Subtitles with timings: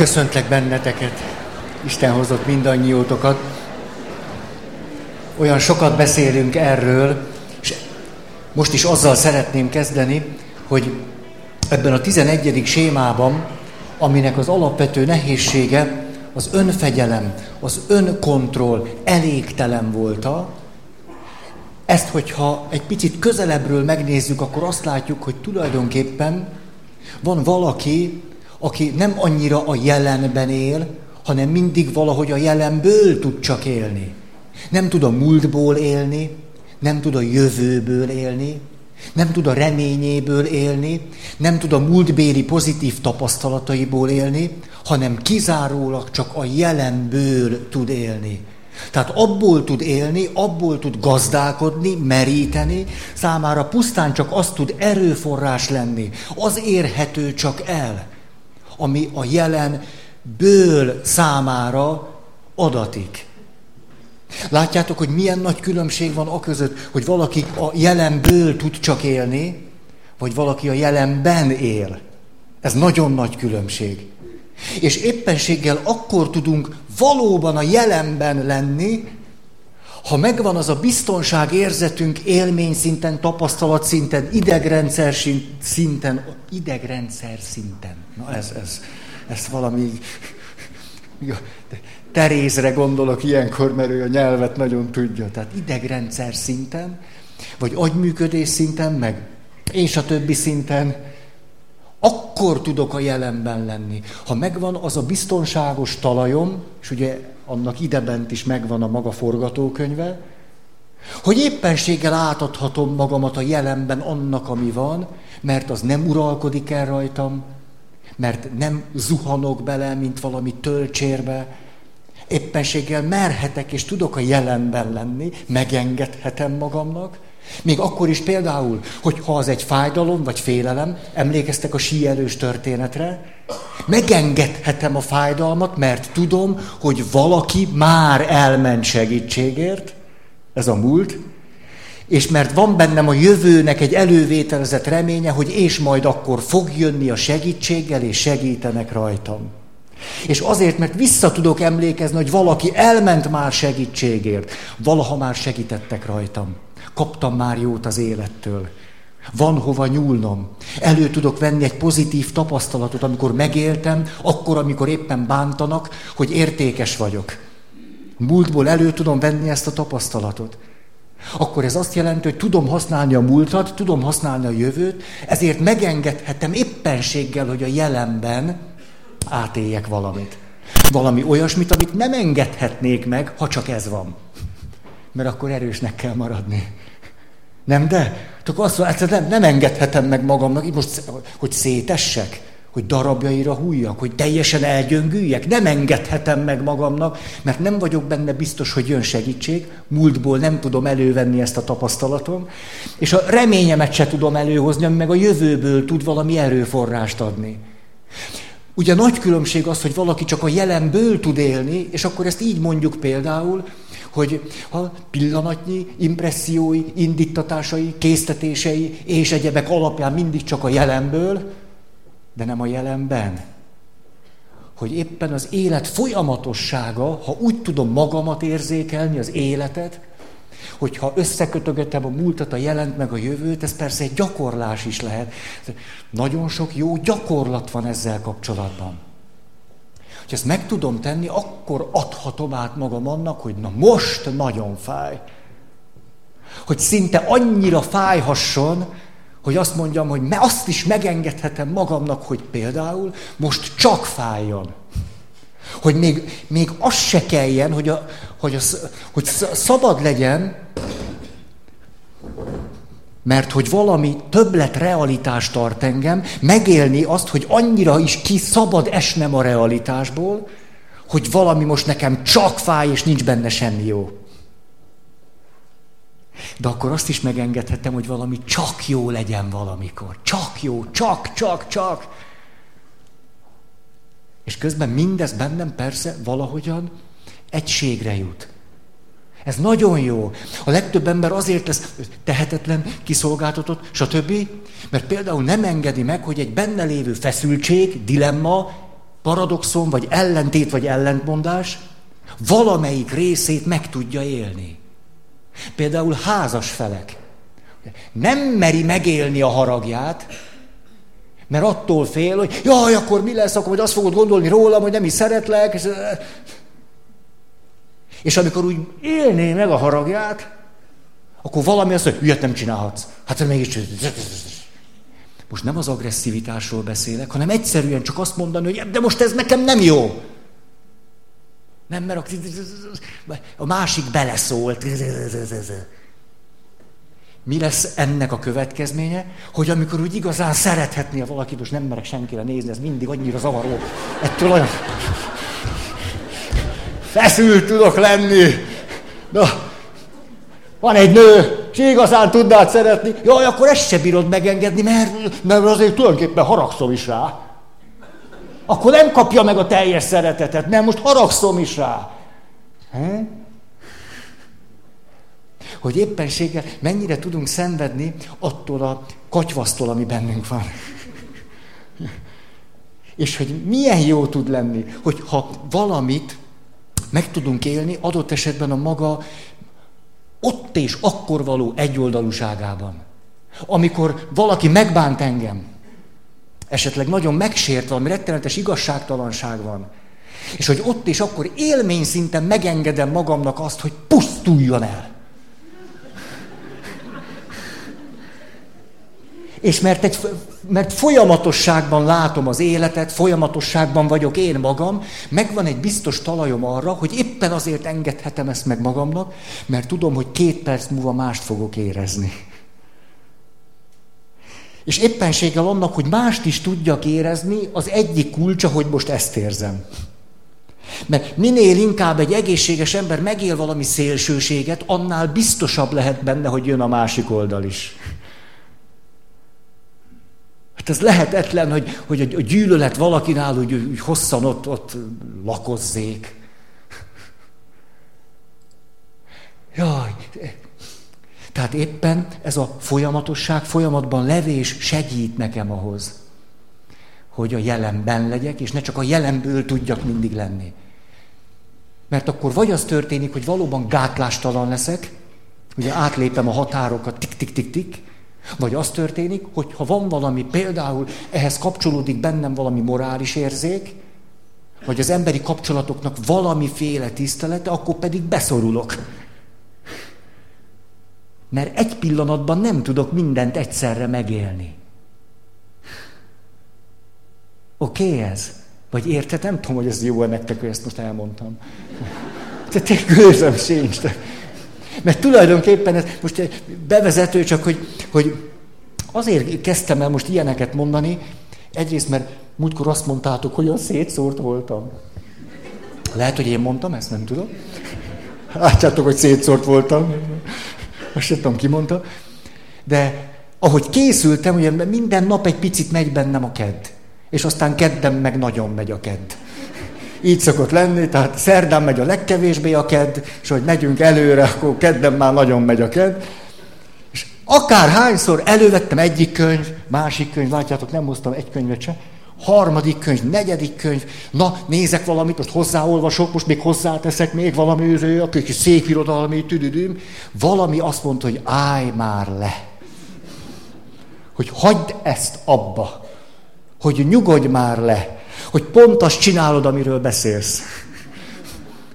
[0.00, 1.12] Köszöntlek benneteket.
[1.84, 3.40] Isten hozott mindannyiótokat.
[5.36, 7.26] Olyan sokat beszélünk erről,
[7.60, 7.74] és
[8.52, 10.24] most is azzal szeretném kezdeni,
[10.68, 10.92] hogy
[11.68, 12.62] ebben a 11.
[12.66, 13.46] sémában,
[13.98, 16.04] aminek az alapvető nehézsége
[16.34, 20.48] az önfegyelem, az önkontroll elégtelen volta,
[21.86, 26.48] ezt, hogyha egy picit közelebbről megnézzük, akkor azt látjuk, hogy tulajdonképpen
[27.20, 28.22] van valaki,
[28.60, 30.86] aki nem annyira a jelenben él,
[31.24, 34.12] hanem mindig valahogy a jelenből tud csak élni.
[34.70, 36.30] Nem tud a múltból élni,
[36.78, 38.60] nem tud a jövőből élni,
[39.12, 41.00] nem tud a reményéből élni,
[41.36, 44.50] nem tud a múltbéli pozitív tapasztalataiból élni,
[44.84, 48.40] hanem kizárólag csak a jelenből tud élni.
[48.90, 56.10] Tehát abból tud élni, abból tud gazdálkodni, meríteni, számára pusztán csak az tud erőforrás lenni,
[56.34, 58.06] az érhető csak el,
[58.80, 62.08] ami a jelenből számára
[62.54, 63.26] adatik.
[64.48, 69.68] Látjátok, hogy milyen nagy különbség van a között, hogy valaki a jelenből tud csak élni,
[70.18, 72.00] vagy valaki a jelenben él.
[72.60, 74.06] Ez nagyon nagy különbség.
[74.80, 79.08] És éppenséggel akkor tudunk valóban a jelenben lenni,
[80.04, 85.14] ha megvan az a biztonság érzetünk élmény szinten, tapasztalat szinten, idegrendszer
[85.62, 87.94] szinten, idegrendszer szinten.
[88.16, 88.80] Na ez, ez,
[89.28, 89.90] ez valami...
[92.12, 95.30] Terézre gondolok ilyenkor, mert ő a nyelvet nagyon tudja.
[95.30, 96.98] Tehát idegrendszer szinten,
[97.58, 99.26] vagy agyműködés szinten, meg
[99.72, 100.94] és a többi szinten,
[102.00, 104.02] akkor tudok a jelenben lenni.
[104.26, 107.20] Ha megvan az a biztonságos talajom, és ugye
[107.50, 110.20] annak idebent is megvan a maga forgatókönyve,
[111.22, 115.06] hogy éppenséggel átadhatom magamat a jelenben annak, ami van,
[115.40, 117.42] mert az nem uralkodik el rajtam,
[118.16, 121.56] mert nem zuhanok bele, mint valami tölcsérbe,
[122.28, 127.18] éppenséggel merhetek és tudok a jelenben lenni, megengedhetem magamnak,
[127.62, 133.22] még akkor is például, hogy ha az egy fájdalom vagy félelem, emlékeztek a síelős történetre,
[133.86, 139.94] megengedhetem a fájdalmat, mert tudom, hogy valaki már elment segítségért,
[140.54, 141.18] ez a múlt,
[142.08, 147.10] és mert van bennem a jövőnek egy elővételezett reménye, hogy és majd akkor fog jönni
[147.10, 149.38] a segítséggel, és segítenek rajtam.
[150.26, 156.56] És azért, mert vissza tudok emlékezni, hogy valaki elment már segítségért, valaha már segítettek rajtam.
[156.94, 158.68] Kaptam már jót az élettől.
[159.36, 160.48] Van hova nyúlnom.
[160.80, 167.36] Elő tudok venni egy pozitív tapasztalatot, amikor megéltem, akkor, amikor éppen bántanak, hogy értékes vagyok.
[168.18, 170.58] Múltból elő tudom venni ezt a tapasztalatot.
[171.38, 176.52] Akkor ez azt jelenti, hogy tudom használni a múltat, tudom használni a jövőt, ezért megengedhetem
[176.52, 178.58] éppenséggel, hogy a jelenben
[179.28, 180.38] átéljek valamit.
[180.90, 184.14] Valami olyasmit, amit nem engedhetnék meg, ha csak ez van.
[185.12, 186.72] Mert akkor erősnek kell maradni.
[187.64, 188.28] Nem de?
[188.46, 191.02] Akkor azt mondja, nem, nem engedhetem meg magamnak, most,
[191.36, 192.40] hogy szétessek,
[192.70, 195.46] hogy darabjaira hújjak, hogy teljesen elgyöngüljek.
[195.46, 199.66] Nem engedhetem meg magamnak, mert nem vagyok benne biztos, hogy jön segítség.
[199.88, 202.48] Múltból nem tudom elővenni ezt a tapasztalatom,
[202.98, 207.58] és a reményemet se tudom előhozni, ami meg a jövőből tud valami erőforrást adni.
[208.74, 212.60] Ugye nagy különbség az, hogy valaki csak a jelenből tud élni, és akkor ezt így
[212.60, 213.64] mondjuk például,
[214.10, 221.52] hogy a pillanatnyi impressziói, indítatásai, késztetései és egyebek alapján mindig csak a jelenből,
[222.34, 223.40] de nem a jelenben.
[224.76, 230.00] Hogy éppen az élet folyamatossága, ha úgy tudom magamat érzékelni, az életet,
[230.78, 235.32] hogyha összekötögetem a múltat, a jelent meg a jövőt, ez persze egy gyakorlás is lehet.
[236.10, 239.09] Nagyon sok jó gyakorlat van ezzel kapcsolatban.
[240.30, 245.20] Ha ezt meg tudom tenni, akkor adhatom át magam annak, hogy na most nagyon fáj.
[246.66, 248.86] Hogy szinte annyira fájhasson,
[249.42, 254.72] hogy azt mondjam, hogy me azt is megengedhetem magamnak, hogy például most csak fájjon.
[255.82, 258.06] Hogy még, még az se kelljen, hogy, a,
[258.38, 258.60] hogy, a,
[259.12, 260.56] hogy szabad legyen,
[263.22, 269.34] mert hogy valami többlet realitást tart engem, megélni azt, hogy annyira is ki szabad esnem
[269.34, 270.48] a realitásból,
[271.08, 274.10] hogy valami most nekem csak fáj, és nincs benne semmi jó.
[276.58, 280.18] De akkor azt is megengedhetem, hogy valami csak jó legyen valamikor.
[280.22, 282.08] Csak jó, csak, csak, csak.
[284.44, 286.90] És közben mindez bennem persze valahogyan
[287.50, 288.48] egységre jut.
[289.44, 290.30] Ez nagyon jó.
[290.64, 291.94] A legtöbb ember azért lesz
[292.24, 294.48] tehetetlen, kiszolgáltatott, stb.
[294.90, 298.70] Mert például nem engedi meg, hogy egy benne lévő feszültség, dilemma
[299.22, 301.78] paradoxon, vagy ellentét, vagy ellentmondás
[302.46, 304.78] valamelyik részét meg tudja élni.
[305.76, 307.16] Például házas felek.
[308.12, 310.26] Nem meri megélni a haragját,
[311.48, 314.92] mert attól fél, hogy jaj, akkor mi lesz, akkor majd azt fogod gondolni rólam, hogy
[314.92, 315.74] nem is szeretlek.
[315.74, 315.88] És
[318.36, 320.58] amikor úgy élné meg a haragját,
[321.42, 323.06] akkor valami azt mondja, ilyet nem csinálhatsz.
[323.24, 323.78] Hát te mégis...
[325.48, 329.64] Most nem az agresszivitásról beszélek, hanem egyszerűen csak azt mondani, hogy de most ez nekem
[329.64, 330.22] nem jó.
[331.86, 332.30] Nem, mert
[333.56, 334.84] a, másik beleszólt.
[337.44, 339.26] Mi lesz ennek a következménye?
[339.52, 343.38] Hogy amikor úgy igazán szerethetné a valakit, most nem merek senkire nézni, ez mindig annyira
[343.38, 343.78] zavaró.
[344.22, 344.66] Ettől olyan
[347.10, 348.44] feszült tudok lenni.
[349.30, 349.44] Na,
[350.80, 355.64] van egy nő, és igazán tudnád szeretni, jaj, akkor ezt se bírod megengedni, mert, mert
[355.64, 357.38] azért tulajdonképpen haragszom is rá.
[358.66, 362.10] Akkor nem kapja meg a teljes szeretetet, nem, most haragszom is rá.
[365.80, 370.62] Hogy éppenséggel mennyire tudunk szenvedni attól a katyvasztól, ami bennünk van.
[373.16, 376.36] És hogy milyen jó tud lenni, hogy ha valamit
[377.10, 379.20] meg tudunk élni, adott esetben a maga
[380.40, 382.94] ott és akkor való egyoldalúságában.
[383.66, 385.66] Amikor valaki megbánt engem,
[386.68, 389.90] esetleg nagyon megsért valami rettenetes igazságtalanság van,
[390.56, 395.19] és hogy ott és akkor élmény szinten megengedem magamnak azt, hogy pusztuljon el.
[399.60, 400.18] És mert, egy,
[400.68, 407.18] mert folyamatosságban látom az életet, folyamatosságban vagyok én magam, megvan egy biztos talajom arra, hogy
[407.18, 409.34] éppen azért engedhetem ezt meg magamnak,
[409.66, 412.32] mert tudom, hogy két perc múlva mást fogok érezni.
[414.84, 419.84] És éppenséggel annak, hogy mást is tudjak érezni, az egyik kulcsa, hogy most ezt érzem.
[421.06, 426.80] Mert minél inkább egy egészséges ember megél valami szélsőséget, annál biztosabb lehet benne, hogy jön
[426.80, 427.96] a másik oldal is.
[430.80, 434.96] Hát ez lehetetlen, hogy, hogy a gyűlölet valakinál úgy, úgy hosszan ott, ott
[435.44, 436.34] lakozzék.
[439.74, 440.14] Jaj,
[441.52, 446.14] tehát éppen ez a folyamatosság, folyamatban levés segít nekem ahhoz,
[447.28, 450.72] hogy a jelenben legyek, és ne csak a jelenből tudjak mindig lenni.
[452.08, 455.10] Mert akkor vagy az történik, hogy valóban gátlástalan leszek,
[455.76, 458.02] ugye átlépem a határokat, tik-tik-tik-tik,
[458.58, 463.94] vagy az történik, hogy ha van valami, például ehhez kapcsolódik bennem valami morális érzék,
[464.84, 468.94] vagy az emberi kapcsolatoknak valamiféle tisztelete, akkor pedig beszorulok.
[471.48, 474.74] Mert egy pillanatban nem tudok mindent egyszerre megélni.
[477.78, 478.52] Oké okay, ez?
[478.90, 479.42] Vagy érted?
[479.42, 481.58] Nem tudom, hogy ez jó-e nektek, hogy ezt most elmondtam.
[482.68, 483.98] Te tényleg sincs.
[485.02, 488.34] Mert tulajdonképpen ez most bevezető, csak hogy, hogy
[489.12, 491.18] azért kezdtem el most ilyeneket mondani,
[491.72, 494.90] egyrészt, mert múltkor azt mondtátok, hogy olyan szétszórt voltam.
[496.14, 497.48] Lehet, hogy én mondtam, ezt nem tudom.
[498.52, 500.14] Látjátok, hogy szétszórt voltam.
[501.14, 502.02] Azt sem tudom, ki mondta.
[502.84, 506.84] De ahogy készültem, ugye minden nap egy picit megy bennem a kedd.
[507.30, 509.30] És aztán kedden meg nagyon megy a kedd.
[510.22, 514.76] Így szokott lenni, tehát szerdán megy a legkevésbé a kedd, és hogy megyünk előre, akkor
[514.78, 516.14] kedden már nagyon megy a kedd.
[517.12, 521.96] És akár hányszor elővettem egyik könyv, másik könyv, látjátok, nem hoztam egy könyvet se,
[522.40, 528.28] harmadik könyv, negyedik könyv, na, nézek valamit, most hozzáolvasok, most még hozzáteszek még valami, a
[528.28, 529.98] kis szépirodalmi, tüdüdüm.
[530.40, 532.68] Valami azt mondta, hogy állj már le.
[534.34, 536.04] Hogy hagyd ezt abba.
[536.80, 540.62] Hogy nyugodj már le hogy pont azt csinálod, amiről beszélsz.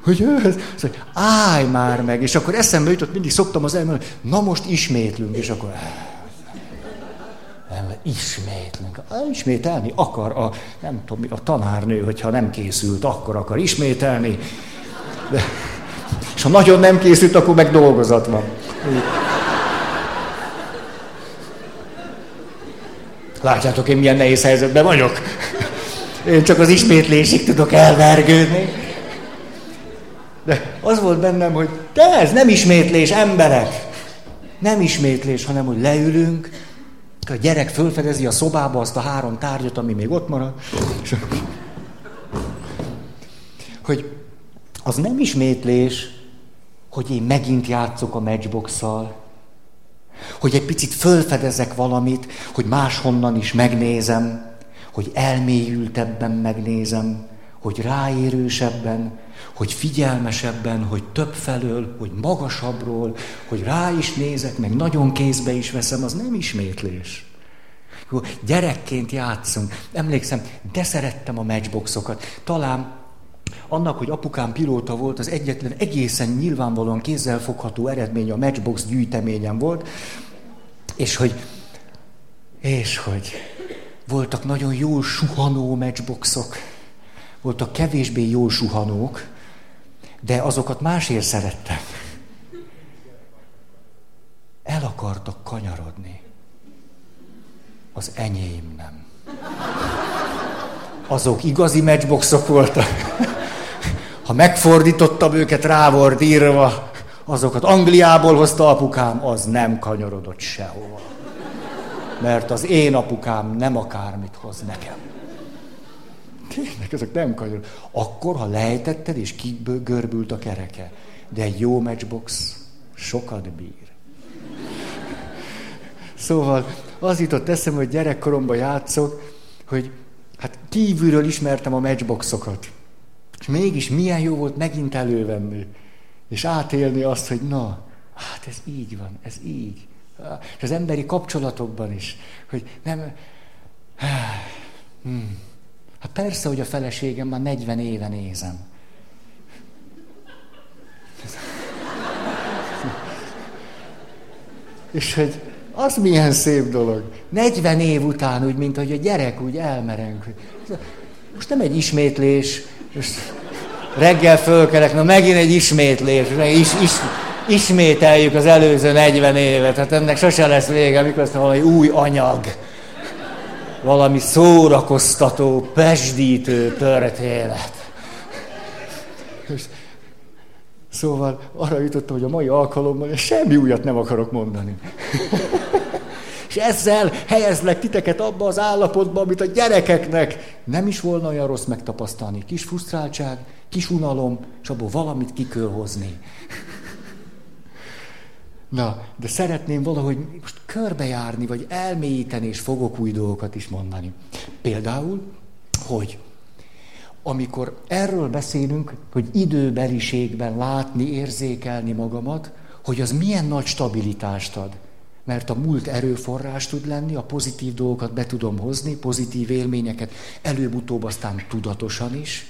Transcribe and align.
Hogy, 0.03 0.25
hogy 0.81 0.99
állj 1.13 1.63
már 1.63 2.01
meg, 2.01 2.21
és 2.21 2.35
akkor 2.35 2.55
eszembe 2.55 2.91
jutott, 2.91 3.13
mindig 3.13 3.31
szoktam 3.31 3.63
az 3.63 3.75
elmondani, 3.75 4.09
na 4.21 4.41
most 4.41 4.65
ismétlünk, 4.65 5.37
és 5.37 5.49
akkor 5.49 5.73
nem, 7.69 7.93
ismétlünk. 8.03 8.99
Ismételni 9.31 9.91
akar 9.95 10.31
a, 10.31 10.51
nem 10.81 11.01
tudom, 11.05 11.25
a 11.29 11.43
tanárnő, 11.43 12.01
hogyha 12.03 12.29
nem 12.29 12.49
készült, 12.49 13.03
akkor 13.03 13.35
akar 13.35 13.57
ismételni. 13.57 14.39
De, 15.31 15.41
és 16.35 16.41
ha 16.41 16.49
nagyon 16.49 16.79
nem 16.79 16.99
készült, 16.99 17.35
akkor 17.35 17.55
meg 17.55 17.71
dolgozat 17.71 18.27
van. 18.27 18.43
Látjátok, 23.41 23.89
én 23.89 23.97
milyen 23.97 24.15
nehéz 24.15 24.43
helyzetben 24.43 24.83
vagyok. 24.83 25.11
Én 26.27 26.43
csak 26.43 26.59
az 26.59 26.69
ismétlésig 26.69 27.43
tudok 27.43 27.71
elvergődni. 27.71 28.69
De 30.43 30.77
az 30.81 31.01
volt 31.01 31.19
bennem, 31.19 31.53
hogy 31.53 31.69
de 31.93 32.19
ez 32.19 32.31
nem 32.31 32.49
ismétlés, 32.49 33.11
emberek. 33.11 33.87
Nem 34.59 34.81
ismétlés, 34.81 35.45
hanem 35.45 35.65
hogy 35.65 35.81
leülünk, 35.81 36.49
a 37.29 37.33
gyerek 37.33 37.69
fölfedezi 37.69 38.25
a 38.25 38.31
szobába 38.31 38.79
azt 38.79 38.95
a 38.95 38.99
három 38.99 39.37
tárgyat, 39.37 39.77
ami 39.77 39.93
még 39.93 40.11
ott 40.11 40.27
marad. 40.27 40.53
És 41.01 41.15
hogy 43.83 44.11
az 44.83 44.95
nem 44.95 45.19
ismétlés, 45.19 46.09
hogy 46.89 47.11
én 47.11 47.21
megint 47.21 47.67
játszok 47.67 48.15
a 48.15 48.19
matchbox-szal, 48.19 49.15
hogy 50.39 50.55
egy 50.55 50.65
picit 50.65 50.93
fölfedezek 50.93 51.75
valamit, 51.75 52.27
hogy 52.53 52.65
máshonnan 52.65 53.35
is 53.35 53.53
megnézem, 53.53 54.54
hogy 54.95 55.11
elmélyültebben 55.13 56.31
megnézem, 56.31 57.27
hogy 57.59 57.81
ráérősebben, 57.81 59.19
hogy 59.53 59.73
figyelmesebben, 59.73 60.83
hogy 60.83 61.03
több 61.03 61.33
felől, 61.33 61.95
hogy 61.99 62.11
magasabbról, 62.21 63.15
hogy 63.47 63.63
rá 63.63 63.91
is 63.91 64.13
nézek, 64.13 64.57
meg 64.57 64.75
nagyon 64.75 65.13
kézbe 65.13 65.51
is 65.51 65.71
veszem, 65.71 66.03
az 66.03 66.13
nem 66.13 66.33
ismétlés. 66.33 67.25
Jó, 68.11 68.19
gyerekként 68.45 69.11
játszunk. 69.11 69.73
Emlékszem, 69.93 70.41
de 70.71 70.83
szerettem 70.83 71.39
a 71.39 71.43
matchboxokat. 71.43 72.23
Talán 72.43 72.93
annak, 73.67 73.97
hogy 73.97 74.09
apukám 74.09 74.53
pilóta 74.53 74.95
volt, 74.95 75.19
az 75.19 75.29
egyetlen 75.29 75.73
egészen 75.77 76.29
nyilvánvalóan 76.29 77.01
kézzelfogható 77.01 77.87
eredmény 77.87 78.31
a 78.31 78.35
matchbox 78.35 78.85
gyűjteményem 78.85 79.59
volt, 79.59 79.87
és 80.95 81.15
hogy, 81.15 81.33
és 82.59 82.97
hogy 82.97 83.31
voltak 84.07 84.43
nagyon 84.43 84.73
jól 84.73 85.03
suhanó 85.03 85.75
matchboxok, 85.75 86.55
voltak 87.41 87.73
kevésbé 87.73 88.29
jól 88.29 88.49
suhanók, 88.49 89.27
de 90.21 90.41
azokat 90.41 90.81
másért 90.81 91.25
szerettem. 91.25 91.77
El 94.63 94.83
akartak 94.83 95.43
kanyarodni. 95.43 96.21
Az 97.93 98.11
enyém 98.15 98.73
nem. 98.77 99.05
Azok 101.07 101.43
igazi 101.43 101.81
matchboxok 101.81 102.47
voltak. 102.47 102.87
Ha 104.25 104.33
megfordítottam 104.33 105.33
őket, 105.33 105.65
rá 105.65 105.89
volt 105.89 106.21
írva, 106.21 106.91
azokat 107.23 107.63
Angliából 107.63 108.35
hozta 108.35 108.69
apukám, 108.69 109.25
az 109.25 109.45
nem 109.45 109.79
kanyarodott 109.79 110.39
sehova. 110.39 111.14
Mert 112.25 112.51
az 112.51 112.65
én 112.69 112.95
apukám 112.95 113.55
nem 113.55 113.77
akármit 113.77 114.35
hoz 114.35 114.63
nekem. 114.67 114.95
Tényleg, 116.47 116.87
ezek 116.91 117.13
nem 117.13 117.33
kanyar. 117.33 117.59
Akkor, 117.91 118.35
ha 118.35 118.45
lejtetted, 118.45 119.17
és 119.17 119.35
görbült 119.83 120.31
a 120.31 120.37
kereke. 120.37 120.91
De 121.29 121.43
egy 121.43 121.59
jó 121.59 121.81
matchbox 121.81 122.55
sokat 122.93 123.49
bír. 123.49 123.91
Szóval 126.13 126.65
az 126.99 127.19
jutott 127.19 127.49
eszembe, 127.49 127.79
hogy 127.79 127.89
gyerekkoromban 127.89 128.57
játszok, 128.57 129.33
hogy 129.65 129.91
hát 130.37 130.59
kívülről 130.69 131.25
ismertem 131.25 131.73
a 131.73 131.79
matchboxokat. 131.79 132.71
És 133.39 133.47
mégis 133.47 133.89
milyen 133.89 134.19
jó 134.19 134.35
volt 134.35 134.57
megint 134.57 134.95
elővenni. 134.95 135.65
És 136.29 136.45
átélni 136.45 137.03
azt, 137.03 137.27
hogy 137.27 137.41
na, 137.41 137.85
hát 138.13 138.47
ez 138.47 138.57
így 138.65 138.97
van, 138.97 139.19
ez 139.21 139.35
így. 139.43 139.87
És 140.57 140.63
az 140.63 140.71
emberi 140.71 141.05
kapcsolatokban 141.05 141.93
is, 141.93 142.17
hogy 142.49 142.69
nem... 142.83 143.11
Hmm. 145.03 145.37
Hát 145.99 146.11
persze, 146.11 146.47
hogy 146.47 146.59
a 146.59 146.65
feleségem 146.65 147.27
már 147.27 147.41
40 147.41 147.79
éve 147.79 148.07
nézem. 148.07 148.59
És 154.91 155.13
hogy 155.13 155.41
az 155.71 155.97
milyen 155.97 156.31
szép 156.31 156.69
dolog. 156.69 157.03
40 157.29 157.79
év 157.79 158.03
után 158.03 158.45
úgy, 158.45 158.55
mint 158.55 158.77
hogy 158.77 158.91
a 158.91 158.95
gyerek 158.95 159.41
úgy 159.41 159.57
elmereng. 159.57 160.23
Most 161.33 161.49
nem 161.49 161.61
egy 161.61 161.77
ismétlés, 161.77 162.61
most 162.95 163.33
reggel 163.97 164.37
fölkelek, 164.37 164.93
na 164.93 165.03
megint 165.03 165.35
egy 165.35 165.51
ismétlés, 165.51 166.27
is, 166.59 166.73
is, 166.81 166.91
ismételjük 167.47 168.35
az 168.35 168.45
előző 168.45 168.91
40 168.91 169.35
évet, 169.35 169.75
hát 169.75 169.91
ennek 169.91 170.17
sose 170.17 170.47
lesz 170.47 170.67
vége, 170.67 171.01
mikor 171.01 171.23
azt 171.23 171.33
valami 171.33 171.61
új 171.61 171.89
anyag 171.93 172.39
valami 173.85 174.19
szórakoztató, 174.19 175.69
pesdítő 175.73 176.75
történet. 176.77 177.91
Szóval 180.89 181.39
arra 181.55 181.79
jutottam, 181.79 182.15
hogy 182.15 182.25
a 182.25 182.29
mai 182.29 182.47
alkalommal 182.47 183.15
semmi 183.15 183.55
újat 183.55 183.83
nem 183.83 183.97
akarok 183.97 184.31
mondani. 184.31 184.77
És 186.47 186.55
ezzel 186.55 187.11
helyezlek 187.27 187.79
titeket 187.79 188.19
abba 188.19 188.47
az 188.47 188.59
állapotba, 188.59 189.21
amit 189.21 189.41
a 189.41 189.45
gyerekeknek 189.45 190.57
nem 190.63 190.87
is 190.87 190.99
volna 190.99 191.27
olyan 191.27 191.47
rossz 191.47 191.65
megtapasztalni. 191.65 192.43
Kis 192.45 192.63
frusztráltság, 192.63 193.37
kis 193.69 193.89
unalom, 193.89 194.39
és 194.63 194.69
abból 194.69 194.89
valamit 194.91 195.33
ki 195.33 195.47
kell 195.47 195.71
hozni. 195.75 196.19
Na, 198.75 199.03
de 199.15 199.27
szeretném 199.27 199.83
valahogy 199.83 200.17
most 200.41 200.61
körbejárni, 200.65 201.45
vagy 201.45 201.65
elmélyíteni, 201.69 202.47
és 202.47 202.59
fogok 202.59 202.99
új 202.99 203.11
dolgokat 203.11 203.55
is 203.55 203.67
mondani. 203.67 204.13
Például, 204.61 205.21
hogy 205.85 206.17
amikor 207.23 207.81
erről 207.87 208.29
beszélünk, 208.29 208.93
hogy 209.11 209.29
időbeliségben 209.31 210.57
látni, 210.57 211.11
érzékelni 211.11 211.91
magamat, 211.91 212.51
hogy 212.83 213.01
az 213.01 213.11
milyen 213.11 213.45
nagy 213.45 213.65
stabilitást 213.65 214.55
ad. 214.55 214.71
Mert 215.23 215.49
a 215.49 215.55
múlt 215.55 215.87
erőforrás 215.87 216.67
tud 216.67 216.87
lenni, 216.87 217.15
a 217.15 217.23
pozitív 217.23 217.73
dolgokat 217.73 218.13
be 218.13 218.25
tudom 218.25 218.59
hozni, 218.59 218.95
pozitív 218.95 219.49
élményeket 219.49 220.11
előbb-utóbb 220.41 221.03
aztán 221.03 221.45
tudatosan 221.49 222.15
is. 222.15 222.45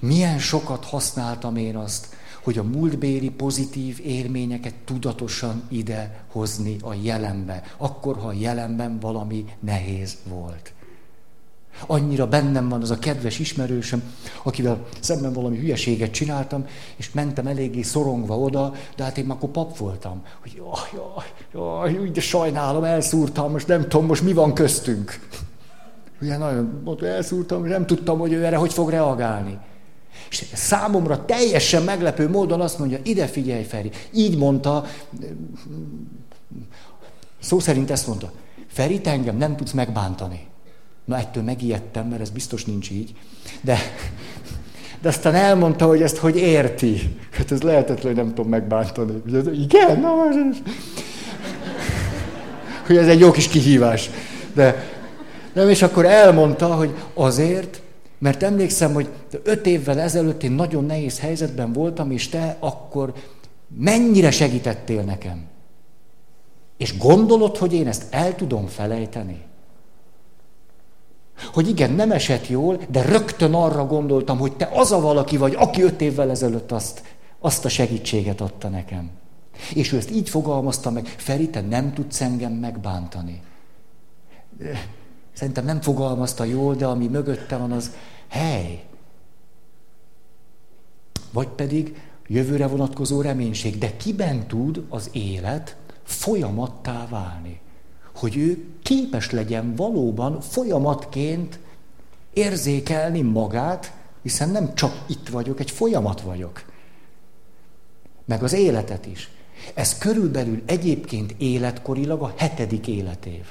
Milyen 0.00 0.38
sokat 0.38 0.84
használtam 0.84 1.56
én 1.56 1.76
azt, 1.76 2.16
hogy 2.44 2.58
a 2.58 2.62
múltbéli 2.62 3.30
pozitív 3.30 4.00
élményeket 4.02 4.74
tudatosan 4.84 5.62
ide 5.68 6.24
hozni 6.32 6.76
a 6.82 6.94
jelenbe, 7.02 7.62
akkor, 7.76 8.16
ha 8.16 8.26
a 8.26 8.32
jelenben 8.32 8.98
valami 9.00 9.44
nehéz 9.60 10.16
volt. 10.28 10.72
Annyira 11.86 12.28
bennem 12.28 12.68
van 12.68 12.82
az 12.82 12.90
a 12.90 12.98
kedves 12.98 13.38
ismerősöm, 13.38 14.02
akivel 14.42 14.86
szemben 15.00 15.32
valami 15.32 15.58
hülyeséget 15.58 16.10
csináltam, 16.10 16.66
és 16.96 17.12
mentem 17.12 17.46
eléggé 17.46 17.82
szorongva 17.82 18.38
oda, 18.38 18.74
de 18.96 19.02
hát 19.04 19.18
én 19.18 19.24
már 19.24 19.36
akkor 19.36 19.50
pap 19.50 19.76
voltam, 19.76 20.22
hogy 20.42 20.52
jaj, 20.56 21.02
jaj, 21.52 21.92
jaj, 21.92 22.10
de 22.10 22.20
sajnálom, 22.20 22.84
elszúrtam, 22.84 23.50
most 23.50 23.68
nem 23.68 23.82
tudom, 23.82 24.06
most 24.06 24.22
mi 24.22 24.32
van 24.32 24.54
köztünk. 24.54 25.28
Ugye 26.20 26.36
nagyon, 26.36 26.82
elszúrtam, 27.02 27.64
és 27.64 27.70
nem 27.70 27.86
tudtam, 27.86 28.18
hogy 28.18 28.32
ő 28.32 28.44
erre 28.44 28.56
hogy 28.56 28.72
fog 28.72 28.90
reagálni. 28.90 29.58
És 30.30 30.44
számomra 30.52 31.24
teljesen 31.24 31.82
meglepő 31.82 32.28
módon 32.28 32.60
azt 32.60 32.78
mondja, 32.78 32.98
ide 33.02 33.26
figyelj 33.26 33.62
Feri. 33.62 33.90
Így 34.12 34.36
mondta, 34.36 34.84
szó 37.40 37.58
szerint 37.58 37.90
ezt 37.90 38.06
mondta, 38.06 38.32
Feri, 38.66 39.00
te 39.00 39.10
engem 39.10 39.36
nem 39.36 39.56
tudsz 39.56 39.72
megbántani. 39.72 40.46
Na, 41.04 41.18
ettől 41.18 41.42
megijedtem, 41.42 42.06
mert 42.06 42.20
ez 42.20 42.30
biztos 42.30 42.64
nincs 42.64 42.90
így. 42.90 43.14
De, 43.60 43.78
de 45.00 45.08
aztán 45.08 45.34
elmondta, 45.34 45.86
hogy 45.86 46.02
ezt 46.02 46.16
hogy 46.16 46.36
érti. 46.36 47.16
Hát 47.30 47.52
ez 47.52 47.62
lehetetlen, 47.62 48.14
hogy 48.14 48.24
nem 48.24 48.34
tudom 48.34 48.50
megbántani. 48.50 49.22
Igen, 49.52 50.00
na 50.00 50.14
most. 50.14 50.62
Hogy 52.86 52.96
ez 52.96 53.06
egy 53.06 53.18
jó 53.18 53.30
kis 53.30 53.48
kihívás. 53.48 54.10
De 54.54 54.92
nem, 55.52 55.68
és 55.68 55.82
akkor 55.82 56.06
elmondta, 56.06 56.74
hogy 56.74 56.94
azért, 57.14 57.82
mert 58.24 58.42
emlékszem, 58.42 58.92
hogy 58.92 59.08
öt 59.42 59.66
évvel 59.66 60.00
ezelőtt 60.00 60.42
én 60.42 60.52
nagyon 60.52 60.84
nehéz 60.84 61.20
helyzetben 61.20 61.72
voltam, 61.72 62.10
és 62.10 62.28
te 62.28 62.56
akkor 62.60 63.12
mennyire 63.76 64.30
segítettél 64.30 65.02
nekem. 65.02 65.44
És 66.76 66.98
gondolod, 66.98 67.56
hogy 67.56 67.72
én 67.72 67.86
ezt 67.86 68.04
el 68.10 68.34
tudom 68.34 68.66
felejteni? 68.66 69.42
Hogy 71.52 71.68
igen, 71.68 71.92
nem 71.92 72.10
esett 72.10 72.48
jól, 72.48 72.80
de 72.88 73.02
rögtön 73.02 73.54
arra 73.54 73.86
gondoltam, 73.86 74.38
hogy 74.38 74.56
te 74.56 74.68
az 74.72 74.92
a 74.92 75.00
valaki 75.00 75.36
vagy, 75.36 75.54
aki 75.54 75.82
öt 75.82 76.00
évvel 76.00 76.30
ezelőtt 76.30 76.72
azt, 76.72 77.02
azt 77.38 77.64
a 77.64 77.68
segítséget 77.68 78.40
adta 78.40 78.68
nekem. 78.68 79.10
És 79.74 79.92
ő 79.92 79.96
ezt 79.96 80.10
így 80.10 80.28
fogalmazta 80.28 80.90
meg, 80.90 81.06
Feri, 81.06 81.48
te 81.48 81.60
nem 81.60 81.92
tudsz 81.92 82.20
engem 82.20 82.52
megbántani. 82.52 83.42
Szerintem 85.32 85.64
nem 85.64 85.80
fogalmazta 85.80 86.44
jól, 86.44 86.74
de 86.74 86.86
ami 86.86 87.06
mögötte 87.06 87.56
van, 87.56 87.72
az 87.72 87.90
hely. 88.28 88.84
Vagy 91.32 91.48
pedig 91.48 92.02
jövőre 92.26 92.66
vonatkozó 92.66 93.20
reménység. 93.20 93.78
De 93.78 93.96
kiben 93.96 94.46
tud 94.46 94.84
az 94.88 95.10
élet 95.12 95.76
folyamattá 96.02 97.06
válni? 97.10 97.60
Hogy 98.14 98.36
ő 98.36 98.64
képes 98.82 99.30
legyen 99.30 99.74
valóban 99.74 100.40
folyamatként 100.40 101.58
érzékelni 102.32 103.20
magát, 103.20 103.92
hiszen 104.22 104.50
nem 104.50 104.74
csak 104.74 105.04
itt 105.06 105.28
vagyok, 105.28 105.60
egy 105.60 105.70
folyamat 105.70 106.20
vagyok. 106.20 106.64
Meg 108.24 108.42
az 108.42 108.52
életet 108.52 109.06
is. 109.06 109.30
Ez 109.74 109.98
körülbelül 109.98 110.62
egyébként 110.66 111.34
életkorilag 111.38 112.22
a 112.22 112.34
hetedik 112.36 112.86
életév. 112.86 113.44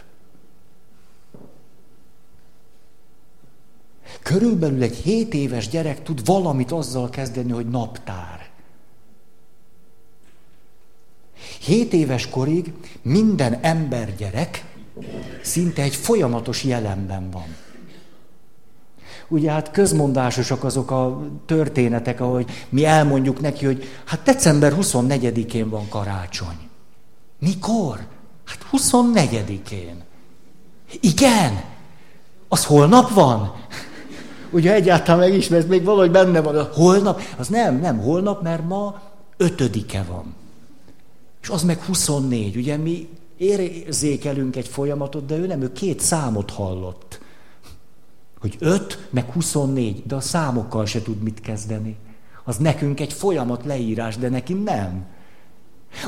Körülbelül 4.22 4.82
egy 4.84 4.96
7 4.96 5.34
éves 5.34 5.70
gyerek 5.70 6.04
tud 6.04 6.26
valamit 6.26 6.72
azzal 6.72 7.10
kezdeni, 7.10 7.52
hogy 7.52 7.70
naptár. 7.70 8.50
7 11.60 11.94
éves 11.94 12.30
korig 12.30 12.74
minden 13.02 13.54
ember 13.62 14.16
gyerek 14.16 14.66
szinte 15.42 15.82
egy 15.82 15.96
folyamatos 15.96 16.64
jelenben 16.64 17.30
van. 17.30 17.56
ugye 19.28 19.52
hát 19.52 19.72
közmondásosak 19.72 20.64
azok 20.64 20.92
a 20.92 21.22
történetek, 21.46 22.22
ahogy 22.22 22.66
mi 22.70 22.86
elmondjuk 22.86 23.40
neki, 23.40 23.66
hogy 23.66 23.84
hát 24.06 24.24
december 24.24 24.74
24-én 24.80 25.70
van 25.70 25.90
karácsony. 25.90 26.58
Mikor? 27.40 28.08
Hát 28.46 28.66
24-én. 28.72 30.04
Igen, 31.00 31.64
az 32.48 32.66
holnap 32.66 33.14
van. 33.14 33.54
Ugye 34.54 34.74
egyáltalán 34.74 35.20
megismersz, 35.20 35.66
még 35.66 35.84
valahogy 35.84 36.12
benne 36.12 36.42
van. 36.42 36.56
A 36.56 36.70
holnap, 36.74 37.22
az 37.38 37.48
nem, 37.48 37.80
nem 37.80 37.98
holnap, 37.98 38.42
mert 38.42 38.68
ma 38.68 39.02
ötödike 39.38 40.06
van. 40.10 40.36
És 41.42 41.50
az 41.50 41.64
meg 41.64 41.84
24. 41.84 42.56
Ugye 42.56 42.78
mi 42.78 43.10
érzékelünk 43.38 44.56
egy 44.56 44.68
folyamatot, 44.68 45.26
de 45.26 45.38
ő 45.38 45.48
nem, 45.48 45.62
ő 45.62 45.72
két 45.72 46.00
számot 46.00 46.52
hallott. 46.52 47.20
Hogy 48.40 48.56
5, 48.60 49.08
meg 49.10 49.32
24, 49.32 50.04
de 50.06 50.16
a 50.16 50.20
számokkal 50.20 50.86
se 50.86 51.02
tud 51.02 51.22
mit 51.22 51.42
kezdeni. 51.42 51.96
Az 52.44 52.58
nekünk 52.58 53.00
egy 53.00 53.14
folyamat 53.14 53.66
leírás, 53.66 54.18
de 54.18 54.30
neki 54.30 54.54
nem. 54.54 55.06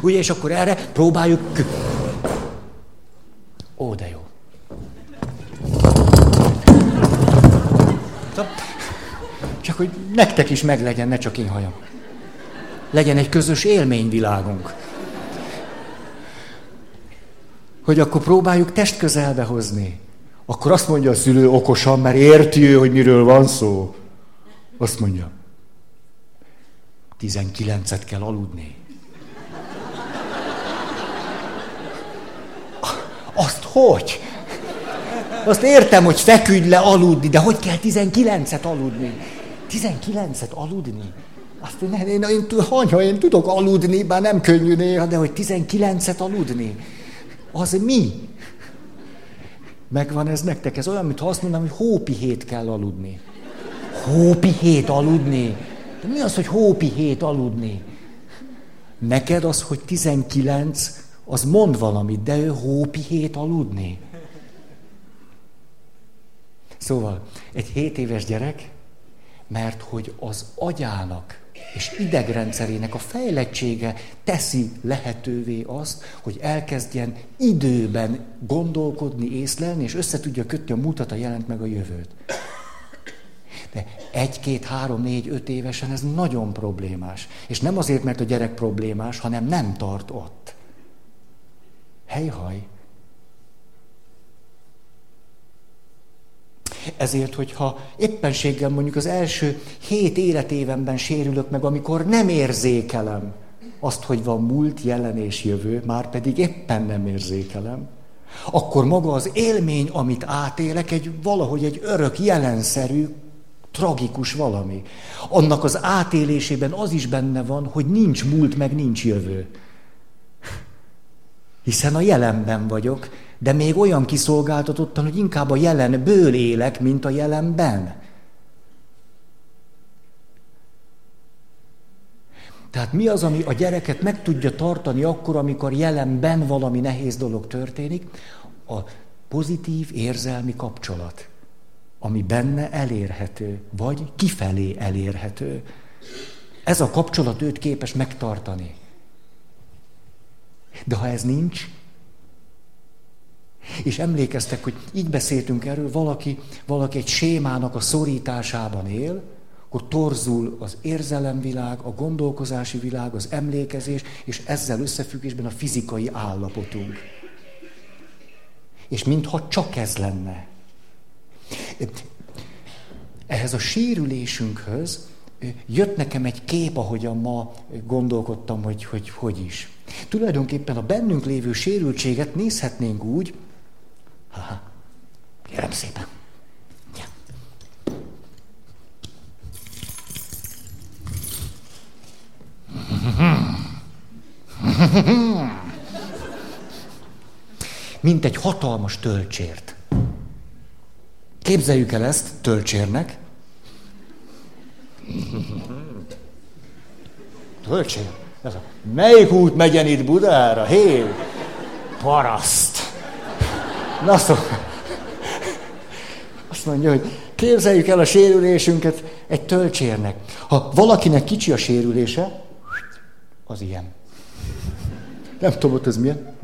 Ugye, 0.01 0.17
és 0.17 0.29
akkor 0.29 0.51
erre 0.51 0.75
próbáljuk... 0.93 1.41
Ó, 3.77 3.95
de 3.95 4.09
jó. 4.09 4.25
Csak 9.75 9.87
hogy 9.87 9.99
nektek 10.13 10.49
is 10.49 10.61
meglegyen, 10.61 11.07
ne 11.07 11.17
csak 11.17 11.37
én 11.37 11.49
hajam. 11.49 11.73
Legyen 12.89 13.17
egy 13.17 13.29
közös 13.29 13.63
élményvilágunk. 13.63 14.73
Hogy 17.83 17.99
akkor 17.99 18.21
próbáljuk 18.21 18.71
test 18.71 18.97
közelbe 18.97 19.43
hozni. 19.43 19.99
Akkor 20.45 20.71
azt 20.71 20.87
mondja 20.87 21.11
a 21.11 21.13
szülő 21.13 21.49
okosan, 21.49 21.99
mert 21.99 22.15
érti 22.15 22.63
ő, 22.63 22.77
hogy 22.77 22.91
miről 22.91 23.23
van 23.23 23.47
szó. 23.47 23.95
Azt 24.77 24.99
mondja, 24.99 25.29
19-et 27.21 28.01
kell 28.05 28.21
aludni. 28.21 28.75
Azt 33.33 33.63
hogy? 33.63 34.19
Azt 35.45 35.63
értem, 35.63 36.03
hogy 36.03 36.19
feküdj 36.19 36.67
le 36.67 36.77
aludni, 36.77 37.29
de 37.29 37.39
hogy 37.39 37.59
kell 37.59 37.77
19-et 37.83 38.61
aludni? 38.61 39.34
19-et 39.69 40.53
aludni? 40.53 41.13
Azt 41.59 41.81
én, 41.81 41.93
én, 41.93 42.07
én, 42.07 42.21
én, 42.21 42.61
hanya, 42.69 43.01
én 43.01 43.19
tudok 43.19 43.47
aludni, 43.47 44.03
bár 44.03 44.21
nem 44.21 44.41
könnyű 44.41 44.75
néha, 44.75 45.05
de 45.05 45.17
hogy 45.17 45.31
19-et 45.35 46.17
aludni? 46.17 46.75
Az 47.51 47.71
mi? 47.71 48.11
Megvan 49.87 50.27
ez 50.27 50.41
nektek? 50.41 50.77
Ez 50.77 50.87
olyan, 50.87 51.05
mintha 51.05 51.29
azt 51.29 51.41
mondanám, 51.41 51.67
hogy 51.67 51.77
hópi 51.77 52.13
hét 52.13 52.45
kell 52.45 52.69
aludni. 52.69 53.19
Hópi 54.03 54.51
hét 54.51 54.89
aludni? 54.89 55.57
De 56.01 56.07
mi 56.07 56.19
az, 56.19 56.35
hogy 56.35 56.47
hópi 56.47 56.89
hét 56.89 57.21
aludni? 57.21 57.81
Neked 58.99 59.43
az, 59.43 59.61
hogy 59.61 59.79
19, 59.85 61.03
az 61.25 61.43
mond 61.43 61.79
valamit, 61.79 62.23
de 62.23 62.37
ő 62.37 62.47
hópi 62.47 62.99
hét 62.99 63.35
aludni. 63.35 63.99
Szóval 66.77 67.21
egy 67.53 67.65
7 67.65 67.97
éves 67.97 68.25
gyerek, 68.25 68.69
mert 69.47 69.81
hogy 69.81 70.13
az 70.19 70.45
agyának 70.55 71.43
és 71.75 71.95
idegrendszerének 71.99 72.93
a 72.93 72.97
fejlettsége 72.97 73.95
teszi 74.23 74.71
lehetővé 74.81 75.63
azt, 75.67 76.03
hogy 76.21 76.37
elkezdjen 76.41 77.15
időben 77.37 78.19
gondolkodni, 78.47 79.31
észlelni, 79.31 79.83
és 79.83 79.95
össze 79.95 80.19
tudja 80.19 80.45
kötni 80.45 80.73
a 80.73 80.75
múltat, 80.75 81.11
a 81.11 81.15
jelent 81.15 81.47
meg 81.47 81.61
a 81.61 81.65
jövőt. 81.65 82.09
De 83.71 83.85
egy, 84.11 84.39
két, 84.39 84.65
három, 84.65 85.01
négy, 85.01 85.29
öt 85.29 85.49
évesen 85.49 85.91
ez 85.91 86.01
nagyon 86.01 86.53
problémás. 86.53 87.27
És 87.47 87.59
nem 87.59 87.77
azért, 87.77 88.03
mert 88.03 88.19
a 88.19 88.23
gyerek 88.23 88.53
problémás, 88.53 89.19
hanem 89.19 89.45
nem 89.45 89.73
tart 89.73 90.11
ott. 90.11 90.55
Helyhaj. 92.05 92.63
Ezért, 96.97 97.35
hogyha 97.35 97.77
éppenséggel 97.97 98.69
mondjuk 98.69 98.95
az 98.95 99.05
első 99.05 99.61
hét 99.87 100.17
életévenben 100.17 100.97
sérülök 100.97 101.49
meg, 101.49 101.63
amikor 101.63 102.05
nem 102.05 102.29
érzékelem 102.29 103.33
azt, 103.79 104.03
hogy 104.03 104.23
van 104.23 104.41
múlt, 104.41 104.81
jelen 104.81 105.17
és 105.17 105.43
jövő, 105.43 105.81
már 105.85 106.09
pedig 106.09 106.37
éppen 106.37 106.83
nem 106.83 107.07
érzékelem, 107.07 107.87
akkor 108.51 108.85
maga 108.85 109.11
az 109.11 109.29
élmény, 109.33 109.89
amit 109.89 110.23
átélek, 110.27 110.91
egy 110.91 111.11
valahogy 111.23 111.63
egy 111.63 111.79
örök, 111.83 112.19
jelenszerű, 112.19 113.07
tragikus 113.71 114.33
valami. 114.33 114.81
Annak 115.29 115.63
az 115.63 115.83
átélésében 115.83 116.71
az 116.71 116.91
is 116.91 117.07
benne 117.07 117.43
van, 117.43 117.65
hogy 117.65 117.85
nincs 117.85 118.25
múlt, 118.25 118.57
meg 118.57 118.75
nincs 118.75 119.05
jövő. 119.05 119.47
Hiszen 121.63 121.95
a 121.95 122.01
jelenben 122.01 122.67
vagyok, 122.67 123.09
de 123.45 123.53
még 123.53 123.77
olyan 123.77 124.05
kiszolgáltatottan, 124.05 125.03
hogy 125.03 125.17
inkább 125.17 125.49
a 125.49 125.55
jelenből 125.55 126.33
élek, 126.33 126.79
mint 126.79 127.05
a 127.05 127.09
jelenben. 127.09 127.95
Tehát 132.69 132.93
mi 132.93 133.07
az, 133.07 133.23
ami 133.23 133.41
a 133.41 133.53
gyereket 133.53 134.01
meg 134.01 134.23
tudja 134.23 134.55
tartani 134.55 135.03
akkor, 135.03 135.35
amikor 135.35 135.73
jelenben 135.73 136.47
valami 136.47 136.79
nehéz 136.79 137.17
dolog 137.17 137.47
történik? 137.47 138.07
A 138.67 138.79
pozitív 139.27 139.89
érzelmi 139.93 140.55
kapcsolat, 140.55 141.29
ami 141.99 142.21
benne 142.23 142.71
elérhető, 142.71 143.61
vagy 143.77 144.11
kifelé 144.15 144.75
elérhető. 144.77 145.63
Ez 146.63 146.81
a 146.81 146.89
kapcsolat 146.89 147.41
őt 147.41 147.57
képes 147.57 147.93
megtartani. 147.93 148.75
De 150.85 150.95
ha 150.95 151.07
ez 151.07 151.23
nincs, 151.23 151.67
és 153.83 153.99
emlékeztek, 153.99 154.63
hogy 154.63 154.73
így 154.93 155.09
beszéltünk 155.09 155.65
erről, 155.65 155.91
valaki, 155.91 156.39
valaki 156.65 156.97
egy 156.97 157.07
sémának 157.07 157.75
a 157.75 157.79
szorításában 157.79 158.89
él, 158.89 159.23
akkor 159.67 159.87
torzul 159.87 160.57
az 160.59 160.77
érzelemvilág, 160.81 161.79
a 161.79 161.89
gondolkozási 161.89 162.77
világ, 162.77 163.13
az 163.13 163.27
emlékezés, 163.29 164.03
és 164.25 164.41
ezzel 164.45 164.79
összefüggésben 164.79 165.45
a 165.45 165.49
fizikai 165.49 166.09
állapotunk. 166.13 166.93
És 168.87 169.03
mintha 169.03 169.47
csak 169.47 169.75
ez 169.75 169.97
lenne. 169.97 170.47
Ehhez 173.27 173.53
a 173.53 173.59
sérülésünkhöz 173.59 175.07
jött 175.65 175.97
nekem 175.97 176.25
egy 176.25 176.43
kép, 176.43 176.77
ahogyan 176.77 177.17
ma 177.17 177.53
gondolkodtam, 177.85 178.63
hogy 178.63 178.83
hogy, 178.83 179.09
hogy 179.09 179.39
is. 179.45 179.69
Tulajdonképpen 180.09 180.77
a 180.77 180.85
bennünk 180.85 181.25
lévő 181.25 181.53
sérültséget 181.53 182.35
nézhetnénk 182.35 183.03
úgy, 183.03 183.33
Aha. 184.35 184.61
Kérem 185.43 185.71
szépen. 185.71 186.07
Ja. 186.97 187.05
Mint 197.99 198.25
egy 198.25 198.35
hatalmas 198.35 198.99
tölcsért. 198.99 199.75
Képzeljük 201.41 201.91
el 201.91 202.03
ezt 202.03 202.33
tölcsérnek. 202.41 203.17
Tölcsér? 207.67 208.09
Ez 208.41 208.55
a, 208.55 208.61
melyik 208.93 209.31
út 209.31 209.55
megyen 209.55 209.87
itt 209.87 210.05
Budára? 210.05 210.65
Hé, 210.65 211.05
paraszt! 212.01 212.84
Na 214.03 214.17
szó, 214.17 214.35
azt 216.47 216.65
mondja, 216.65 216.89
hogy 216.89 217.11
képzeljük 217.35 217.87
el 217.87 217.99
a 217.99 218.05
sérülésünket 218.05 219.03
egy 219.27 219.41
tölcsérnek. 219.41 220.15
Ha 220.47 220.71
valakinek 220.73 221.23
kicsi 221.23 221.51
a 221.51 221.57
sérülése, 221.57 222.41
az 223.45 223.61
ilyen. 223.61 223.93
Nem 225.39 225.51
tudom, 225.51 225.71
hogy 225.71 225.87
ez 225.87 225.97
milyen. 225.97 226.35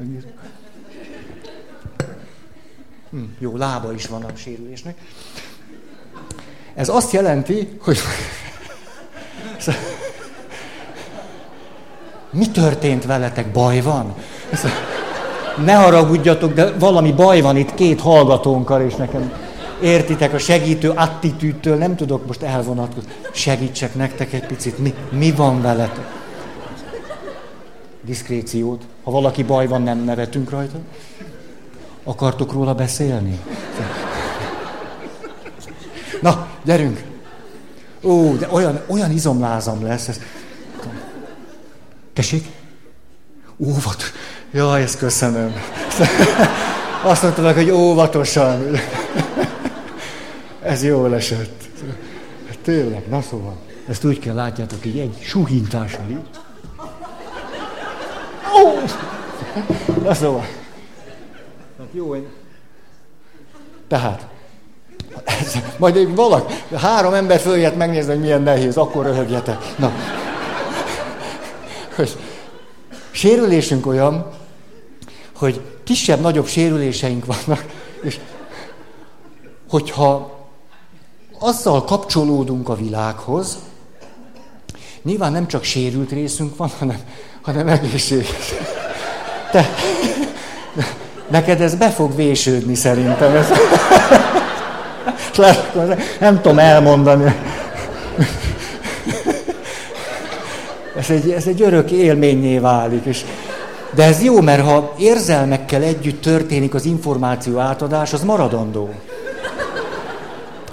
Hm, 3.10 3.24
jó, 3.40 3.58
lába 3.58 3.94
is 3.94 4.06
van 4.06 4.24
a 4.24 4.36
sérülésnek. 4.36 4.98
Ez 6.74 6.90
azt 6.90 7.12
jelenti, 7.12 7.78
hogy... 7.82 7.98
Mi 12.32 12.52
történt 12.52 13.06
veletek? 13.06 13.52
Baj 13.52 13.82
van? 13.82 14.16
Ne 15.58 15.74
haragudjatok, 15.74 16.54
de 16.54 16.78
valami 16.78 17.12
baj 17.12 17.42
van 17.42 17.58
itt 17.58 17.74
két 17.74 18.02
hallgatónkkal, 18.02 18.82
és 18.82 18.96
nekem 18.96 19.34
értitek 19.82 20.34
a 20.34 20.38
segítő 20.38 20.90
attitűdtől, 20.90 21.78
nem 21.78 21.96
tudok 21.96 22.28
most 22.28 22.42
elvonatkozni. 22.42 23.12
Segítsek 23.32 23.96
nektek 23.96 24.34
egy 24.34 24.46
picit, 24.46 24.78
mi, 24.78 24.94
mi 25.10 25.32
van 25.32 25.62
veletek? 25.62 26.20
Diszkréciót. 28.02 28.82
Ha 29.04 29.12
valaki 29.12 29.44
baj 29.44 29.68
van, 29.68 29.82
nem 29.82 29.98
nevetünk 29.98 30.50
rajta. 30.50 30.78
Akartok 32.04 32.52
róla 32.52 32.74
beszélni? 32.74 33.40
Na, 36.22 36.48
gyerünk. 36.64 37.04
Ó, 38.04 38.36
de 38.36 38.48
olyan, 38.52 38.82
olyan 38.88 39.12
izomlázam 39.12 39.84
lesz. 39.84 40.08
Ez... 40.08 40.20
Tessék? 42.14 42.46
Óvat. 43.58 44.11
Jaj, 44.54 44.82
ezt 44.82 44.98
köszönöm. 44.98 45.54
Azt 47.04 47.22
mondtad, 47.22 47.54
hogy 47.54 47.70
óvatosan. 47.70 48.62
Ez 50.62 50.84
jó 50.84 51.06
esett. 51.06 51.64
Tényleg, 52.62 53.08
na 53.10 53.22
szóval. 53.22 53.58
Ezt 53.88 54.04
úgy 54.04 54.20
kell 54.20 54.36
látjátok, 54.36 54.86
így 54.86 55.00
egy 55.00 55.18
suhintással 55.22 56.06
így. 56.10 56.30
Ó! 58.64 58.80
Na 60.04 60.14
szóval. 60.14 60.48
Jó. 61.92 62.16
Tehát, 63.88 64.28
ez, 65.26 65.58
majd 65.80 65.96
egy 65.96 66.16
valak, 66.16 66.52
három 66.76 67.14
ember 67.14 67.40
följött 67.40 67.76
megnézni, 67.76 68.12
hogy 68.12 68.22
milyen 68.22 68.42
nehéz, 68.42 68.78
akkor 68.78 69.06
röhögjetek. 69.06 69.58
Na. 69.78 69.92
Hogy 71.96 72.18
sérülésünk 73.12 73.86
olyan, 73.86 74.40
hogy 75.42 75.62
kisebb-nagyobb 75.84 76.48
sérüléseink 76.48 77.26
vannak, 77.26 77.66
és 78.02 78.20
hogyha 79.70 80.40
azzal 81.40 81.84
kapcsolódunk 81.84 82.70
a 82.70 82.76
világhoz, 82.76 83.58
nyilván 85.04 85.32
nem 85.32 85.48
csak 85.48 85.64
sérült 85.64 86.12
részünk 86.12 86.58
van, 86.58 86.72
hanem, 86.80 86.98
hanem 87.42 87.68
egészséges. 87.68 88.54
Te, 89.52 89.70
neked 91.28 91.62
ez 91.62 91.76
be 91.76 91.90
fog 91.90 92.16
vésődni 92.16 92.76
szerintem. 92.76 93.36
Ez. 93.36 93.48
Nem 96.20 96.42
tudom 96.42 96.60
elmondani. 96.60 97.36
Ez 100.98 101.10
egy, 101.10 101.32
ez 101.32 101.48
egy 101.48 101.62
örök 101.62 101.92
élményé 101.92 102.58
válik. 102.58 103.06
És, 103.06 103.26
de 103.94 104.04
ez 104.04 104.24
jó, 104.24 104.42
mert 104.42 104.64
ha 104.66 104.94
érzelmekkel 104.98 105.82
együtt 105.82 106.22
történik 106.22 106.74
az 106.74 106.86
információ 106.86 107.58
átadás, 107.58 108.14
az 108.14 108.24
maradandó. 108.24 108.90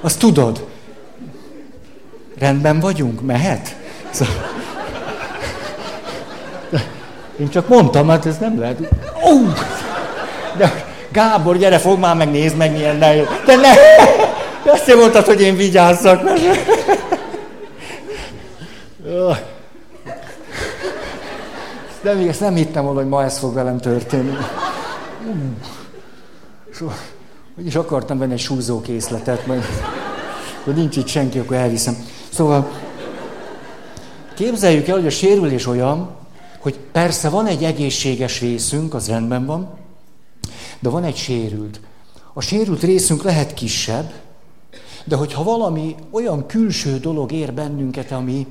Azt 0.00 0.18
tudod. 0.18 0.66
Rendben 2.38 2.81
vagyunk? 2.81 3.20
Mehet? 3.20 3.76
Szóval... 4.11 4.57
Én 7.40 7.48
csak 7.48 7.68
mondtam, 7.68 8.09
hát 8.09 8.26
ez 8.26 8.38
nem 8.38 8.59
lehet. 8.59 8.78
Oh! 9.22 9.54
De 10.57 10.87
Gábor, 11.12 11.57
gyere, 11.57 11.78
fog 11.78 11.98
már 11.98 12.16
meg, 12.16 12.31
nézd 12.31 12.57
meg, 12.57 12.72
milyen 12.72 12.96
nehéz. 12.96 13.26
De 13.46 13.57
ne! 13.57 13.70
Azt 14.72 14.94
mondtad, 14.94 15.24
hogy 15.24 15.40
én 15.40 15.57
vigyázzak. 15.57 16.22
Mert... 16.22 16.40
Nem, 22.09 22.29
ezt 22.29 22.40
nem 22.40 22.55
hittem 22.55 22.85
volna, 22.85 23.01
hogy 23.01 23.09
ma 23.09 23.25
ez 23.25 23.38
fog 23.38 23.55
velem 23.55 23.79
történni. 23.79 24.33
Szóval, 26.73 26.94
hogy 27.55 27.66
is 27.66 27.75
akartam 27.75 28.18
venni 28.18 28.33
egy 28.33 28.38
súzókészletet, 28.38 29.47
majd 29.47 29.62
hogy 30.64 30.75
nincs 30.75 30.97
itt 30.97 31.07
senki, 31.07 31.38
akkor 31.38 31.57
elviszem. 31.57 31.97
Szóval 32.29 32.71
képzeljük 34.35 34.88
el, 34.88 34.94
hogy 34.94 35.07
a 35.07 35.11
sérülés 35.11 35.66
olyan, 35.66 36.11
hogy 36.59 36.79
persze 36.92 37.29
van 37.29 37.47
egy 37.47 37.64
egészséges 37.64 38.40
részünk, 38.40 38.94
az 38.94 39.09
rendben 39.09 39.47
van, 39.47 39.68
de 40.81 40.88
van 40.88 41.05
egy 41.05 41.16
sérült. 41.16 41.81
A 42.33 42.40
sérült 42.40 42.83
részünk 42.83 43.23
lehet 43.23 43.55
kisebb, 43.55 44.12
de 45.05 45.16
hogyha 45.16 45.42
valami 45.42 45.94
olyan 46.11 46.47
külső 46.47 46.99
dolog 46.99 47.33
ér 47.33 47.53
bennünket, 47.53 48.12
ami 48.12 48.47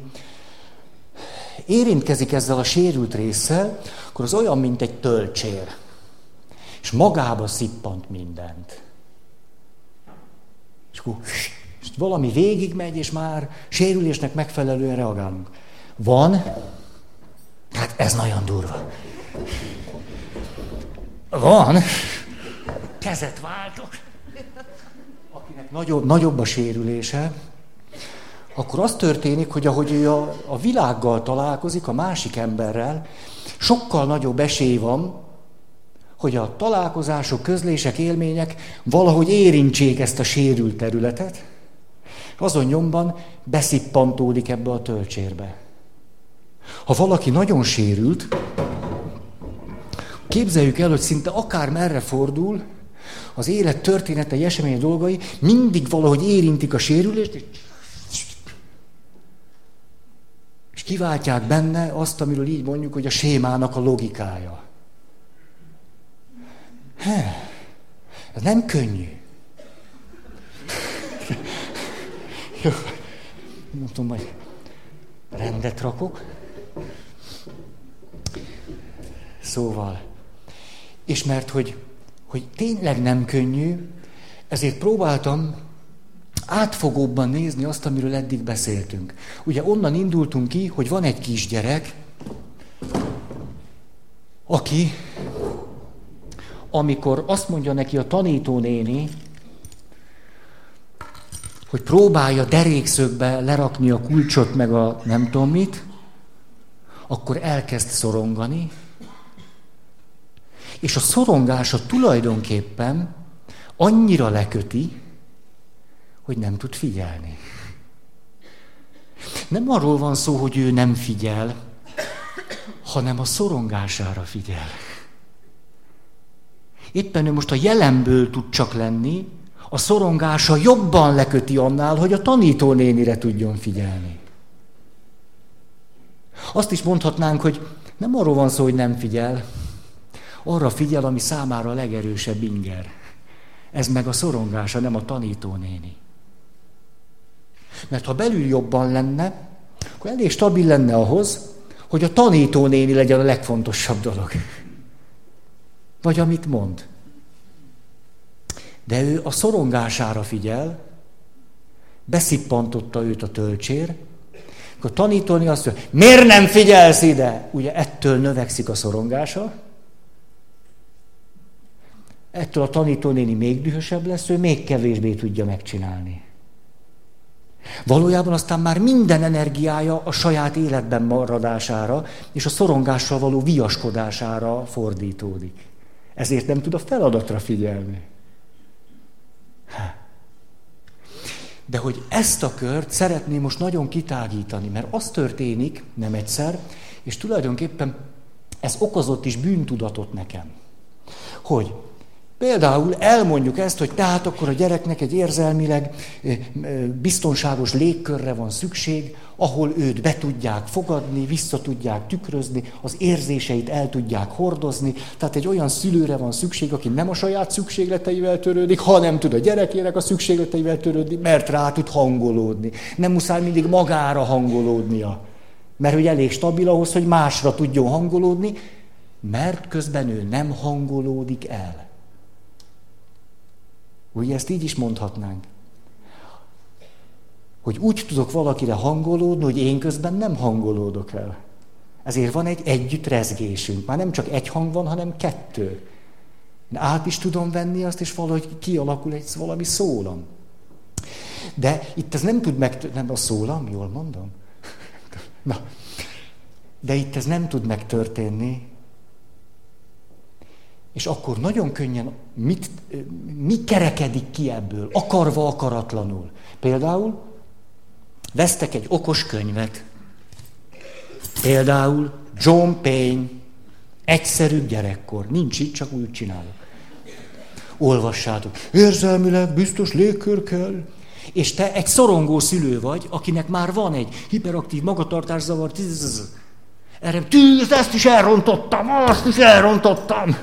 érintkezik 1.65 2.31
ezzel 2.31 2.57
a 2.57 2.63
sérült 2.63 3.15
résszel, 3.15 3.79
akkor 4.09 4.25
az 4.25 4.33
olyan, 4.33 4.57
mint 4.57 4.81
egy 4.81 4.93
tölcsér. 4.93 5.75
És 6.81 6.91
magába 6.91 7.47
szippant 7.47 8.09
mindent. 8.09 8.81
És 10.93 10.99
akkor 10.99 11.15
és 11.81 11.91
valami 11.97 12.31
végigmegy, 12.31 12.97
és 12.97 13.11
már 13.11 13.49
sérülésnek 13.67 14.33
megfelelően 14.33 14.95
reagálunk. 14.95 15.49
Van, 15.95 16.43
hát 17.73 17.93
ez 17.97 18.13
nagyon 18.13 18.45
durva. 18.45 18.89
Van, 21.29 21.77
kezet 22.97 23.39
váltok, 23.39 23.89
akinek 25.31 25.71
nagyobb, 25.71 26.05
nagyobb 26.05 26.39
a 26.39 26.45
sérülése, 26.45 27.31
akkor 28.57 28.79
az 28.79 28.95
történik, 28.95 29.51
hogy 29.51 29.67
ahogy 29.67 29.91
ő 29.91 30.11
a, 30.11 30.35
a 30.45 30.57
világgal 30.57 31.23
találkozik, 31.23 31.87
a 31.87 31.91
másik 31.91 32.35
emberrel, 32.35 33.05
sokkal 33.57 34.05
nagyobb 34.05 34.39
esély 34.39 34.77
van, 34.77 35.15
hogy 36.17 36.35
a 36.35 36.55
találkozások, 36.57 37.41
közlések, 37.41 37.97
élmények 37.97 38.55
valahogy 38.83 39.29
érintsék 39.29 39.99
ezt 39.99 40.19
a 40.19 40.23
sérült 40.23 40.77
területet, 40.77 41.45
azon 42.37 42.65
nyomban 42.65 43.15
beszippantódik 43.43 44.49
ebbe 44.49 44.71
a 44.71 44.81
tölcsérbe. 44.81 45.55
Ha 46.85 46.93
valaki 46.93 47.29
nagyon 47.29 47.63
sérült, 47.63 48.27
képzeljük 50.27 50.79
el, 50.79 50.89
hogy 50.89 50.99
szinte 50.99 51.29
akár 51.29 51.69
merre 51.69 51.99
fordul, 51.99 52.63
az 53.33 53.47
élet 53.47 53.81
története, 53.81 54.45
események 54.45 54.79
dolgai 54.79 55.19
mindig 55.39 55.89
valahogy 55.89 56.29
érintik 56.29 56.73
a 56.73 56.77
sérülést, 56.77 57.33
és 57.33 57.43
kiváltják 60.87 61.43
benne 61.43 61.91
azt, 61.93 62.21
amiről 62.21 62.47
így 62.47 62.63
mondjuk, 62.63 62.93
hogy 62.93 63.05
a 63.05 63.09
sémának 63.09 63.75
a 63.75 63.79
logikája. 63.79 64.63
He, 66.97 67.49
ez 68.33 68.41
nem 68.41 68.65
könnyű. 68.65 69.07
Jó, 72.63 72.71
tudom, 73.93 74.05
majd 74.05 74.33
rendet 75.29 75.81
rakok. 75.81 76.23
Szóval, 79.39 80.01
és 81.05 81.23
mert 81.23 81.49
hogy, 81.49 81.77
hogy 82.25 82.47
tényleg 82.55 83.01
nem 83.01 83.25
könnyű, 83.25 83.89
ezért 84.47 84.77
próbáltam 84.77 85.55
átfogóbban 86.47 87.29
nézni 87.29 87.63
azt, 87.63 87.85
amiről 87.85 88.15
eddig 88.15 88.43
beszéltünk. 88.43 89.13
Ugye 89.43 89.63
onnan 89.63 89.95
indultunk 89.95 90.47
ki, 90.47 90.67
hogy 90.67 90.89
van 90.89 91.03
egy 91.03 91.19
kisgyerek, 91.19 91.95
aki, 94.45 94.91
amikor 96.69 97.23
azt 97.27 97.49
mondja 97.49 97.73
neki 97.73 97.97
a 97.97 98.07
tanítónéni, 98.07 99.09
hogy 101.69 101.81
próbálja 101.81 102.45
derékszögbe 102.45 103.39
lerakni 103.39 103.89
a 103.89 104.01
kulcsot, 104.01 104.55
meg 104.55 104.73
a 104.73 105.01
nem 105.03 105.29
tudom 105.29 105.49
mit, 105.49 105.83
akkor 107.07 107.39
elkezd 107.41 107.87
szorongani, 107.87 108.71
és 110.79 110.95
a 110.95 110.99
szorongása 110.99 111.85
tulajdonképpen 111.85 113.15
annyira 113.77 114.29
leköti, 114.29 115.01
hogy 116.27 116.37
nem 116.37 116.57
tud 116.57 116.75
figyelni. 116.75 117.37
Nem 119.47 119.69
arról 119.69 119.97
van 119.97 120.15
szó, 120.15 120.35
hogy 120.35 120.57
ő 120.57 120.71
nem 120.71 120.93
figyel, 120.93 121.55
hanem 122.83 123.19
a 123.19 123.25
szorongására 123.25 124.21
figyel. 124.21 124.67
Éppen 126.91 127.25
ő 127.25 127.31
most 127.31 127.51
a 127.51 127.55
jelenből 127.61 128.29
tud 128.29 128.49
csak 128.49 128.73
lenni, 128.73 129.27
a 129.69 129.77
szorongása 129.77 130.55
jobban 130.55 131.15
leköti 131.15 131.57
annál, 131.57 131.95
hogy 131.95 132.13
a 132.13 132.21
tanítónénire 132.21 133.17
tudjon 133.17 133.55
figyelni. 133.55 134.19
Azt 136.53 136.71
is 136.71 136.83
mondhatnánk, 136.83 137.41
hogy 137.41 137.67
nem 137.97 138.15
arról 138.15 138.33
van 138.33 138.49
szó, 138.49 138.63
hogy 138.63 138.75
nem 138.75 138.97
figyel, 138.97 139.45
arra 140.43 140.69
figyel, 140.69 141.05
ami 141.05 141.19
számára 141.19 141.69
a 141.69 141.73
legerősebb 141.73 142.43
inger. 142.43 142.91
Ez 143.71 143.87
meg 143.87 144.07
a 144.07 144.11
szorongása, 144.11 144.79
nem 144.79 144.95
a 144.95 145.05
tanítónéni. 145.05 145.95
Mert 147.87 148.05
ha 148.05 148.13
belül 148.13 148.45
jobban 148.45 148.91
lenne, 148.91 149.47
akkor 149.95 150.11
elég 150.11 150.31
stabil 150.31 150.65
lenne 150.65 150.95
ahhoz, 150.95 151.55
hogy 151.87 152.03
a 152.03 152.13
tanítónéni 152.13 152.93
legyen 152.93 153.19
a 153.19 153.23
legfontosabb 153.23 154.01
dolog. 154.01 154.31
Vagy 156.01 156.19
amit 156.19 156.45
mond. 156.45 156.85
De 158.83 159.01
ő 159.01 159.21
a 159.23 159.31
szorongására 159.31 160.23
figyel, 160.23 160.79
beszippantotta 162.05 163.03
őt 163.03 163.23
a 163.23 163.31
tölcsér, 163.31 163.95
akkor 164.77 164.93
tanítóni 164.93 165.47
azt 165.47 165.65
mondja, 165.65 165.83
miért 165.89 166.25
nem 166.25 166.45
figyelsz 166.45 167.01
ide? 167.01 167.49
Ugye 167.51 167.75
ettől 167.75 168.17
növekszik 168.17 168.69
a 168.69 168.75
szorongása, 168.75 169.53
ettől 172.31 172.63
a 172.63 172.69
tanítónéni 172.69 173.33
még 173.33 173.61
dühösebb 173.61 174.05
lesz, 174.05 174.29
ő 174.29 174.37
még 174.37 174.63
kevésbé 174.63 175.13
tudja 175.13 175.45
megcsinálni. 175.45 176.26
Valójában 177.85 178.33
aztán 178.33 178.59
már 178.59 178.79
minden 178.79 179.23
energiája 179.23 180.01
a 180.03 180.11
saját 180.11 180.55
életben 180.55 181.01
maradására 181.01 182.05
és 182.31 182.45
a 182.45 182.49
szorongással 182.49 183.19
való 183.19 183.41
viaskodására 183.41 184.65
fordítódik. 184.65 185.65
Ezért 186.13 186.47
nem 186.47 186.61
tud 186.61 186.73
a 186.73 186.79
feladatra 186.79 187.39
figyelni. 187.39 188.01
De 191.65 191.77
hogy 191.77 192.03
ezt 192.09 192.43
a 192.43 192.53
kört 192.53 192.91
szeretném 192.91 193.41
most 193.41 193.59
nagyon 193.59 193.87
kitágítani, 193.87 194.67
mert 194.67 194.87
az 194.89 195.09
történik, 195.09 195.83
nem 195.93 196.13
egyszer, 196.13 196.59
és 197.03 197.17
tulajdonképpen 197.17 197.95
ez 198.59 198.75
okozott 198.79 199.25
is 199.25 199.35
bűntudatot 199.35 200.13
nekem. 200.13 200.51
Hogy 201.41 201.73
Például 202.37 202.95
elmondjuk 202.99 203.59
ezt, 203.59 203.77
hogy 203.77 203.91
tehát 203.91 204.27
akkor 204.27 204.49
a 204.49 204.51
gyereknek 204.51 205.01
egy 205.01 205.13
érzelmileg 205.13 205.93
biztonságos 207.01 207.73
légkörre 207.73 208.33
van 208.33 208.49
szükség, 208.49 209.15
ahol 209.35 209.73
őt 209.77 210.01
be 210.01 210.17
tudják 210.17 210.67
fogadni, 210.67 211.25
vissza 211.25 211.61
tudják 211.61 212.07
tükrözni, 212.07 212.63
az 212.81 212.95
érzéseit 212.97 213.69
el 213.69 213.89
tudják 213.89 214.31
hordozni. 214.31 214.93
Tehát 215.17 215.35
egy 215.35 215.47
olyan 215.47 215.67
szülőre 215.67 216.17
van 216.17 216.31
szükség, 216.31 216.73
aki 216.73 216.89
nem 216.89 217.09
a 217.09 217.13
saját 217.13 217.51
szükségleteivel 217.51 218.39
törődik, 218.39 218.79
hanem 218.79 219.19
tud 219.19 219.33
a 219.33 219.37
gyerekének 219.39 219.95
a 219.95 219.99
szükségleteivel 220.01 220.77
törődni, 220.77 221.15
mert 221.15 221.49
rá 221.49 221.71
tud 221.71 221.89
hangolódni. 221.89 222.71
Nem 222.97 223.11
muszáj 223.11 223.41
mindig 223.41 223.65
magára 223.65 224.23
hangolódnia, 224.23 225.19
mert 225.77 225.93
hogy 225.93 226.07
elég 226.07 226.31
stabil 226.31 226.69
ahhoz, 226.69 226.93
hogy 226.93 227.07
másra 227.07 227.55
tudjon 227.55 227.87
hangolódni, 227.87 228.53
mert 229.31 229.67
közben 229.67 230.09
ő 230.09 230.27
nem 230.29 230.49
hangolódik 230.49 231.47
el. 231.47 231.86
Ugye 234.17 234.33
ezt 234.33 234.49
így 234.49 234.63
is 234.63 234.75
mondhatnánk. 234.75 235.43
Hogy 237.61 237.77
úgy 237.77 238.05
tudok 238.07 238.31
valakire 238.31 238.73
hangolódni, 238.73 239.43
hogy 239.43 239.57
én 239.57 239.79
közben 239.79 240.13
nem 240.13 240.35
hangolódok 240.35 241.13
el. 241.13 241.37
Ezért 242.03 242.33
van 242.33 242.45
egy 242.45 242.61
együtt 242.65 243.07
rezgésünk. 243.07 243.85
Már 243.85 243.97
nem 243.97 244.11
csak 244.11 244.29
egy 244.29 244.47
hang 244.47 244.73
van, 244.73 244.87
hanem 244.87 245.17
kettő. 245.17 245.87
Én 246.71 246.79
át 246.79 247.05
is 247.05 247.17
tudom 247.17 247.51
venni 247.51 247.83
azt, 247.83 248.01
és 248.01 248.13
valahogy 248.13 248.57
kialakul 248.59 249.13
egy 249.13 249.25
valami 249.35 249.63
szólam. 249.63 250.23
De 251.55 251.89
itt 251.93 252.13
ez 252.13 252.21
nem 252.21 252.41
tud 252.41 252.57
meg... 252.57 252.89
Nem 252.93 253.11
a 253.11 253.15
szólam, 253.15 253.69
jól 253.71 253.87
mondom? 253.87 254.31
Na. 255.41 255.59
De 256.79 256.93
itt 256.93 257.15
ez 257.15 257.25
nem 257.25 257.47
tud 257.47 257.65
megtörténni, 257.65 258.67
és 260.97 261.05
akkor 261.05 261.37
nagyon 261.37 261.71
könnyen 261.71 262.11
mit, 262.33 262.69
mi 263.35 263.63
kerekedik 263.63 264.31
ki 264.31 264.49
ebből, 264.49 264.89
akarva, 264.91 265.47
akaratlanul. 265.47 266.29
Például 266.59 267.19
vesztek 268.33 268.73
egy 268.73 268.85
okos 268.87 269.25
könyvet. 269.25 269.83
Például 271.41 272.11
John 272.37 272.71
Payne, 272.81 273.27
egyszerű 274.05 274.65
gyerekkor. 274.65 275.25
Nincs 275.27 275.59
itt, 275.59 275.73
csak 275.73 275.91
úgy 275.91 276.11
csinálok. 276.11 276.53
Olvassátok. 277.77 278.57
Érzelmileg 278.71 279.53
biztos 279.53 279.93
légkör 279.93 280.43
kell. 280.43 280.83
És 281.33 281.53
te 281.53 281.73
egy 281.73 281.87
szorongó 281.87 282.39
szülő 282.39 282.79
vagy, 282.79 283.07
akinek 283.09 283.47
már 283.47 283.73
van 283.73 283.93
egy 283.93 284.25
hiperaktív 284.29 284.83
magatartászavar. 284.83 285.71
Erre, 287.01 287.23
tűz, 287.23 287.71
ezt 287.71 287.93
is 287.93 288.05
elrontottam, 288.05 288.91
azt 288.91 289.25
is 289.25 289.37
elrontottam. 289.37 290.37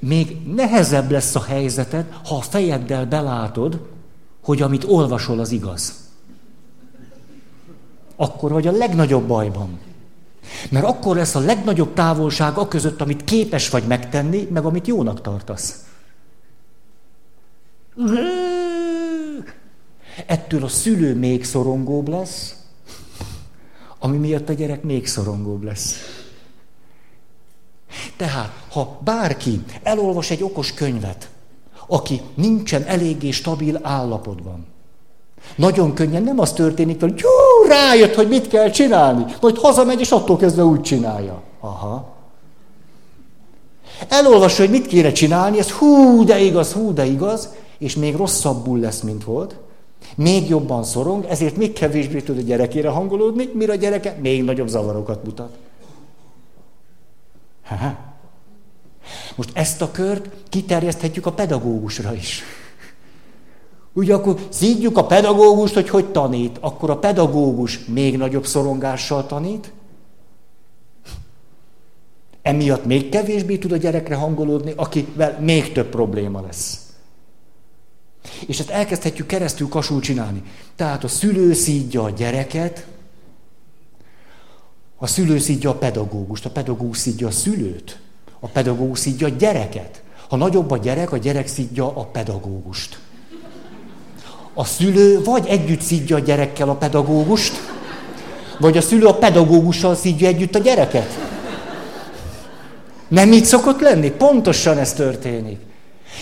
Még 0.00 0.36
nehezebb 0.54 1.10
lesz 1.10 1.34
a 1.34 1.42
helyzeted, 1.42 2.12
ha 2.24 2.36
a 2.36 2.40
fejeddel 2.40 3.06
belátod, 3.06 3.88
hogy 4.42 4.62
amit 4.62 4.84
olvasol, 4.84 5.40
az 5.40 5.50
igaz. 5.50 5.94
Akkor 8.16 8.52
vagy 8.52 8.66
a 8.66 8.72
legnagyobb 8.72 9.26
bajban. 9.26 9.78
Mert 10.70 10.84
akkor 10.84 11.16
lesz 11.16 11.34
a 11.34 11.40
legnagyobb 11.40 11.94
távolság 11.94 12.56
a 12.56 12.68
között, 12.68 13.00
amit 13.00 13.24
képes 13.24 13.68
vagy 13.68 13.86
megtenni, 13.86 14.48
meg 14.50 14.64
amit 14.64 14.86
jónak 14.86 15.20
tartasz. 15.20 15.84
Ettől 20.26 20.64
a 20.64 20.68
szülő 20.68 21.14
még 21.16 21.44
szorongóbb 21.44 22.08
lesz, 22.08 22.54
ami 23.98 24.16
miatt 24.16 24.48
a 24.48 24.52
gyerek 24.52 24.82
még 24.82 25.06
szorongóbb 25.06 25.62
lesz. 25.62 25.94
Tehát, 28.16 28.52
ha 28.72 28.98
bárki 29.04 29.60
elolvas 29.82 30.30
egy 30.30 30.42
okos 30.42 30.74
könyvet, 30.74 31.28
aki 31.86 32.20
nincsen 32.34 32.84
eléggé 32.84 33.30
stabil 33.30 33.78
állapotban, 33.82 34.66
nagyon 35.56 35.94
könnyen 35.94 36.22
nem 36.22 36.38
az 36.38 36.52
történik, 36.52 37.00
hogy 37.00 37.20
jó, 37.20 37.68
rájött, 37.68 38.14
hogy 38.14 38.28
mit 38.28 38.48
kell 38.48 38.70
csinálni, 38.70 39.24
majd 39.40 39.58
hazamegy, 39.58 40.00
és 40.00 40.10
attól 40.10 40.36
kezdve 40.36 40.64
úgy 40.64 40.80
csinálja. 40.80 41.42
Aha. 41.60 42.08
Elolvassa, 44.08 44.62
hogy 44.62 44.70
mit 44.70 44.86
kéne 44.86 45.12
csinálni, 45.12 45.58
ez 45.58 45.70
hú, 45.70 46.24
de 46.24 46.38
igaz, 46.38 46.72
hú, 46.72 46.92
de 46.92 47.04
igaz, 47.04 47.48
és 47.78 47.96
még 47.96 48.16
rosszabbul 48.16 48.78
lesz, 48.78 49.00
mint 49.00 49.24
volt, 49.24 49.56
még 50.16 50.48
jobban 50.48 50.84
szorong, 50.84 51.24
ezért 51.28 51.56
még 51.56 51.72
kevésbé 51.72 52.20
tud 52.20 52.38
a 52.38 52.42
gyerekére 52.42 52.88
hangolódni, 52.88 53.50
mire 53.54 53.72
a 53.72 53.76
gyereke 53.76 54.16
még 54.20 54.44
nagyobb 54.44 54.68
zavarokat 54.68 55.24
mutat. 55.24 55.56
Ha-ha. 57.70 57.96
Most 59.36 59.50
ezt 59.52 59.82
a 59.82 59.90
kört 59.90 60.28
kiterjeszthetjük 60.48 61.26
a 61.26 61.32
pedagógusra 61.32 62.14
is. 62.14 62.42
Ugye 63.92 64.14
akkor 64.14 64.40
szídjuk 64.48 64.96
a 64.96 65.06
pedagógust, 65.06 65.74
hogy 65.74 65.88
hogy 65.88 66.06
tanít. 66.06 66.58
Akkor 66.60 66.90
a 66.90 66.98
pedagógus 66.98 67.84
még 67.84 68.16
nagyobb 68.16 68.46
szorongással 68.46 69.26
tanít, 69.26 69.72
emiatt 72.42 72.84
még 72.84 73.08
kevésbé 73.08 73.58
tud 73.58 73.72
a 73.72 73.76
gyerekre 73.76 74.14
hangolódni, 74.14 74.72
akivel 74.76 75.40
még 75.40 75.72
több 75.72 75.88
probléma 75.88 76.40
lesz. 76.40 76.78
És 78.46 78.58
ezt 78.58 78.70
elkezdhetjük 78.70 79.26
keresztül 79.26 79.68
kasul 79.68 80.00
csinálni. 80.00 80.42
Tehát 80.76 81.04
a 81.04 81.08
szülő 81.08 81.52
szídja 81.52 82.02
a 82.02 82.10
gyereket, 82.10 82.86
a 85.02 85.06
szülő 85.06 85.38
szídja 85.38 85.70
a 85.70 85.74
pedagógust, 85.74 86.44
a 86.44 86.50
pedagógus 86.50 86.98
szídja 86.98 87.26
a 87.26 87.30
szülőt, 87.30 87.98
a 88.40 88.46
pedagógus 88.46 88.98
szídja 88.98 89.26
a 89.26 89.30
gyereket. 89.30 90.02
Ha 90.28 90.36
nagyobb 90.36 90.70
a 90.70 90.76
gyerek, 90.76 91.12
a 91.12 91.16
gyerek 91.16 91.46
szídja 91.46 91.86
a 91.86 92.04
pedagógust. 92.04 92.98
A 94.54 94.64
szülő 94.64 95.22
vagy 95.22 95.46
együtt 95.46 95.80
szídja 95.80 96.16
a 96.16 96.18
gyerekkel 96.18 96.68
a 96.68 96.74
pedagógust, 96.74 97.52
vagy 98.58 98.76
a 98.76 98.80
szülő 98.80 99.06
a 99.06 99.14
pedagógussal 99.14 99.94
szídja 99.94 100.28
együtt 100.28 100.54
a 100.54 100.58
gyereket. 100.58 101.18
Nem 103.08 103.32
így 103.32 103.44
szokott 103.44 103.80
lenni? 103.80 104.10
Pontosan 104.10 104.78
ez 104.78 104.92
történik. 104.92 105.60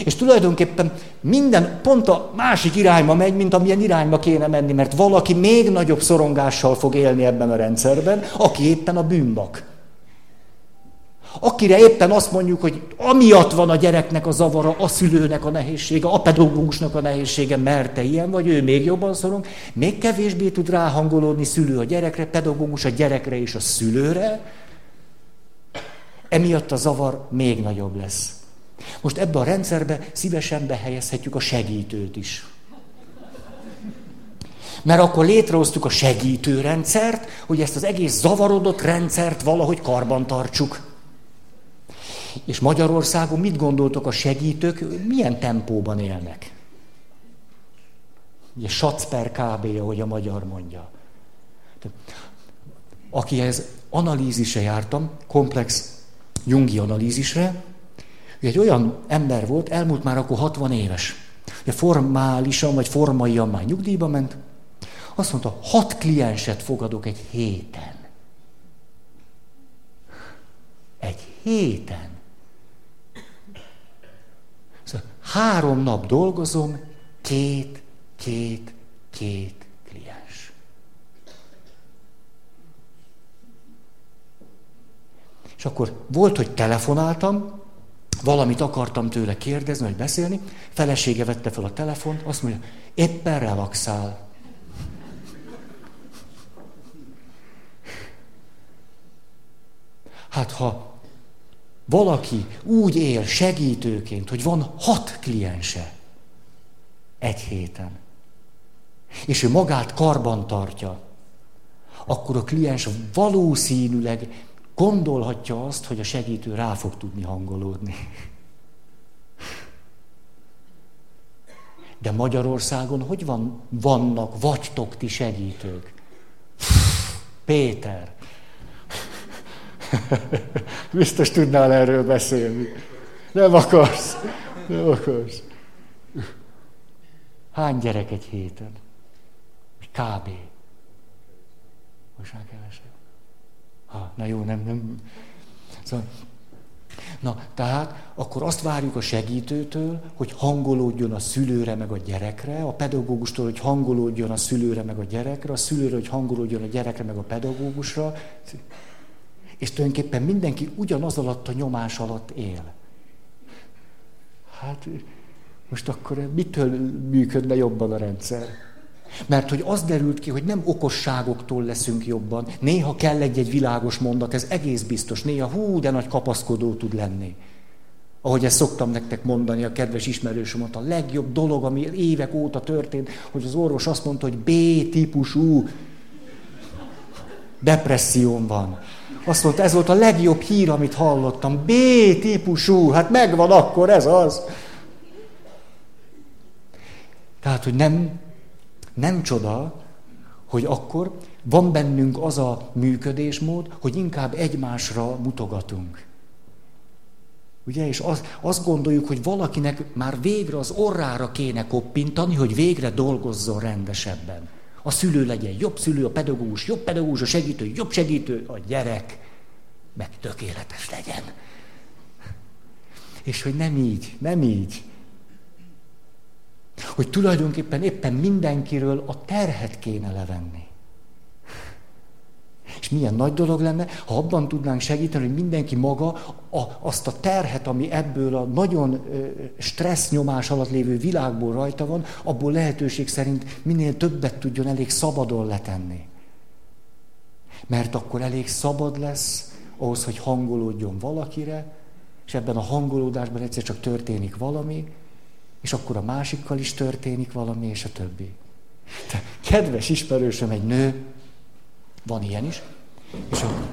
És 0.04 0.14
tulajdonképpen 0.14 0.92
minden 1.20 1.78
pont 1.82 2.08
a 2.08 2.32
másik 2.36 2.76
irányba 2.76 3.14
megy, 3.14 3.36
mint 3.36 3.54
amilyen 3.54 3.80
irányba 3.80 4.18
kéne 4.18 4.46
menni, 4.46 4.72
mert 4.72 4.94
valaki 4.94 5.34
még 5.34 5.70
nagyobb 5.70 6.00
szorongással 6.00 6.74
fog 6.74 6.94
élni 6.94 7.24
ebben 7.24 7.50
a 7.50 7.56
rendszerben, 7.56 8.22
aki 8.36 8.68
éppen 8.68 8.96
a 8.96 9.06
bűnbak. 9.06 9.66
Akire 11.40 11.78
éppen 11.78 12.10
azt 12.10 12.32
mondjuk, 12.32 12.60
hogy 12.60 12.82
amiatt 12.96 13.52
van 13.52 13.70
a 13.70 13.76
gyereknek 13.76 14.26
a 14.26 14.30
zavara, 14.30 14.74
a 14.78 14.88
szülőnek 14.88 15.44
a 15.44 15.50
nehézsége, 15.50 16.08
a 16.08 16.20
pedagógusnak 16.20 16.94
a 16.94 17.00
nehézsége, 17.00 17.56
mert 17.56 17.94
te 17.94 18.02
ilyen 18.02 18.30
vagy, 18.30 18.46
ő 18.46 18.62
még 18.62 18.84
jobban 18.84 19.14
szorong, 19.14 19.46
még 19.72 19.98
kevésbé 19.98 20.48
tud 20.48 20.70
ráhangolódni 20.70 21.44
szülő 21.44 21.78
a 21.78 21.84
gyerekre, 21.84 22.26
pedagógus 22.26 22.84
a 22.84 22.88
gyerekre 22.88 23.40
és 23.40 23.54
a 23.54 23.60
szülőre, 23.60 24.40
emiatt 26.28 26.72
a 26.72 26.76
zavar 26.76 27.26
még 27.30 27.62
nagyobb 27.62 27.96
lesz. 27.96 28.37
Most 29.00 29.18
ebbe 29.18 29.38
a 29.38 29.44
rendszerbe 29.44 29.98
szívesen 30.12 30.66
behelyezhetjük 30.66 31.34
a 31.34 31.40
segítőt 31.40 32.16
is. 32.16 32.46
Mert 34.82 35.00
akkor 35.00 35.24
létrehoztuk 35.24 35.84
a 35.84 35.88
segítőrendszert, 35.88 37.28
hogy 37.46 37.60
ezt 37.60 37.76
az 37.76 37.84
egész 37.84 38.20
zavarodott 38.20 38.80
rendszert 38.80 39.42
valahogy 39.42 39.80
karban 39.80 40.26
tartsuk. 40.26 40.86
És 42.44 42.60
Magyarországon 42.60 43.40
mit 43.40 43.56
gondoltok 43.56 44.06
a 44.06 44.10
segítők, 44.10 45.06
milyen 45.06 45.38
tempóban 45.38 45.98
élnek? 45.98 46.52
Ugye 48.54 48.68
sac 48.68 49.04
per 49.08 49.32
kb, 49.32 49.80
ahogy 49.80 50.00
a 50.00 50.06
magyar 50.06 50.44
mondja. 50.44 50.90
Akihez 53.10 53.62
analízise 53.90 54.60
jártam, 54.60 55.10
komplex 55.26 55.94
jungi 56.44 56.78
analízisre, 56.78 57.64
egy 58.40 58.58
olyan 58.58 58.98
ember 59.06 59.46
volt, 59.46 59.68
elmúlt 59.68 60.04
már 60.04 60.18
akkor 60.18 60.38
60 60.38 60.72
éves. 60.72 61.14
Ugye 61.62 61.72
formálisan 61.72 62.74
vagy 62.74 62.88
formaian 62.88 63.48
már 63.48 63.64
nyugdíjba 63.64 64.08
ment. 64.08 64.36
Azt 65.14 65.30
mondta, 65.30 65.58
hat 65.62 65.98
klienset 65.98 66.62
fogadok 66.62 67.06
egy 67.06 67.26
héten. 67.30 67.94
Egy 70.98 71.26
héten. 71.42 72.08
Szóval 74.82 75.06
három 75.20 75.82
nap 75.82 76.06
dolgozom, 76.06 76.80
két, 77.20 77.82
két, 78.16 78.74
két 79.10 79.66
kliens. 79.88 80.52
És 85.56 85.64
akkor 85.64 86.04
volt, 86.06 86.36
hogy 86.36 86.54
telefonáltam, 86.54 87.60
valamit 88.22 88.60
akartam 88.60 89.10
tőle 89.10 89.36
kérdezni, 89.36 89.86
vagy 89.86 89.96
beszélni, 89.96 90.40
felesége 90.72 91.24
vette 91.24 91.50
fel 91.50 91.64
a 91.64 91.72
telefont, 91.72 92.22
azt 92.22 92.42
mondja, 92.42 92.60
éppen 92.94 93.38
relaxál. 93.38 94.26
Hát 100.28 100.50
ha 100.50 100.94
valaki 101.84 102.46
úgy 102.62 102.96
él 102.96 103.24
segítőként, 103.24 104.28
hogy 104.28 104.42
van 104.42 104.62
hat 104.78 105.18
kliense 105.20 105.92
egy 107.18 107.40
héten, 107.40 107.90
és 109.26 109.42
ő 109.42 109.48
magát 109.48 109.94
karban 109.94 110.46
tartja, 110.46 111.00
akkor 112.06 112.36
a 112.36 112.44
kliens 112.44 112.88
valószínűleg 113.14 114.46
gondolhatja 114.78 115.66
azt, 115.66 115.84
hogy 115.84 116.00
a 116.00 116.02
segítő 116.02 116.54
rá 116.54 116.74
fog 116.74 116.96
tudni 116.96 117.22
hangolódni. 117.22 117.94
De 121.98 122.10
Magyarországon 122.10 123.02
hogy 123.02 123.24
van, 123.24 123.62
vannak, 123.68 124.40
vagytok 124.40 124.96
ti 124.96 125.08
segítők? 125.08 125.92
Péter. 127.44 128.14
Biztos 130.92 131.30
tudnál 131.30 131.72
erről 131.72 132.06
beszélni. 132.06 132.66
Nem 133.32 133.54
akarsz. 133.54 134.16
Nem 134.66 134.88
akarsz. 134.88 135.42
Hány 137.52 137.78
gyerek 137.78 138.10
egy 138.10 138.24
héten? 138.24 138.72
Kb. 139.92 140.28
Most 142.18 142.32
már 142.32 142.44
kevesebb. 142.50 142.87
Ha, 143.88 144.12
na 144.14 144.24
jó, 144.24 144.44
nem, 144.44 144.62
nem. 144.66 144.94
Szóval, 145.82 146.06
na, 147.20 147.42
tehát 147.54 148.12
akkor 148.14 148.42
azt 148.42 148.62
várjuk 148.62 148.96
a 148.96 149.00
segítőtől, 149.00 150.00
hogy 150.14 150.32
hangolódjon 150.32 151.12
a 151.12 151.18
szülőre 151.18 151.74
meg 151.74 151.90
a 151.90 151.96
gyerekre, 151.96 152.62
a 152.62 152.72
pedagógustól, 152.72 153.44
hogy 153.44 153.58
hangolódjon 153.58 154.30
a 154.30 154.36
szülőre 154.36 154.82
meg 154.82 154.98
a 154.98 155.04
gyerekre, 155.04 155.52
a 155.52 155.56
szülőre, 155.56 155.94
hogy 155.94 156.08
hangolódjon 156.08 156.62
a 156.62 156.66
gyerekre 156.66 157.04
meg 157.04 157.16
a 157.16 157.22
pedagógusra. 157.22 158.12
És 159.56 159.70
tulajdonképpen 159.72 160.22
mindenki 160.22 160.70
ugyanaz 160.76 161.18
alatt 161.18 161.48
a 161.48 161.52
nyomás 161.52 161.98
alatt 161.98 162.30
él. 162.30 162.72
Hát 164.60 164.88
most 165.68 165.88
akkor 165.88 166.30
mitől 166.34 166.68
működne 167.10 167.54
jobban 167.54 167.92
a 167.92 167.96
rendszer? 167.96 168.46
Mert 169.26 169.48
hogy 169.48 169.62
az 169.66 169.82
derült 169.82 170.18
ki, 170.18 170.30
hogy 170.30 170.44
nem 170.44 170.62
okosságoktól 170.64 171.64
leszünk 171.64 172.06
jobban. 172.06 172.46
Néha 172.60 172.96
kell 172.96 173.20
egy-egy 173.20 173.50
világos 173.50 173.98
mondat, 173.98 174.34
ez 174.34 174.46
egész 174.48 174.82
biztos. 174.82 175.22
Néha 175.22 175.48
hú, 175.48 175.80
de 175.80 175.90
nagy 175.90 176.08
kapaszkodó 176.08 176.74
tud 176.74 176.94
lenni. 176.94 177.34
Ahogy 178.20 178.44
ezt 178.44 178.56
szoktam 178.56 178.90
nektek 178.90 179.24
mondani, 179.24 179.64
a 179.64 179.72
kedves 179.72 180.06
ismerősöm 180.06 180.68
a 180.72 180.80
legjobb 180.80 181.32
dolog, 181.32 181.64
ami 181.64 181.80
évek 181.80 182.34
óta 182.34 182.60
történt, 182.60 183.08
hogy 183.30 183.44
az 183.44 183.54
orvos 183.54 183.86
azt 183.86 184.04
mondta, 184.04 184.26
hogy 184.26 184.38
B-típusú 184.38 185.68
depresszióm 187.60 188.46
van. 188.46 188.78
Azt 189.24 189.44
mondta, 189.44 189.62
ez 189.62 189.72
volt 189.72 189.88
a 189.88 189.94
legjobb 189.94 190.40
hír, 190.40 190.70
amit 190.70 190.94
hallottam. 190.94 191.64
B-típusú, 191.64 192.90
hát 192.90 193.10
megvan 193.10 193.50
akkor, 193.50 193.90
ez 193.90 194.06
az. 194.06 194.40
Tehát, 197.40 197.64
hogy 197.64 197.74
nem 197.74 198.10
nem 198.98 199.22
csoda, 199.22 199.82
hogy 200.44 200.64
akkor 200.64 201.18
van 201.42 201.72
bennünk 201.72 202.22
az 202.22 202.38
a 202.38 202.70
működésmód, 202.72 203.76
hogy 203.80 203.96
inkább 203.96 204.34
egymásra 204.34 205.16
mutogatunk. 205.16 206.06
Ugye, 207.66 207.86
és 207.86 208.00
az, 208.00 208.22
azt 208.40 208.64
gondoljuk, 208.64 209.06
hogy 209.06 209.22
valakinek 209.22 209.94
már 209.94 210.20
végre 210.20 210.58
az 210.58 210.70
orrára 210.70 211.32
kéne 211.32 211.66
koppintani, 211.66 212.34
hogy 212.34 212.54
végre 212.54 212.90
dolgozzon 212.90 213.60
rendesebben. 213.60 214.48
A 214.82 214.90
szülő 214.90 215.24
legyen 215.24 215.56
jobb 215.58 215.78
szülő, 215.78 216.04
a 216.04 216.10
pedagógus 216.10 216.66
jobb 216.66 216.78
pedagógus, 216.78 217.22
a 217.22 217.26
segítő 217.26 217.72
jobb 217.74 217.90
segítő, 217.90 218.44
a 218.46 218.58
gyerek 218.66 219.18
meg 219.92 220.08
tökéletes 220.20 220.90
legyen. 220.90 221.22
És 223.22 223.42
hogy 223.42 223.54
nem 223.54 223.76
így, 223.76 224.16
nem 224.18 224.42
így. 224.42 224.82
Hogy 226.94 227.10
tulajdonképpen 227.10 227.82
éppen 227.82 228.12
mindenkiről 228.12 229.04
a 229.06 229.24
terhet 229.24 229.78
kéne 229.78 230.12
levenni. 230.12 230.66
És 232.80 232.88
milyen 232.88 233.14
nagy 233.14 233.32
dolog 233.34 233.60
lenne, 233.60 233.86
ha 234.06 234.16
abban 234.16 234.48
tudnánk 234.48 234.80
segíteni, 234.80 235.26
hogy 235.26 235.34
mindenki 235.34 235.76
maga 235.76 236.06
a, 236.50 236.62
azt 236.80 237.06
a 237.06 237.20
terhet, 237.20 237.66
ami 237.66 237.90
ebből 237.90 238.36
a 238.36 238.44
nagyon 238.44 239.04
stressz 239.58 240.10
nyomás 240.10 240.50
alatt 240.50 240.70
lévő 240.70 240.96
világból 240.96 241.52
rajta 241.52 241.86
van, 241.86 242.04
abból 242.22 242.52
lehetőség 242.52 243.08
szerint 243.08 243.44
minél 243.62 243.96
többet 243.96 244.38
tudjon 244.38 244.66
elég 244.66 244.90
szabadon 244.90 245.46
letenni. 245.46 246.06
Mert 247.66 247.94
akkor 247.94 248.22
elég 248.22 248.48
szabad 248.48 248.98
lesz 248.98 249.52
ahhoz, 249.76 250.04
hogy 250.04 250.18
hangolódjon 250.18 250.98
valakire, 250.98 251.76
és 252.26 252.34
ebben 252.34 252.56
a 252.56 252.60
hangolódásban 252.60 253.42
egyszer 253.42 253.62
csak 253.62 253.80
történik 253.80 254.36
valami, 254.36 254.84
és 255.60 255.72
akkor 255.72 255.96
a 255.96 256.02
másikkal 256.02 256.58
is 256.58 256.74
történik 256.74 257.32
valami, 257.32 257.66
és 257.66 257.84
a 257.84 257.92
többi. 257.92 258.32
De 259.12 259.22
kedves 259.40 259.88
ismerősöm, 259.88 260.50
egy 260.50 260.64
nő, 260.64 261.04
van 262.02 262.22
ilyen 262.22 262.44
is, 262.44 262.62
és 263.30 263.42
a, 263.42 263.66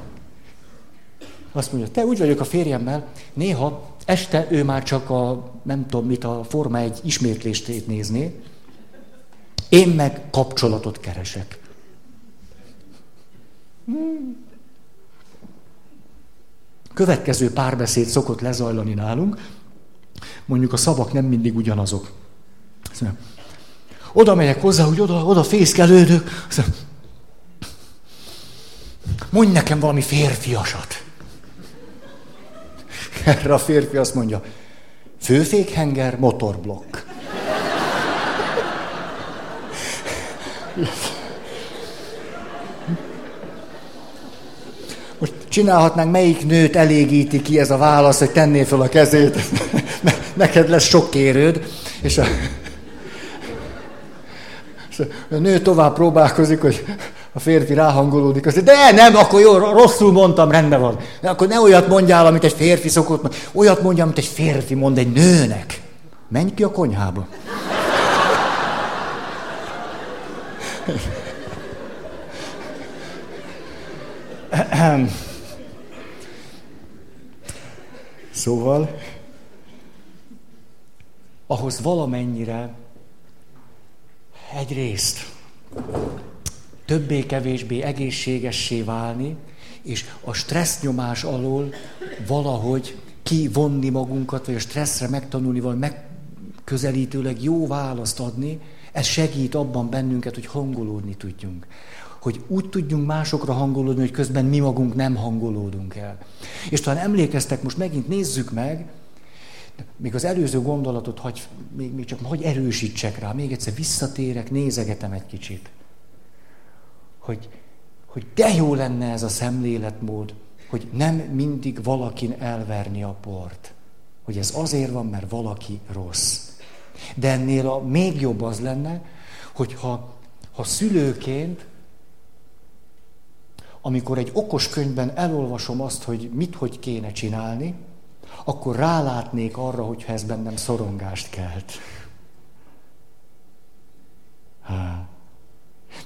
azt 1.52 1.72
mondja, 1.72 1.92
te 1.92 2.06
úgy 2.06 2.18
vagyok 2.18 2.40
a 2.40 2.46
férjemmel, 2.46 3.08
néha 3.34 3.96
este 4.06 4.48
ő 4.50 4.64
már 4.64 4.84
csak 4.84 5.10
a, 5.10 5.52
nem 5.64 5.88
tudom 5.88 6.06
mit, 6.06 6.24
a 6.24 6.44
Forma 6.44 6.78
egy 6.78 7.00
ismétlést 7.04 7.88
nézné, 7.88 8.42
én 9.70 9.88
meg 9.88 10.30
kapcsolatot 10.32 11.00
keresek. 11.00 11.60
Hmm. 13.86 14.46
Következő 16.94 17.52
párbeszéd 17.52 18.06
szokott 18.06 18.42
lezajlani 18.42 18.94
nálunk, 18.94 19.38
mondjuk 20.46 20.74
a 20.74 20.78
szavak 20.78 21.14
nem 21.14 21.26
mindig 21.26 21.56
ugyanazok. 21.56 22.12
Oda 24.14 24.36
megyek 24.36 24.62
hozzá, 24.62 24.84
hogy 24.84 25.00
oda, 25.00 25.26
oda 25.26 25.44
fészkelődök. 25.44 26.46
Mondj 29.30 29.52
nekem 29.52 29.80
valami 29.80 30.02
férfiasat. 30.02 31.04
Erre 33.26 33.54
a 33.54 33.58
férfi 33.58 33.98
azt 33.98 34.16
mondja, 34.16 34.44
főfékhenger, 35.22 36.20
motorblokk. 36.20 36.98
Most 45.20 45.34
csinálhatnánk, 45.56 46.12
melyik 46.12 46.46
nőt 46.46 46.76
elégíti 46.76 47.42
ki 47.42 47.60
ez 47.60 47.72
a 47.72 47.78
válasz, 47.78 48.20
hogy 48.20 48.32
tenné 48.32 48.64
fel 48.64 48.82
a 48.82 48.90
kezét 48.90 49.40
neked 50.34 50.70
lesz 50.70 50.84
sok 50.84 51.10
kérőd, 51.10 51.64
és 52.02 52.18
a, 52.18 52.24
és 54.90 55.02
a 55.30 55.36
nő 55.36 55.60
tovább 55.60 55.94
próbálkozik, 55.94 56.62
hogy 56.62 56.86
a 57.34 57.40
férfi 57.40 57.74
ráhangolódik, 57.74 58.46
azt 58.46 58.64
de 58.64 58.92
nem, 58.92 59.16
akkor 59.16 59.40
jó, 59.40 59.58
rosszul 59.58 60.12
mondtam, 60.12 60.52
rendben 60.52 60.82
van. 60.82 60.98
De 61.22 61.30
akkor 61.30 61.48
ne 61.48 61.60
olyat 61.60 61.88
mondjál, 61.88 62.26
amit 62.26 62.44
egy 62.44 62.54
férfi 62.54 62.90
szokott 62.90 63.22
mondani. 63.22 63.44
Olyat 63.54 63.82
mondja, 63.82 64.04
amit 64.04 64.18
egy 64.18 64.26
férfi 64.34 64.74
mond 64.74 64.98
egy 64.98 65.12
nőnek. 65.12 65.82
Menj 66.30 66.54
ki 66.54 66.64
a 66.64 66.72
konyhába. 66.72 67.28
Szóval, 78.36 79.00
ahhoz 81.48 81.82
valamennyire 81.82 82.74
egyrészt 84.56 85.34
többé-kevésbé 86.86 87.82
egészségessé 87.82 88.82
válni, 88.82 89.36
és 89.82 90.06
a 90.24 90.34
stressznyomás 90.34 91.24
alól 91.24 91.74
valahogy 92.28 92.98
kivonni 93.24 93.90
magunkat, 93.90 94.46
vagy 94.46 94.56
a 94.56 94.60
stresszre 94.60 95.08
megtanulni, 95.08 95.60
vagy 95.60 95.78
megközelítőleg 95.78 97.44
jó 97.44 97.68
választ 97.68 98.20
adni, 98.20 98.60
ez 98.92 99.06
segít 99.06 99.56
abban 99.56 99.90
bennünket, 99.90 100.34
hogy 100.34 100.46
hangolódni 100.46 101.16
tudjunk. 101.16 101.68
Hogy 102.26 102.44
úgy 102.48 102.70
tudjunk 102.70 103.06
másokra 103.06 103.54
hangolódni, 103.54 104.02
hogy 104.02 104.12
közben 104.12 104.46
mi 104.46 104.60
magunk 104.60 104.96
nem 104.96 105.16
hangolódunk 105.16 105.96
el. 105.96 106.18
És 106.70 106.82
talán 106.82 107.04
emlékeztek, 107.04 107.64
most 107.64 107.78
megint 107.78 108.08
nézzük 108.08 108.52
meg, 108.52 108.92
még 109.98 110.16
az 110.16 110.24
előző 110.24 110.62
gondolatot 110.62 111.20
hagy, 111.20 111.48
még, 111.78 111.94
még 111.94 112.06
csak 112.06 112.20
hogy 112.24 112.42
erősítsek 112.42 113.20
rá, 113.20 113.32
még 113.32 113.52
egyszer 113.52 113.74
visszatérek, 113.74 114.52
nézegetem 114.52 115.12
egy 115.12 115.26
kicsit. 115.26 115.70
Hogy, 117.20 117.50
hogy 118.06 118.26
de 118.36 118.54
jó 118.54 118.76
lenne 118.76 119.12
ez 119.12 119.24
a 119.24 119.30
szemléletmód, 119.30 120.34
hogy 120.70 120.88
nem 120.94 121.16
mindig 121.16 121.84
valakin 121.84 122.36
elverni 122.40 123.04
a 123.04 123.18
port. 123.22 123.74
Hogy 124.24 124.38
ez 124.38 124.54
azért 124.56 124.92
van, 124.92 125.06
mert 125.06 125.30
valaki 125.30 125.80
rossz. 125.92 126.50
De 127.16 127.32
ennél 127.32 127.70
a 127.70 127.80
még 127.80 128.22
jobb 128.22 128.42
az 128.42 128.60
lenne, 128.60 129.02
hogyha 129.54 130.14
ha 130.52 130.64
szülőként, 130.64 131.66
amikor 133.88 134.18
egy 134.18 134.30
okos 134.34 134.70
könyvben 134.70 135.12
elolvasom 135.16 135.82
azt, 135.82 136.04
hogy 136.04 136.30
mit, 136.34 136.56
hogy 136.56 136.80
kéne 136.80 137.12
csinálni, 137.12 137.76
akkor 138.46 138.76
rálátnék 138.76 139.58
arra, 139.58 139.84
hogyha 139.84 140.14
ez 140.14 140.24
bennem 140.24 140.56
szorongást 140.56 141.30
kelt. 141.30 141.72
Há. 144.62 145.08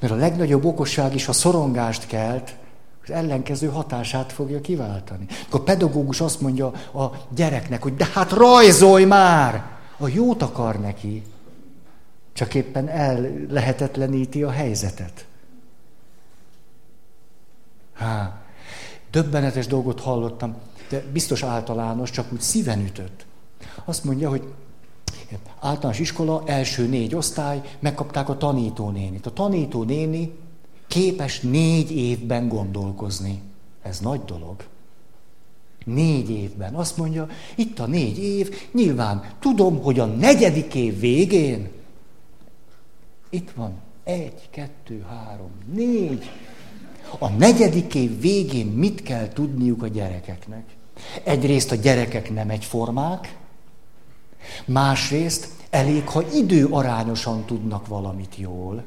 Mert 0.02 0.14
a 0.14 0.16
legnagyobb 0.16 0.66
okosság 0.66 1.16
is 1.16 1.28
a 1.28 1.34
szorongást 1.34 2.08
kelt, 2.08 2.56
az 3.04 3.10
ellenkező 3.10 3.68
hatását 3.68 4.32
fogja 4.32 4.62
kiváltani. 4.62 5.26
Akkor 5.48 5.60
a 5.60 5.64
pedagógus 5.64 6.22
azt 6.22 6.42
mondja 6.42 6.68
a 6.94 7.12
gyereknek, 7.36 7.84
hogy 7.84 7.96
de 7.96 8.08
hát 8.14 8.32
rajzolj 8.32 9.06
már! 9.06 9.64
A 9.98 10.08
jót 10.08 10.42
akar 10.42 10.80
neki, 10.80 11.24
csak 12.34 12.54
éppen 12.54 12.88
el 12.88 13.30
lehetetleníti 13.50 14.44
a 14.44 14.52
helyzetet. 14.52 15.28
Há, 18.00 18.41
döbbenetes 19.12 19.68
dolgot 19.68 20.00
hallottam 20.00 20.56
de 20.89 21.04
biztos 21.14 21.43
általános, 21.43 22.12
csak 22.12 22.32
úgy 22.34 22.41
szíven 22.41 22.80
ütött. 22.80 23.26
Azt 23.86 24.04
mondja, 24.04 24.30
hogy 24.30 24.54
általános 25.60 26.00
iskola, 26.00 26.43
első 26.45 26.88
négy 26.88 27.16
osztály, 27.16 27.62
megkapták 27.80 28.30
a 28.30 28.38
tanítónénit. 28.38 29.26
A 29.26 29.34
tanítónéni 29.34 30.32
képes 30.88 31.39
négy 31.39 31.91
évben 31.91 32.47
gondolkozni. 32.47 33.41
Ez 33.82 34.00
nagy 34.00 34.24
dolog. 34.26 34.64
Négy 35.86 36.30
évben. 36.30 36.76
Azt 36.76 36.97
mondja, 36.97 37.28
itt 37.56 37.80
a 37.80 37.86
négy 37.86 38.18
év, 38.18 38.70
nyilván 38.72 39.32
tudom, 39.39 39.82
hogy 39.82 40.00
a 40.00 40.06
negyedik 40.06 40.76
év 40.76 41.00
végén, 41.00 41.70
itt 43.30 43.52
van, 43.52 43.74
egy, 44.04 44.50
kettő, 44.50 45.06
három, 45.10 45.52
négy. 45.74 46.30
A 47.18 47.30
negyedik 47.30 47.95
év 47.95 48.22
végén 48.22 48.68
mit 48.68 49.03
kell 49.03 49.28
tudniuk 49.28 49.84
a 49.84 49.88
gyerekeknek? 49.88 50.64
Egyrészt 51.24 51.72
a 51.72 51.76
gyerekek 51.76 52.34
nem 52.34 52.49
egyformák, 52.49 53.38
másrészt 54.66 55.47
elég, 55.70 56.07
ha 56.07 56.24
időarányosan 56.34 57.45
tudnak 57.45 57.88
valamit 57.88 58.36
jól. 58.38 58.84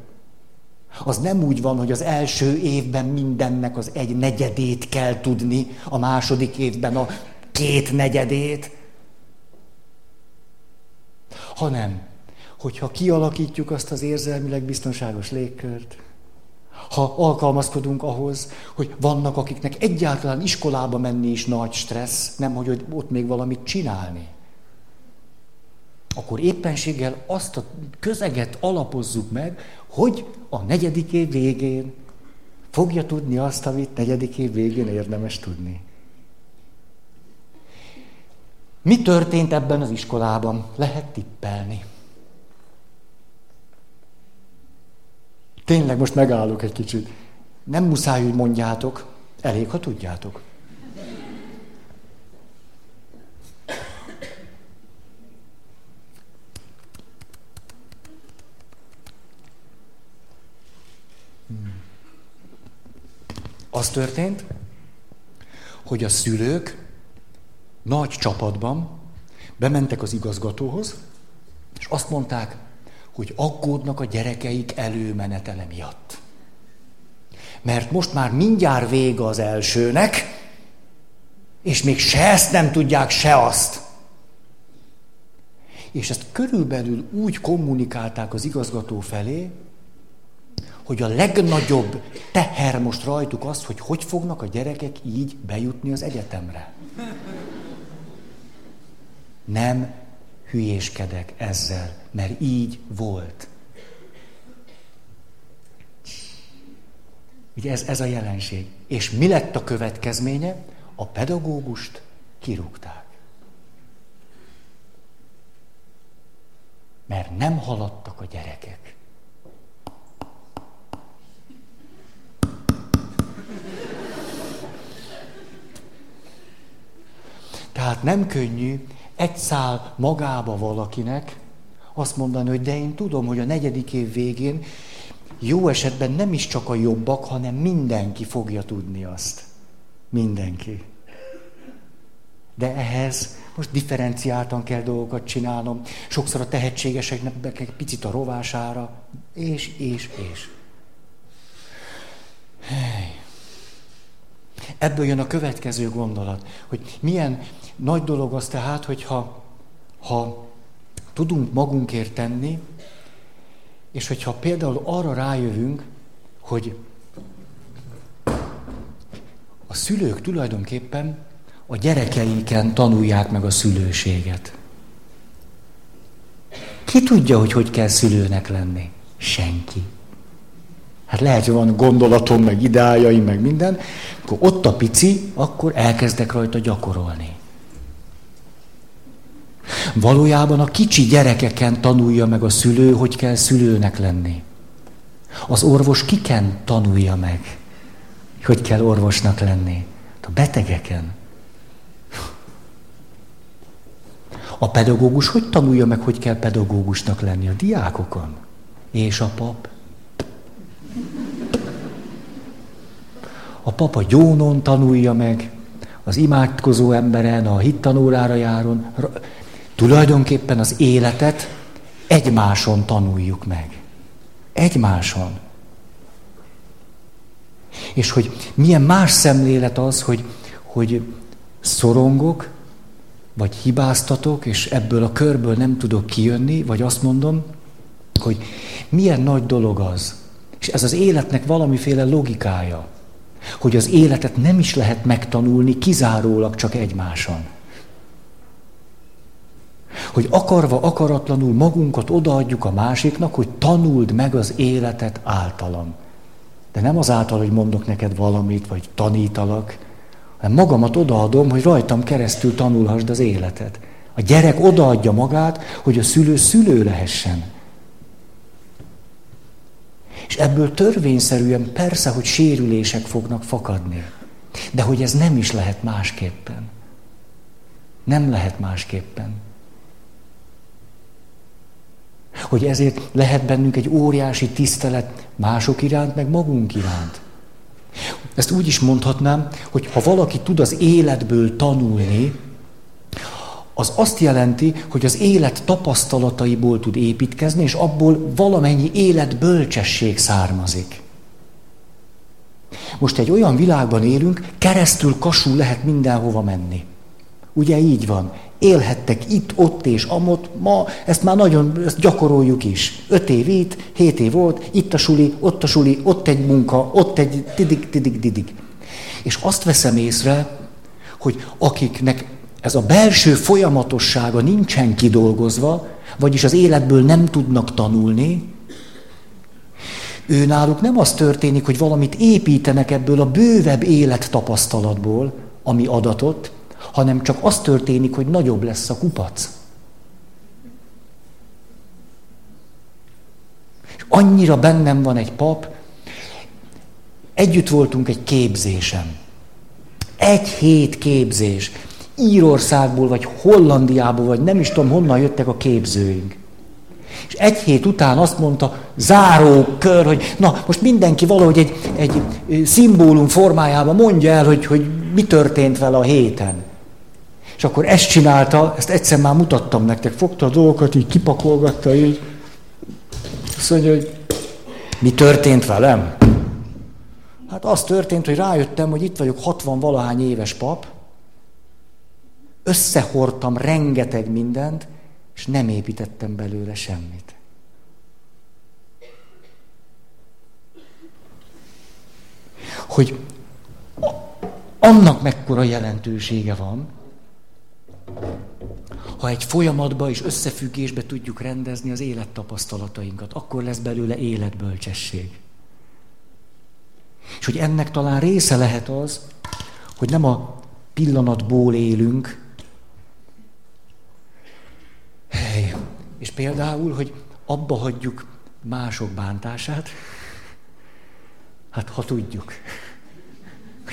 Az 1.04 1.18
nem 1.18 1.42
úgy 1.42 1.62
van, 1.62 1.78
hogy 1.78 1.92
az 1.92 2.02
első 2.02 2.56
évben 2.58 3.04
mindennek 3.04 3.76
az 3.76 3.90
egy 3.94 4.16
negyedét 4.16 4.88
kell 4.88 5.20
tudni, 5.20 5.66
a 5.88 5.98
második 5.98 6.56
évben 6.56 6.96
a 6.96 7.06
két 7.52 7.92
negyedét, 7.92 8.70
hanem, 11.54 12.00
hogyha 12.58 12.88
kialakítjuk 12.88 13.70
azt 13.70 13.90
az 13.90 14.02
érzelmileg 14.02 14.62
biztonságos 14.62 15.30
légkört, 15.30 15.96
ha 16.90 17.14
alkalmazkodunk 17.16 18.02
ahhoz, 18.02 18.52
hogy 18.74 18.94
vannak, 19.00 19.36
akiknek 19.36 19.82
egyáltalán 19.82 20.40
iskolába 20.40 20.98
menni 20.98 21.28
is 21.28 21.46
nagy 21.46 21.72
stressz, 21.72 22.36
nem 22.36 22.54
hogy 22.54 22.84
ott 22.92 23.10
még 23.10 23.26
valamit 23.26 23.64
csinálni. 23.64 24.28
Akkor 26.14 26.40
éppenséggel 26.40 27.22
azt 27.26 27.56
a 27.56 27.64
közeget 28.00 28.58
alapozzuk 28.60 29.30
meg, 29.30 29.58
hogy 29.88 30.26
a 30.48 30.58
negyedik 30.58 31.12
év 31.12 31.30
végén 31.30 31.92
fogja 32.70 33.06
tudni 33.06 33.38
azt, 33.38 33.66
amit 33.66 33.96
negyedik 33.96 34.38
év 34.38 34.52
végén 34.52 34.88
érdemes 34.88 35.38
tudni. 35.38 35.80
Mi 38.82 39.02
történt 39.02 39.52
ebben 39.52 39.80
az 39.80 39.90
iskolában? 39.90 40.66
Lehet 40.76 41.04
tippelni. 41.04 41.84
Tényleg 45.72 45.98
most 45.98 46.14
megállok 46.14 46.62
egy 46.62 46.72
kicsit. 46.72 47.08
Nem 47.64 47.84
muszáj, 47.84 48.22
hogy 48.22 48.34
mondjátok, 48.34 49.14
elég, 49.40 49.68
ha 49.68 49.80
tudjátok. 49.80 50.40
Hmm. 61.46 61.80
Az 63.70 63.88
történt, 63.88 64.44
hogy 65.82 66.04
a 66.04 66.08
szülők 66.08 66.88
nagy 67.82 68.08
csapatban 68.08 68.98
bementek 69.56 70.02
az 70.02 70.12
igazgatóhoz, 70.12 70.94
és 71.78 71.86
azt 71.86 72.10
mondták, 72.10 72.56
hogy 73.12 73.32
aggódnak 73.36 74.00
a 74.00 74.04
gyerekeik 74.04 74.76
előmenetele 74.76 75.66
miatt. 75.68 76.20
Mert 77.62 77.90
most 77.90 78.12
már 78.12 78.32
mindjárt 78.32 78.90
vége 78.90 79.26
az 79.26 79.38
elsőnek, 79.38 80.40
és 81.62 81.82
még 81.82 81.98
se 81.98 82.30
ezt 82.30 82.52
nem 82.52 82.70
tudják, 82.70 83.10
se 83.10 83.36
azt. 83.42 83.80
És 85.90 86.10
ezt 86.10 86.26
körülbelül 86.32 87.08
úgy 87.12 87.40
kommunikálták 87.40 88.34
az 88.34 88.44
igazgató 88.44 89.00
felé, 89.00 89.50
hogy 90.82 91.02
a 91.02 91.08
legnagyobb 91.08 92.02
teher 92.32 92.80
most 92.80 93.04
rajtuk 93.04 93.44
az, 93.44 93.64
hogy 93.64 93.80
hogy 93.80 94.04
fognak 94.04 94.42
a 94.42 94.46
gyerekek 94.46 94.96
így 95.04 95.36
bejutni 95.36 95.92
az 95.92 96.02
egyetemre. 96.02 96.72
Nem 99.44 99.94
hülyéskedek 100.52 101.32
ezzel, 101.36 101.94
mert 102.10 102.40
így 102.40 102.78
volt. 102.88 103.48
Ugye 107.56 107.70
ez, 107.70 107.82
ez 107.82 108.00
a 108.00 108.04
jelenség. 108.04 108.66
És 108.86 109.10
mi 109.10 109.28
lett 109.28 109.56
a 109.56 109.64
következménye? 109.64 110.64
A 110.94 111.06
pedagógust 111.06 112.02
kirúgták. 112.38 113.04
Mert 117.06 117.36
nem 117.36 117.58
haladtak 117.58 118.20
a 118.20 118.24
gyerekek. 118.24 118.94
Tehát 127.72 128.02
nem 128.02 128.26
könnyű 128.26 128.86
egy 129.16 129.36
szál 129.36 129.94
magába 129.96 130.58
valakinek 130.58 131.40
azt 131.94 132.16
mondani, 132.16 132.48
hogy 132.48 132.62
de 132.62 132.76
én 132.76 132.94
tudom, 132.94 133.26
hogy 133.26 133.38
a 133.38 133.44
negyedik 133.44 133.92
év 133.92 134.12
végén 134.12 134.64
jó 135.38 135.68
esetben 135.68 136.10
nem 136.10 136.32
is 136.32 136.46
csak 136.46 136.68
a 136.68 136.74
jobbak, 136.74 137.24
hanem 137.24 137.54
mindenki 137.54 138.24
fogja 138.24 138.62
tudni 138.62 139.04
azt. 139.04 139.42
Mindenki. 140.08 140.82
De 142.54 142.74
ehhez 142.74 143.36
most 143.56 143.70
differenciáltan 143.70 144.62
kell 144.62 144.82
dolgokat 144.82 145.26
csinálnom. 145.26 145.82
Sokszor 146.08 146.40
a 146.40 146.48
tehetségeseknek 146.48 147.52
kell 147.52 147.66
picit 147.76 148.04
a 148.04 148.10
rovására, 148.10 148.90
és, 149.34 149.76
és, 149.76 150.08
és. 150.32 150.48
Hey. 152.60 153.21
Ebből 154.78 155.04
jön 155.04 155.18
a 155.18 155.26
következő 155.26 155.90
gondolat, 155.90 156.46
hogy 156.66 156.98
milyen 157.00 157.42
nagy 157.76 158.04
dolog 158.04 158.34
az 158.34 158.48
tehát, 158.48 158.84
hogyha 158.84 159.42
ha 159.98 160.46
tudunk 161.12 161.52
magunkért 161.52 162.12
tenni, 162.12 162.58
és 163.92 164.08
hogyha 164.08 164.32
például 164.32 164.80
arra 164.84 165.14
rájövünk, 165.14 165.84
hogy 166.40 166.76
a 169.66 169.74
szülők 169.74 170.20
tulajdonképpen 170.20 171.18
a 171.66 171.76
gyerekeiken 171.76 172.74
tanulják 172.74 173.30
meg 173.30 173.44
a 173.44 173.50
szülőséget. 173.50 174.56
Ki 176.84 177.02
tudja, 177.02 177.38
hogy 177.38 177.52
hogy 177.52 177.70
kell 177.70 177.88
szülőnek 177.88 178.48
lenni? 178.48 178.90
Senki. 179.16 179.82
Hát 181.12 181.20
lehet, 181.20 181.44
hogy 181.44 181.54
van 181.54 181.76
gondolatom, 181.76 182.42
meg 182.42 182.62
ideájaim, 182.62 183.24
meg 183.24 183.40
minden. 183.40 183.78
Akkor 184.22 184.38
ott 184.40 184.66
a 184.66 184.76
pici, 184.76 185.32
akkor 185.34 185.72
elkezdek 185.74 186.32
rajta 186.32 186.58
gyakorolni. 186.58 187.36
Valójában 189.94 190.60
a 190.60 190.64
kicsi 190.64 191.02
gyerekeken 191.02 191.80
tanulja 191.80 192.26
meg 192.26 192.42
a 192.42 192.48
szülő, 192.48 192.92
hogy 192.92 193.16
kell 193.16 193.34
szülőnek 193.34 193.98
lenni. 193.98 194.42
Az 195.48 195.62
orvos 195.62 196.04
kiken 196.04 196.58
tanulja 196.64 197.16
meg, 197.16 197.58
hogy 198.44 198.60
kell 198.60 198.80
orvosnak 198.80 199.40
lenni. 199.40 199.86
A 200.22 200.30
betegeken. 200.34 201.12
A 204.58 204.70
pedagógus 204.70 205.28
hogy 205.28 205.50
tanulja 205.50 205.86
meg, 205.86 206.00
hogy 206.00 206.18
kell 206.18 206.36
pedagógusnak 206.36 207.20
lenni 207.20 207.48
a 207.48 207.52
diákokon? 207.52 208.36
És 208.90 209.20
a 209.20 209.30
pap? 209.34 209.70
A 213.62 213.72
papa 213.72 214.02
gyónon 214.02 214.62
tanulja 214.62 215.12
meg, 215.12 215.50
az 216.04 216.16
imádkozó 216.16 216.92
emberen, 216.92 217.46
a 217.46 217.58
hittanórára 217.58 218.34
járon. 218.34 218.86
Tulajdonképpen 219.74 220.58
az 220.58 220.74
életet 220.78 221.56
egymáson 222.06 222.84
tanuljuk 222.84 223.46
meg. 223.46 223.80
Egymáson. 224.52 225.38
És 227.94 228.10
hogy 228.10 228.30
milyen 228.54 228.82
más 228.82 229.10
szemlélet 229.10 229.78
az, 229.78 230.02
hogy, 230.02 230.24
hogy 230.62 231.02
szorongok, 231.60 232.48
vagy 233.34 233.54
hibáztatok, 233.54 234.46
és 234.46 234.66
ebből 234.66 235.04
a 235.04 235.12
körből 235.12 235.54
nem 235.54 235.78
tudok 235.78 236.06
kijönni, 236.06 236.62
vagy 236.62 236.82
azt 236.82 237.02
mondom, 237.02 237.42
hogy 238.20 238.36
milyen 238.88 239.20
nagy 239.20 239.46
dolog 239.46 239.80
az. 239.80 240.14
És 240.58 240.68
ez 240.68 240.82
az 240.82 240.92
életnek 240.92 241.46
valamiféle 241.46 242.04
logikája, 242.04 242.86
hogy 243.60 243.76
az 243.76 243.90
életet 243.90 244.36
nem 244.36 244.58
is 244.58 244.74
lehet 244.74 245.04
megtanulni 245.04 245.78
kizárólag 245.78 246.54
csak 246.54 246.74
egymáson. 246.74 247.44
Hogy 250.12 250.26
akarva, 250.30 250.80
akaratlanul 250.80 251.52
magunkat 251.52 252.10
odaadjuk 252.10 252.64
a 252.64 252.70
másiknak, 252.70 253.34
hogy 253.34 253.48
tanuld 253.48 254.12
meg 254.12 254.34
az 254.34 254.52
életet 254.56 255.20
általam. 255.22 255.94
De 256.72 256.80
nem 256.80 256.98
azáltal, 256.98 257.38
hogy 257.38 257.50
mondok 257.50 257.86
neked 257.86 258.16
valamit, 258.16 258.66
vagy 258.66 258.88
tanítalak, 258.94 259.78
hanem 260.40 260.56
magamat 260.56 260.96
odaadom, 260.96 261.50
hogy 261.50 261.62
rajtam 261.62 262.02
keresztül 262.02 262.54
tanulhassd 262.54 263.10
az 263.10 263.18
életet. 263.18 263.80
A 264.14 264.20
gyerek 264.20 264.64
odaadja 264.64 265.12
magát, 265.12 265.62
hogy 265.82 265.98
a 265.98 266.02
szülő 266.02 266.36
szülő 266.36 266.82
lehessen. 266.82 267.42
És 270.32 270.38
ebből 270.38 270.74
törvényszerűen 270.74 271.72
persze, 271.72 272.10
hogy 272.10 272.24
sérülések 272.24 273.06
fognak 273.06 273.42
fakadni. 273.42 274.04
De 274.70 274.82
hogy 274.82 275.02
ez 275.02 275.12
nem 275.12 275.36
is 275.36 275.52
lehet 275.52 275.82
másképpen. 275.82 276.68
Nem 278.04 278.30
lehet 278.30 278.58
másképpen. 278.58 279.34
Hogy 282.42 282.64
ezért 282.64 283.00
lehet 283.12 283.44
bennünk 283.44 283.76
egy 283.76 283.88
óriási 283.88 284.48
tisztelet 284.48 285.26
mások 285.36 285.82
iránt, 285.82 286.14
meg 286.14 286.28
magunk 286.28 286.74
iránt. 286.74 287.20
Ezt 288.34 288.50
úgy 288.50 288.66
is 288.66 288.80
mondhatnám, 288.80 289.48
hogy 289.70 289.86
ha 289.92 290.00
valaki 290.00 290.40
tud 290.40 290.60
az 290.60 290.76
életből 290.80 291.56
tanulni, 291.56 292.38
az 293.82 293.92
azt 293.94 294.18
jelenti, 294.18 294.74
hogy 294.88 295.04
az 295.04 295.20
élet 295.20 295.62
tapasztalataiból 295.64 296.80
tud 296.80 296.96
építkezni, 296.96 297.62
és 297.62 297.74
abból 297.74 298.32
valamennyi 298.36 298.90
életbölcsesség 298.94 300.18
származik. 300.18 301.00
Most 302.98 303.18
egy 303.18 303.30
olyan 303.30 303.56
világban 303.56 304.04
élünk, 304.04 304.46
keresztül 304.58 305.18
kasul 305.18 305.56
lehet 305.56 305.84
mindenhova 305.84 306.42
menni. 306.42 306.84
Ugye 307.52 307.78
így 307.78 308.06
van 308.06 308.32
élhettek 308.58 309.32
itt, 309.32 309.52
ott 309.54 309.86
és 309.86 310.04
amott, 310.04 310.50
ma 310.58 310.86
ezt 311.06 311.22
már 311.22 311.36
nagyon 311.36 311.82
ezt 311.86 312.00
gyakoroljuk 312.00 312.64
is. 312.64 313.04
Öt 313.08 313.30
év 313.30 313.48
itt, 313.48 313.76
hét 313.92 314.20
év 314.20 314.32
volt, 314.32 314.68
itt 314.70 314.94
a 314.94 314.98
suli, 314.98 315.34
ott 315.40 315.62
a 315.62 315.66
suli, 315.66 316.00
ott 316.02 316.28
egy 316.28 316.46
munka, 316.46 316.90
ott 316.92 317.18
egy 317.18 317.44
tidig, 317.56 317.90
tidig, 317.90 318.20
didig. 318.20 318.54
És 319.22 319.38
azt 319.42 319.64
veszem 319.64 319.96
észre, 319.96 320.58
hogy 321.18 321.44
akiknek 321.58 322.24
ez 322.62 322.74
a 322.74 322.82
belső 322.82 323.34
folyamatossága 323.34 324.40
nincsen 324.40 324.94
kidolgozva, 324.94 325.86
vagyis 326.18 326.44
az 326.44 326.52
életből 326.52 327.02
nem 327.02 327.24
tudnak 327.24 327.74
tanulni, 327.74 328.52
ő 330.26 330.46
náluk 330.46 330.80
nem 330.80 330.98
az 330.98 331.12
történik, 331.12 331.64
hogy 331.64 331.78
valamit 331.78 332.14
építenek 332.14 332.90
ebből 332.90 333.20
a 333.20 333.30
bővebb 333.30 333.82
élettapasztalatból, 333.82 335.32
ami 335.62 335.86
adatot, 335.86 336.52
hanem 336.92 337.22
csak 337.22 337.38
az 337.40 337.60
történik, 337.60 338.14
hogy 338.14 338.26
nagyobb 338.26 338.62
lesz 338.62 338.90
a 338.90 338.98
kupac. 338.98 339.50
És 343.96 344.04
annyira 344.08 344.58
bennem 344.58 345.02
van 345.02 345.16
egy 345.16 345.32
pap, 345.32 345.68
együtt 347.34 347.68
voltunk 347.68 348.08
egy 348.08 348.22
képzésem. 348.22 349.16
Egy 350.16 350.48
hét 350.48 350.98
képzés. 350.98 351.70
Írországból, 352.22 353.08
vagy 353.08 353.28
Hollandiából, 353.42 354.26
vagy 354.26 354.42
nem 354.42 354.60
is 354.60 354.68
tudom, 354.68 354.90
honnan 354.90 355.18
jöttek 355.18 355.48
a 355.48 355.56
képzőink. 355.56 356.36
És 357.28 357.34
egy 357.34 357.56
hét 357.56 357.86
után 357.86 358.18
azt 358.18 358.38
mondta, 358.38 358.74
záró 358.96 359.66
kör, 359.78 360.06
hogy 360.06 360.34
na, 360.38 360.62
most 360.66 360.82
mindenki 360.82 361.26
valahogy 361.26 361.58
egy, 361.58 361.72
egy 361.96 362.22
szimbólum 362.66 363.28
formájában 363.28 363.94
mondja 363.94 364.32
el, 364.32 364.44
hogy, 364.44 364.66
hogy 364.66 364.86
mi 365.14 365.24
történt 365.24 365.78
vele 365.78 365.96
a 365.96 366.02
héten. 366.02 366.54
És 367.56 367.64
akkor 367.64 367.86
ezt 367.86 368.08
csinálta, 368.08 368.74
ezt 368.78 368.90
egyszer 368.90 369.18
már 369.18 369.34
mutattam 369.34 369.84
nektek, 369.84 370.12
fogta 370.12 370.46
a 370.46 370.48
dolgokat, 370.48 370.94
így 370.94 371.06
kipakolgatta, 371.06 371.94
így. 371.94 372.20
Azt 373.56 373.70
mondja, 373.70 373.90
hogy 373.90 374.10
mi 374.98 375.12
történt 375.12 375.66
velem? 375.66 376.14
Hát 377.50 377.64
az 377.64 377.84
történt, 377.84 378.26
hogy 378.26 378.36
rájöttem, 378.36 378.90
hogy 378.90 379.02
itt 379.02 379.16
vagyok 379.16 379.42
60 379.42 379.80
valahány 379.80 380.30
éves 380.30 380.54
pap, 380.54 380.86
összehordtam 382.62 383.56
rengeteg 383.56 384.30
mindent, 384.30 384.88
és 385.34 385.46
nem 385.46 385.68
építettem 385.68 386.36
belőle 386.36 386.74
semmit. 386.74 387.34
Hogy 392.86 393.18
annak 394.78 395.22
mekkora 395.22 395.62
jelentősége 395.62 396.54
van, 396.54 396.88
ha 399.18 399.28
egy 399.28 399.44
folyamatba 399.44 400.10
és 400.10 400.22
összefüggésbe 400.22 401.06
tudjuk 401.06 401.40
rendezni 401.40 401.90
az 401.90 402.00
élettapasztalatainkat, 402.00 403.32
akkor 403.32 403.62
lesz 403.62 403.78
belőle 403.78 404.16
életbölcsesség. 404.16 405.40
És 407.38 407.44
hogy 407.44 407.56
ennek 407.56 407.90
talán 407.90 408.20
része 408.20 408.56
lehet 408.56 408.88
az, 408.88 409.20
hogy 409.96 410.10
nem 410.10 410.24
a 410.24 410.60
pillanatból 410.94 411.74
élünk, 411.74 412.41
hey, 415.32 415.74
és 416.18 416.30
például, 416.30 416.94
hogy 416.94 417.14
abba 417.44 417.74
hagyjuk 417.76 418.26
mások 418.62 419.10
bántását, 419.10 419.88
hát 421.70 421.88
ha 421.88 422.04
tudjuk. 422.04 422.52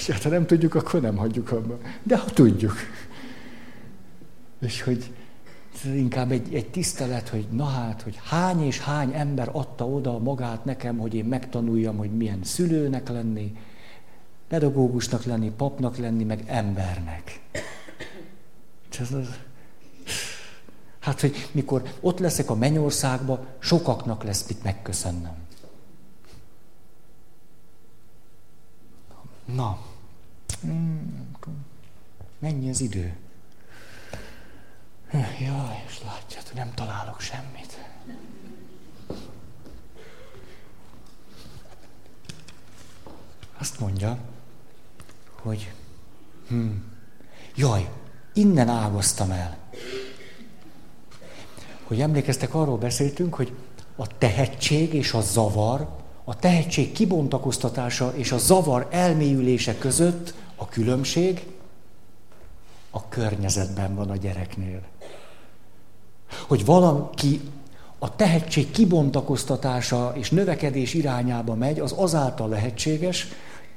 hát 0.08 0.24
ha 0.24 0.30
nem 0.30 0.46
tudjuk, 0.46 0.76
akkor 0.76 1.02
nem 1.02 1.16
hagyjuk 1.16 1.52
abba. 1.52 1.78
De 2.04 2.18
ha 2.18 2.30
tudjuk. 2.30 2.74
És 4.60 4.82
hogy 4.82 5.14
inkább 5.84 6.32
egy, 6.32 6.54
egy 6.54 6.70
tisztelet, 6.70 7.30
hogy 7.30 7.48
na 7.52 7.66
hát, 7.66 8.02
hogy 8.02 8.20
hány 8.24 8.66
és 8.66 8.80
hány 8.80 9.14
ember 9.14 9.50
adta 9.52 9.88
oda 9.88 10.20
magát 10.20 10.66
nekem, 10.66 10.98
hogy 10.98 11.14
én 11.14 11.26
megtanuljam, 11.26 11.98
hogy 11.98 12.12
milyen 12.12 12.44
szülőnek 12.44 13.10
lenni, 13.10 13.58
pedagógusnak 14.48 15.24
lenni, 15.24 15.50
papnak 15.50 15.98
lenni, 15.98 16.24
meg 16.24 16.44
embernek. 16.48 17.42
Ez 19.00 19.12
az, 19.12 19.40
hát, 21.10 21.20
hogy 21.20 21.50
mikor 21.52 21.94
ott 22.00 22.20
leszek 22.20 22.50
a 22.50 22.56
mennyországba, 22.56 23.46
sokaknak 23.60 24.24
lesz 24.24 24.48
mit 24.48 24.64
megköszönnem. 24.64 25.38
Na, 29.46 29.80
mennyi 32.40 32.70
az 32.70 32.82
idő? 32.82 33.18
Jaj, 35.12 35.84
és 35.88 36.02
látját, 36.06 36.48
hogy 36.48 36.58
nem 36.58 36.74
találok 36.74 37.20
semmit. 37.20 37.86
Azt 43.58 43.80
mondja, 43.80 44.18
hogy 45.42 45.74
hm, 46.48 46.70
jaj, 47.56 47.90
innen 48.34 48.70
ágoztam 48.70 49.32
el. 49.32 49.58
Hogy 51.90 52.02
emlékeztek, 52.02 52.54
arról 52.54 52.78
beszéltünk, 52.78 53.34
hogy 53.34 53.54
a 53.96 54.18
tehetség 54.18 54.94
és 54.94 55.14
a 55.14 55.22
zavar, 55.22 55.88
a 56.24 56.36
tehetség 56.36 56.92
kibontakoztatása 56.92 58.14
és 58.16 58.32
a 58.32 58.38
zavar 58.38 58.88
elmélyülése 58.92 59.78
között 59.78 60.34
a 60.56 60.68
különbség 60.68 61.46
a 62.90 63.08
környezetben 63.08 63.96
van 63.96 64.10
a 64.10 64.16
gyereknél. 64.16 64.82
Hogy 66.48 66.66
valaki 66.66 67.42
a 68.00 68.16
tehetség 68.16 68.72
kibontakoztatása 68.72 70.12
és 70.16 70.30
növekedés 70.30 70.94
irányába 70.94 71.56
megy, 71.56 71.80
az 71.80 71.94
azáltal 71.98 72.50
lehetséges, 72.50 73.28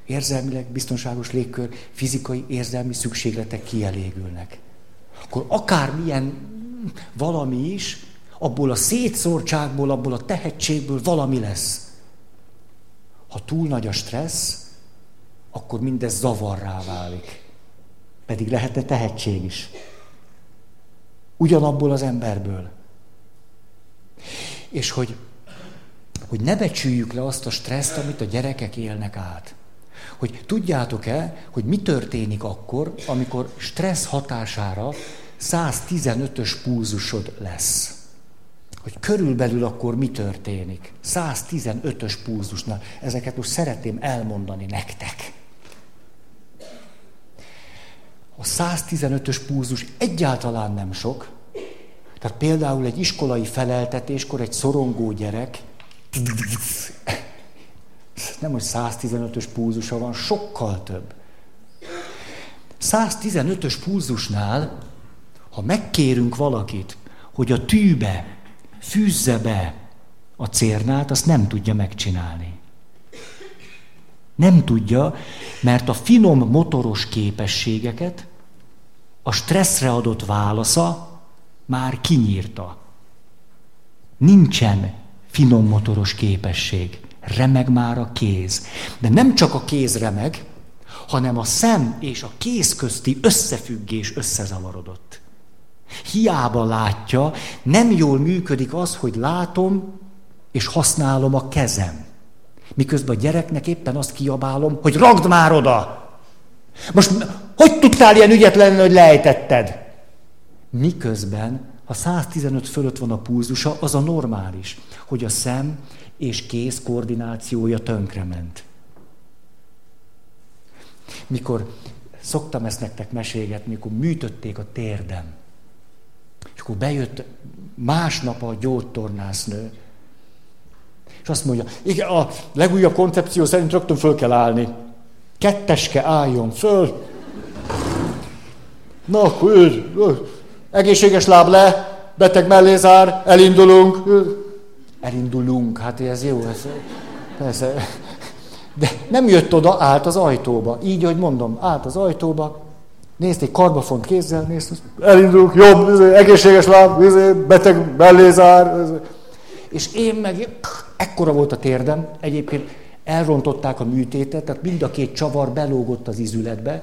érzelmileg 0.07 0.67
biztonságos 0.67 1.33
légkör, 1.33 1.69
fizikai, 1.93 2.45
érzelmi 2.49 2.95
szükségletek 2.95 3.65
kielégülnek. 3.65 4.59
Akkor 5.25 5.45
akármilyen 5.49 6.51
valami 7.13 7.57
is, 7.57 8.07
abból 8.39 8.71
a 8.71 8.75
szétszórtságból, 8.75 9.91
abból 9.91 10.13
a 10.13 10.25
tehetségből 10.25 11.01
valami 11.03 11.39
lesz. 11.39 11.93
Ha 13.29 13.45
túl 13.45 13.69
nagy 13.69 13.87
a 13.87 13.93
stressz, 13.93 14.71
akkor 15.51 15.81
mindez 15.81 16.19
zavarrá 16.19 16.83
válik. 16.87 17.43
Pedig 18.27 18.49
lehetne 18.49 18.83
tehetség 18.83 19.45
is. 19.45 19.71
Ugyanabból 21.37 21.91
az 21.91 22.03
emberből. 22.03 22.71
És 24.69 24.91
hogy, 24.91 25.17
hogy 26.29 26.41
ne 26.41 26.57
becsüljük 26.57 27.13
le 27.13 27.25
azt 27.25 27.47
a 27.47 27.51
stresszt, 27.51 27.97
amit 27.97 28.21
a 28.21 28.25
gyerekek 28.25 28.77
élnek 28.77 29.17
át. 29.17 29.55
Hogy 30.17 30.45
tudjátok-e, 30.47 31.47
hogy 31.51 31.65
mi 31.65 31.83
történik 31.83 32.45
akkor, 32.45 32.95
amikor 33.07 33.53
stressz 33.57 34.07
hatására 34.07 34.91
115-ös 35.43 36.53
púzusod 36.63 37.33
lesz. 37.39 37.97
Hogy 38.83 38.97
körülbelül 39.01 39.65
akkor 39.65 39.97
mi 39.97 40.11
történik. 40.11 40.93
115-ös 41.05 42.15
púzusnál. 42.25 42.83
Ezeket 43.01 43.37
most 43.37 43.51
szeretném 43.51 43.99
elmondani 44.01 44.67
nektek. 44.67 45.33
A 48.37 48.43
115-ös 48.43 49.41
púzus 49.47 49.87
egyáltalán 49.99 50.73
nem 50.73 50.93
sok. 50.93 51.31
Tehát 52.19 52.37
például 52.37 52.85
egy 52.85 52.99
iskolai 52.99 53.45
feleltetéskor 53.45 54.41
egy 54.41 54.53
szorongó 54.53 55.13
gyerek, 55.13 55.63
nem, 58.41 58.53
hogy 58.53 58.63
115-ös 58.65 59.45
púzusa 59.55 59.99
van, 59.99 60.13
sokkal 60.13 60.83
több. 60.83 61.15
115-ös 62.83 63.75
púzusnál, 63.85 64.79
ha 65.53 65.63
megkérünk 65.63 66.37
valakit, 66.37 66.97
hogy 67.35 67.53
a 67.53 67.65
tűbe 67.65 68.37
fűzze 68.81 69.39
be 69.39 69.75
a 70.37 70.47
cérnát, 70.47 71.11
azt 71.11 71.27
nem 71.27 71.49
tudja 71.49 71.75
megcsinálni. 71.75 72.59
Nem 74.35 74.65
tudja, 74.65 75.15
mert 75.61 75.89
a 75.89 75.95
finom 75.95 76.39
motoros 76.39 77.09
képességeket 77.09 78.27
a 79.23 79.33
stresszre 79.33 79.93
adott 79.93 80.25
válasza 80.25 81.21
már 81.67 82.01
kinyírta. 82.01 82.79
Nincsen 84.17 84.95
finom 85.31 85.67
motoros 85.67 86.15
képesség. 86.15 87.01
Remeg 87.21 87.69
már 87.69 87.99
a 87.99 88.13
kéz. 88.13 88.67
De 88.99 89.09
nem 89.09 89.35
csak 89.35 89.55
a 89.55 89.65
kéz 89.65 89.99
remeg, 89.99 90.45
hanem 91.09 91.39
a 91.39 91.45
szem 91.45 91.97
és 92.01 92.23
a 92.23 92.31
kéz 92.39 92.75
közti 92.75 93.19
összefüggés 93.23 94.17
összezavarodott. 94.17 95.22
Hiába 96.13 96.65
látja, 96.65 97.33
nem 97.63 97.91
jól 97.91 98.19
működik 98.19 98.75
az, 98.75 98.97
hogy 98.97 99.17
látom 99.17 100.01
és 100.51 100.67
használom 100.67 101.35
a 101.35 101.49
kezem. 101.49 102.05
Miközben 102.75 103.17
a 103.17 103.21
gyereknek 103.21 103.67
éppen 103.67 103.97
azt 103.97 104.13
kiabálom, 104.13 104.79
hogy 104.83 104.97
ragd 104.97 105.27
már 105.27 105.53
oda! 105.53 106.01
Most 106.95 107.11
hogy 107.57 107.79
tudtál 107.79 108.17
ilyen 108.17 108.31
ügyetlen, 108.31 108.81
hogy 108.81 108.93
lejtetted? 108.93 109.81
Miközben, 110.71 111.61
ha 111.85 111.95
115 111.95 112.69
fölött 112.69 112.99
van 112.99 113.11
a 113.11 113.19
pulzusa, 113.19 113.77
az 113.81 113.95
a 113.95 114.01
normális, 114.01 114.81
hogy 115.07 115.25
a 115.25 115.29
szem 115.29 115.79
és 116.17 116.47
kéz 116.47 116.83
koordinációja 116.83 117.79
tönkrement. 117.79 118.65
Mikor 121.27 121.75
szoktam 122.21 122.65
ezt 122.65 122.81
nektek 122.81 123.13
mesélgetni, 123.13 123.73
mikor 123.73 123.93
műtötték 123.93 124.59
a 124.59 124.67
térdem, 124.73 125.25
és 126.55 126.61
akkor 126.61 126.77
bejött 126.77 127.23
másnap 127.75 128.43
a 128.43 128.55
gyógytornásznő, 128.61 129.73
és 131.23 131.29
azt 131.29 131.45
mondja, 131.45 131.65
igen, 131.83 132.09
a 132.09 132.29
legújabb 132.53 132.95
koncepció 132.95 133.45
szerint 133.45 133.73
rögtön 133.73 133.97
föl 133.97 134.15
kell 134.15 134.33
állni. 134.33 134.69
Ketteske 135.39 136.05
álljon 136.05 136.51
föl. 136.51 137.07
Na, 139.05 139.23
akkor 139.23 139.51
ő, 139.51 139.91
egészséges 140.71 141.27
láb 141.27 141.49
le, 141.49 141.93
beteg 142.15 142.47
mellé 142.47 142.77
zár, 142.77 143.23
elindulunk. 143.27 143.99
Elindulunk, 145.01 145.79
hát 145.79 146.01
ez 146.01 146.25
jó, 146.25 146.41
ez, 146.51 146.67
persze. 147.39 147.75
De 148.75 148.91
nem 149.11 149.29
jött 149.29 149.55
oda, 149.55 149.77
állt 149.79 150.07
az 150.07 150.17
ajtóba. 150.17 150.79
Így, 150.83 151.05
hogy 151.05 151.17
mondom, 151.17 151.59
állt 151.61 151.87
az 151.87 151.97
ajtóba, 151.97 152.61
nézd 153.17 153.43
egy 153.43 153.51
karbafont 153.51 154.07
kézzel, 154.07 154.43
nézd, 154.49 154.73
elindulunk, 155.01 155.55
jobb, 155.55 156.01
egészséges 156.01 156.67
láb, 156.67 157.05
beteg 157.47 157.97
mellé 157.97 158.31
zár. 158.31 158.87
És 159.69 159.95
én 159.95 160.15
meg, 160.15 160.49
ekkora 160.97 161.33
volt 161.33 161.53
a 161.53 161.57
térdem, 161.57 162.09
egyébként 162.21 162.71
elrontották 163.05 163.81
a 163.81 163.85
műtétet, 163.85 164.45
tehát 164.45 164.63
mind 164.63 164.83
a 164.83 164.91
két 164.91 165.15
csavar 165.15 165.49
belógott 165.49 166.09
az 166.09 166.19
izületbe, 166.19 166.83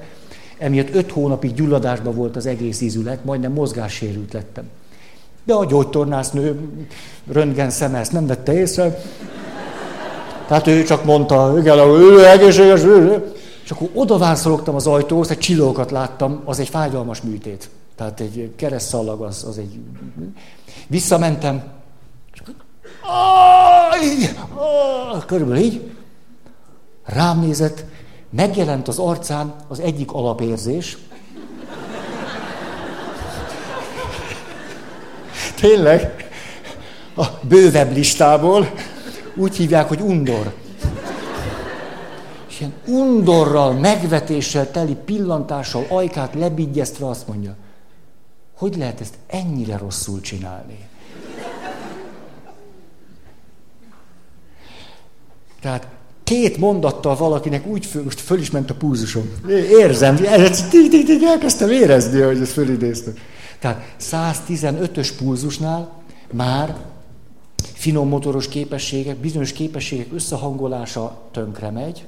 emiatt 0.58 0.94
öt 0.94 1.10
hónapig 1.10 1.54
gyulladásban 1.54 2.14
volt 2.14 2.36
az 2.36 2.46
egész 2.46 2.80
izület, 2.80 3.24
majdnem 3.24 3.52
mozgássérült 3.52 4.32
lettem. 4.32 4.64
De 5.44 5.54
a 5.54 5.64
gyógytornásznő 5.64 6.58
röntgen 7.32 7.70
szeme 7.70 7.98
ezt 7.98 8.12
nem 8.12 8.26
vette 8.26 8.52
észre. 8.52 9.00
Tehát 10.46 10.66
ő 10.66 10.82
csak 10.82 11.04
mondta, 11.04 11.54
igen, 11.58 11.78
ő 11.78 12.26
egészséges, 12.26 12.82
ő. 12.82 13.32
És 13.70 13.76
akkor 13.76 13.90
odavászologtam 13.94 14.74
az 14.74 14.86
ajtóhoz, 14.86 15.30
egy 15.30 15.38
csillókat 15.38 15.90
láttam, 15.90 16.42
az 16.44 16.58
egy 16.58 16.68
fájdalmas 16.68 17.20
műtét. 17.20 17.70
Tehát 17.96 18.20
egy 18.20 18.52
keresztszalag, 18.56 19.20
az, 19.20 19.44
az 19.48 19.58
egy... 19.58 19.78
Visszamentem, 20.86 21.62
és 22.32 22.40
akkor, 22.40 22.54
körülbelül 25.24 25.62
így, 25.62 25.90
rám 27.04 27.40
nézett, 27.40 27.84
megjelent 28.30 28.88
az 28.88 28.98
arcán 28.98 29.54
az 29.68 29.80
egyik 29.80 30.12
alapérzés. 30.12 30.98
Tényleg, 35.60 36.30
a 37.16 37.24
bővebb 37.42 37.92
listából 37.92 38.72
úgy 39.34 39.56
hívják, 39.56 39.88
hogy 39.88 40.00
undor. 40.00 40.59
Ilyen 42.60 42.72
undorral, 42.86 43.72
megvetéssel 43.72 44.70
teli 44.70 44.96
pillantással, 45.04 45.86
ajkát 45.88 46.34
lebigyeztve 46.34 47.08
azt 47.08 47.28
mondja, 47.28 47.56
hogy 48.56 48.76
lehet 48.76 49.00
ezt 49.00 49.14
ennyire 49.26 49.76
rosszul 49.76 50.20
csinálni? 50.20 50.88
Tehát 55.60 55.86
két 56.24 56.56
mondattal 56.56 57.16
valakinek 57.16 57.66
úgy 57.66 57.86
föl, 57.86 58.02
most 58.02 58.20
föl 58.20 58.38
is 58.38 58.50
ment 58.50 58.70
a 58.70 58.74
púzusom. 58.74 59.30
Érzem, 59.70 60.16
elkezdtem 61.24 61.70
érezni, 61.70 62.20
hogy 62.20 62.40
ezt 62.40 62.52
fölidéztem. 62.52 63.14
Tehát 63.58 63.94
115-ös 64.00 65.10
pulzusnál 65.18 65.92
már 66.32 66.76
finom 67.74 68.08
motoros 68.08 68.48
képességek, 68.48 69.16
bizonyos 69.16 69.52
képességek 69.52 70.06
összehangolása 70.12 71.20
tönkre 71.32 71.70
megy. 71.70 72.06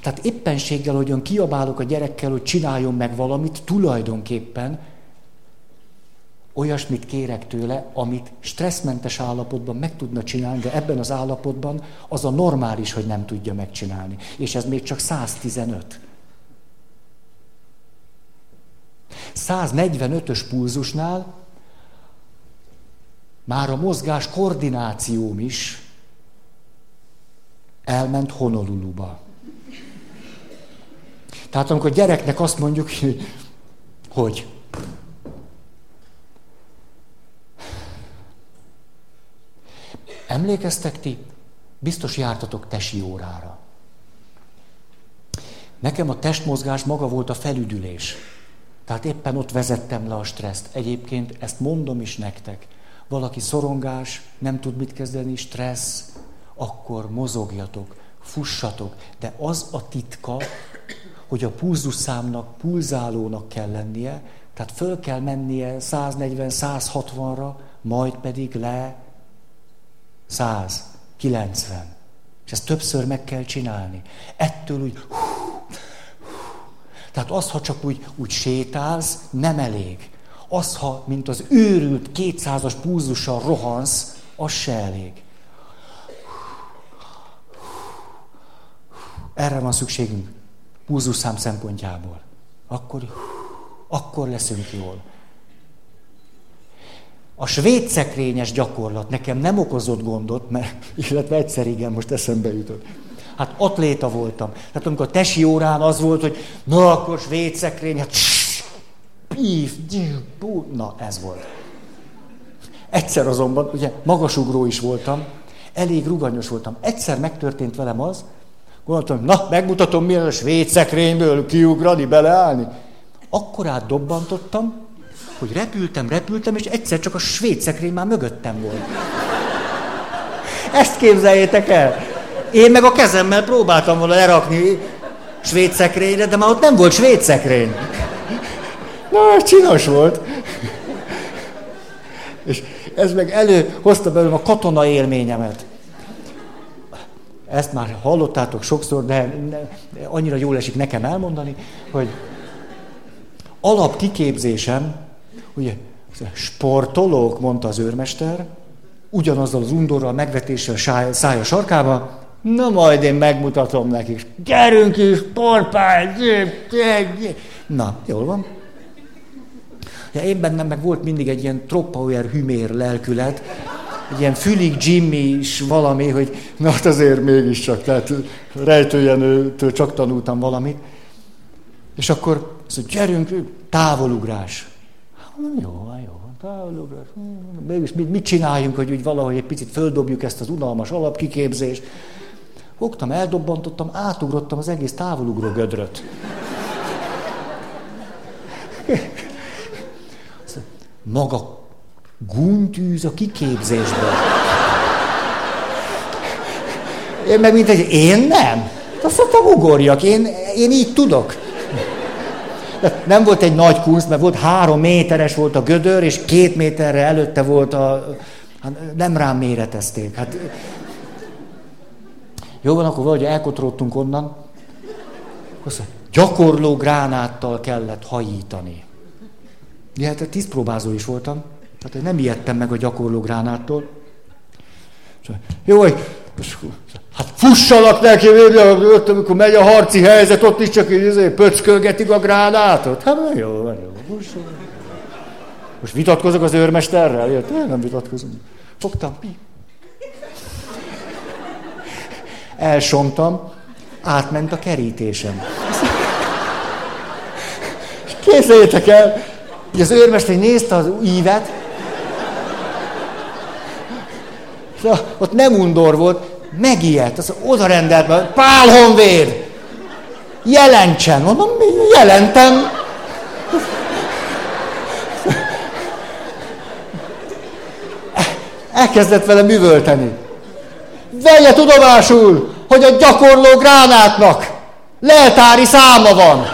Tehát 0.00 0.18
éppenséggel, 0.24 0.94
hogyan 0.94 1.22
kiabálok 1.22 1.80
a 1.80 1.82
gyerekkel, 1.82 2.30
hogy 2.30 2.42
csináljon 2.42 2.94
meg 2.94 3.16
valamit, 3.16 3.62
tulajdonképpen 3.64 4.78
olyasmit 6.52 7.06
kérek 7.06 7.46
tőle, 7.46 7.90
amit 7.94 8.32
stresszmentes 8.40 9.20
állapotban 9.20 9.76
meg 9.76 9.96
tudna 9.96 10.22
csinálni, 10.22 10.60
de 10.60 10.74
ebben 10.74 10.98
az 10.98 11.10
állapotban 11.10 11.82
az 12.08 12.24
a 12.24 12.30
normális, 12.30 12.92
hogy 12.92 13.06
nem 13.06 13.26
tudja 13.26 13.54
megcsinálni. 13.54 14.16
És 14.36 14.54
ez 14.54 14.64
még 14.64 14.82
csak 14.82 14.98
115. 14.98 16.00
145-ös 19.34 20.44
pulzusnál 20.48 21.34
már 23.44 23.70
a 23.70 23.76
mozgás 23.76 24.28
koordinációm 24.28 25.38
is 25.38 25.82
elment 27.84 28.30
Honoluluba. 28.30 29.20
Tehát 31.50 31.70
amikor 31.70 31.90
gyereknek 31.90 32.40
azt 32.40 32.58
mondjuk, 32.58 32.88
hogy 34.08 34.46
Emlékeztek 40.28 41.00
ti? 41.00 41.18
Biztos 41.78 42.16
jártatok 42.16 42.68
tesi 42.68 43.00
órára. 43.00 43.58
Nekem 45.78 46.10
a 46.10 46.18
testmozgás 46.18 46.84
maga 46.84 47.08
volt 47.08 47.30
a 47.30 47.34
felüdülés. 47.34 48.14
Tehát 48.84 49.04
éppen 49.04 49.36
ott 49.36 49.52
vezettem 49.52 50.08
le 50.08 50.14
a 50.14 50.24
stresszt. 50.24 50.68
Egyébként 50.72 51.36
ezt 51.38 51.60
mondom 51.60 52.00
is 52.00 52.16
nektek. 52.16 52.66
Valaki 53.08 53.40
szorongás, 53.40 54.22
nem 54.38 54.60
tud 54.60 54.76
mit 54.76 54.92
kezdeni, 54.92 55.36
stressz, 55.36 56.12
akkor 56.54 57.10
mozogjatok, 57.10 57.96
fussatok. 58.20 58.94
De 59.18 59.34
az 59.38 59.68
a 59.70 59.88
titka, 59.88 60.36
hogy 61.28 61.44
a 61.44 61.50
pulzusszámnak 61.50 62.56
pulzálónak 62.56 63.48
kell 63.48 63.70
lennie, 63.70 64.22
Tehát 64.54 64.72
föl 64.72 65.00
kell 65.00 65.20
mennie 65.20 65.76
140-160-ra, 65.80 67.54
majd 67.80 68.14
pedig 68.14 68.54
le 68.54 68.96
100, 70.26 70.84
90. 71.16 71.96
És 72.46 72.52
ezt 72.52 72.66
többször 72.66 73.06
meg 73.06 73.24
kell 73.24 73.42
csinálni. 73.42 74.02
Ettől 74.36 74.82
úgy... 74.82 74.96
Hú, 75.08 75.14
hú. 75.14 75.76
Tehát 77.12 77.30
az, 77.30 77.50
ha 77.50 77.60
csak 77.60 77.84
úgy, 77.84 78.06
úgy 78.16 78.30
sétálsz, 78.30 79.18
nem 79.30 79.58
elég. 79.58 80.10
Az, 80.48 80.76
ha 80.76 81.04
mint 81.06 81.28
az 81.28 81.44
őrült 81.48 82.10
200-as 82.14 82.74
púzussal 82.82 83.40
rohansz, 83.40 84.16
az 84.36 84.52
se 84.52 84.72
elég. 84.72 85.22
Erre 89.34 89.58
van 89.58 89.72
szükségünk 89.72 90.37
púzusszám 90.88 91.36
szempontjából. 91.36 92.20
Akkor, 92.66 93.02
akkor 93.88 94.28
leszünk 94.28 94.72
jól. 94.72 95.02
A 97.36 97.46
svéd 97.46 97.88
szekrényes 97.88 98.52
gyakorlat 98.52 99.08
nekem 99.08 99.38
nem 99.38 99.58
okozott 99.58 100.02
gondot, 100.02 100.50
mert, 100.50 100.92
illetve 100.94 101.36
egyszer 101.36 101.66
igen, 101.66 101.92
most 101.92 102.10
eszembe 102.10 102.52
jutott. 102.52 102.84
Hát 103.36 103.54
atléta 103.58 104.10
voltam. 104.10 104.52
Tehát 104.52 104.86
amikor 104.86 105.06
a 105.06 105.10
tesi 105.10 105.44
órán 105.44 105.80
az 105.80 106.00
volt, 106.00 106.20
hogy 106.20 106.36
na 106.64 106.92
akkor 106.92 107.18
svéd 107.18 107.54
szekrény, 107.54 107.98
hát 107.98 108.12
píf, 109.28 109.76
na 110.72 110.94
ez 110.98 111.20
volt. 111.20 111.46
Egyszer 112.90 113.26
azonban, 113.26 113.70
ugye 113.72 113.92
magasugró 114.04 114.66
is 114.66 114.80
voltam, 114.80 115.24
elég 115.72 116.06
ruganyos 116.06 116.48
voltam. 116.48 116.76
Egyszer 116.80 117.18
megtörtént 117.18 117.76
velem 117.76 118.00
az, 118.00 118.24
gondoltam, 118.88 119.24
na, 119.24 119.46
megmutatom, 119.50 120.04
milyen 120.04 120.26
a 120.26 120.30
svéd 120.30 120.68
szekrényből 120.68 121.46
kiugrani, 121.46 122.04
beleállni. 122.04 122.66
Akkor 123.30 123.66
átdobbantottam, 123.66 124.74
hogy 125.38 125.52
repültem, 125.52 126.08
repültem, 126.08 126.56
és 126.56 126.64
egyszer 126.64 127.00
csak 127.00 127.14
a 127.14 127.18
svéd 127.18 127.60
szekrény 127.60 127.92
már 127.92 128.06
mögöttem 128.06 128.60
volt. 128.60 128.84
Ezt 130.72 130.96
képzeljétek 130.96 131.68
el! 131.68 131.96
Én 132.50 132.70
meg 132.70 132.84
a 132.84 132.92
kezemmel 132.92 133.44
próbáltam 133.44 133.98
volna 133.98 134.14
lerakni 134.14 134.78
svéd 135.40 135.72
szekrényre, 135.72 136.26
de 136.26 136.36
már 136.36 136.50
ott 136.50 136.60
nem 136.60 136.76
volt 136.76 136.92
svéd 136.92 137.22
szekrény. 137.22 137.74
Na, 139.10 139.42
csinos 139.42 139.86
volt. 139.86 140.20
És 142.44 142.62
ez 142.94 143.12
meg 143.12 143.30
előhozta 143.30 144.12
belőlem 144.12 144.34
a 144.34 144.42
katona 144.42 144.86
élményemet. 144.86 145.64
Ezt 147.50 147.72
már 147.72 147.96
hallottátok 148.02 148.62
sokszor, 148.62 149.04
de 149.04 149.34
annyira 150.08 150.36
jól 150.36 150.56
esik 150.56 150.74
nekem 150.74 151.04
elmondani, 151.04 151.54
hogy 151.90 152.08
alapkiképzésem, 153.60 154.94
ugye 155.54 155.72
sportolók, 156.32 157.40
mondta 157.40 157.68
az 157.68 157.78
őrmester, 157.78 158.46
ugyanazzal 159.10 159.62
az 159.62 159.72
undorral, 159.72 160.12
megvetéssel 160.12 161.12
szája 161.12 161.44
sarkába, 161.44 162.18
na 162.40 162.68
majd 162.68 163.02
én 163.02 163.14
megmutatom 163.14 163.88
nekik. 163.88 164.26
Gyerünk 164.44 164.96
is, 164.96 165.18
sportpály! 165.18 166.14
Na, 167.66 167.96
jól 168.06 168.24
van. 168.24 168.46
Ja, 170.12 170.22
én 170.22 170.40
bennem 170.40 170.66
meg 170.66 170.82
volt 170.82 171.04
mindig 171.04 171.28
egy 171.28 171.42
ilyen 171.42 171.66
troppauer 171.66 172.24
hümér 172.24 172.70
lelkület, 172.70 173.42
egy 174.12 174.20
ilyen 174.20 174.34
fülig 174.34 174.76
Jimmy 174.78 175.16
is 175.16 175.60
valami, 175.60 176.08
hogy 176.08 176.36
na 176.56 176.70
hát 176.70 176.86
azért 176.86 177.22
mégiscsak, 177.22 177.82
tehát 177.82 178.12
rejtőjenőtől 178.52 179.72
csak 179.72 179.94
tanultam 179.94 180.38
valamit. 180.38 180.78
És 181.96 182.10
akkor 182.10 182.56
azt 182.66 182.76
mondja, 182.76 183.00
gyerünk, 183.00 183.48
távolugrás. 183.68 184.68
Jó, 185.62 185.92
jó, 186.06 186.20
távolugrás. 186.40 187.06
Mégis 187.66 187.92
mit, 187.92 188.10
mit 188.10 188.24
csináljunk, 188.24 188.76
hogy 188.76 188.90
úgy 188.90 189.02
valahogy 189.02 189.36
egy 189.36 189.44
picit 189.44 189.68
földobjuk 189.68 190.22
ezt 190.22 190.40
az 190.40 190.48
unalmas 190.48 190.90
alapkiképzést. 190.90 191.82
Fogtam, 192.78 193.10
eldobbantottam, 193.10 193.90
átugrottam 193.92 194.58
az 194.58 194.68
egész 194.68 194.92
távolugró 194.92 195.50
gödröt. 195.50 196.02
Maga 201.02 201.57
guntyűz 202.26 203.04
a 203.04 203.14
kiképzésből. 203.14 204.10
Én 207.28 207.40
meg 207.40 207.52
mint 207.52 207.68
egy, 207.68 207.92
én 207.92 208.18
nem. 208.18 208.70
Azt 209.02 209.18
mondtam, 209.18 209.46
ugorjak, 209.46 210.02
én, 210.02 210.26
én 210.56 210.70
így 210.70 210.92
tudok. 210.92 211.36
De 212.80 213.02
nem 213.06 213.24
volt 213.24 213.42
egy 213.42 213.54
nagy 213.54 213.80
kunst, 213.80 214.08
mert 214.08 214.20
volt 214.20 214.34
három 214.34 214.80
méteres 214.80 215.34
volt 215.34 215.56
a 215.56 215.62
gödör, 215.62 216.02
és 216.02 216.24
két 216.24 216.56
méterre 216.56 217.00
előtte 217.00 217.42
volt 217.42 217.74
a... 217.74 218.16
Hát 218.62 218.72
nem 218.96 219.16
rám 219.16 219.36
méretezték. 219.36 220.14
Hát... 220.14 220.36
Jó 222.60 222.74
van, 222.74 222.84
akkor 222.84 223.04
valahogy 223.04 223.24
elkotródtunk 223.24 223.96
onnan. 223.96 224.36
Azt 225.64 225.82
gyakorló 226.12 226.76
gránáttal 226.76 227.60
kellett 227.60 228.04
hajítani. 228.06 228.84
Ja, 229.96 230.06
hát 230.06 230.28
tíz 230.28 230.48
próbázó 230.48 230.92
is 230.92 231.04
voltam. 231.04 231.42
Tehát 231.80 232.06
nem 232.06 232.18
ijedtem 232.18 232.56
meg 232.56 232.72
a 232.72 232.76
gyakorló 232.76 233.20
gránáttól. 233.20 233.88
Jó, 235.64 235.78
hogy 235.78 235.94
hát 237.14 237.26
fussanak 237.34 238.00
neki, 238.00 238.28
ott, 238.94 239.08
amikor 239.08 239.36
megy 239.36 239.54
a 239.54 239.62
harci 239.62 240.00
helyzet, 240.00 240.42
ott 240.42 240.60
is 240.60 240.68
csak 240.68 240.90
így 240.90 241.04
izé, 241.04 241.28
pöckölgetik 241.28 242.10
a 242.10 242.18
gránátot. 242.18 243.02
Hát 243.02 243.16
jó, 243.34 243.48
jó, 243.48 243.66
jó, 243.66 244.18
Most 245.80 245.92
vitatkozok 245.92 246.42
az 246.42 246.54
őrmesterrel? 246.54 247.30
Jött? 247.30 247.68
Nem 247.68 247.80
vitatkozom. 247.80 248.40
Fogtam, 248.78 249.16
mi? 249.20 249.36
Elsomtam, 252.56 253.52
átment 254.02 254.52
a 254.52 254.58
kerítésem. 254.58 255.42
Képzeljétek 258.20 258.86
el, 258.86 259.22
hogy 259.70 259.80
az 259.80 259.90
őrmester 259.90 260.36
nézte 260.36 260.74
az 260.74 260.90
ívet, 261.04 261.52
és 264.82 264.88
ott 265.18 265.32
nem 265.32 265.52
undor 265.52 265.96
volt, 265.96 266.22
megijedt, 266.60 267.18
az 267.18 267.32
oda 267.44 267.66
rendelt, 267.66 268.26
Pál 268.26 268.68
Honvéd, 268.68 269.46
jelentsen. 270.42 271.22
Mondom, 271.22 271.48
jelentem. 271.94 272.70
Elkezdett 278.72 279.24
vele 279.24 279.42
művölteni. 279.42 280.10
Vegye 281.10 281.52
tudomásul, 281.52 282.54
hogy 282.68 282.84
a 282.84 282.90
gyakorló 282.90 283.56
gránátnak 283.58 284.46
leltári 285.00 285.64
száma 285.64 286.14
van. 286.14 286.48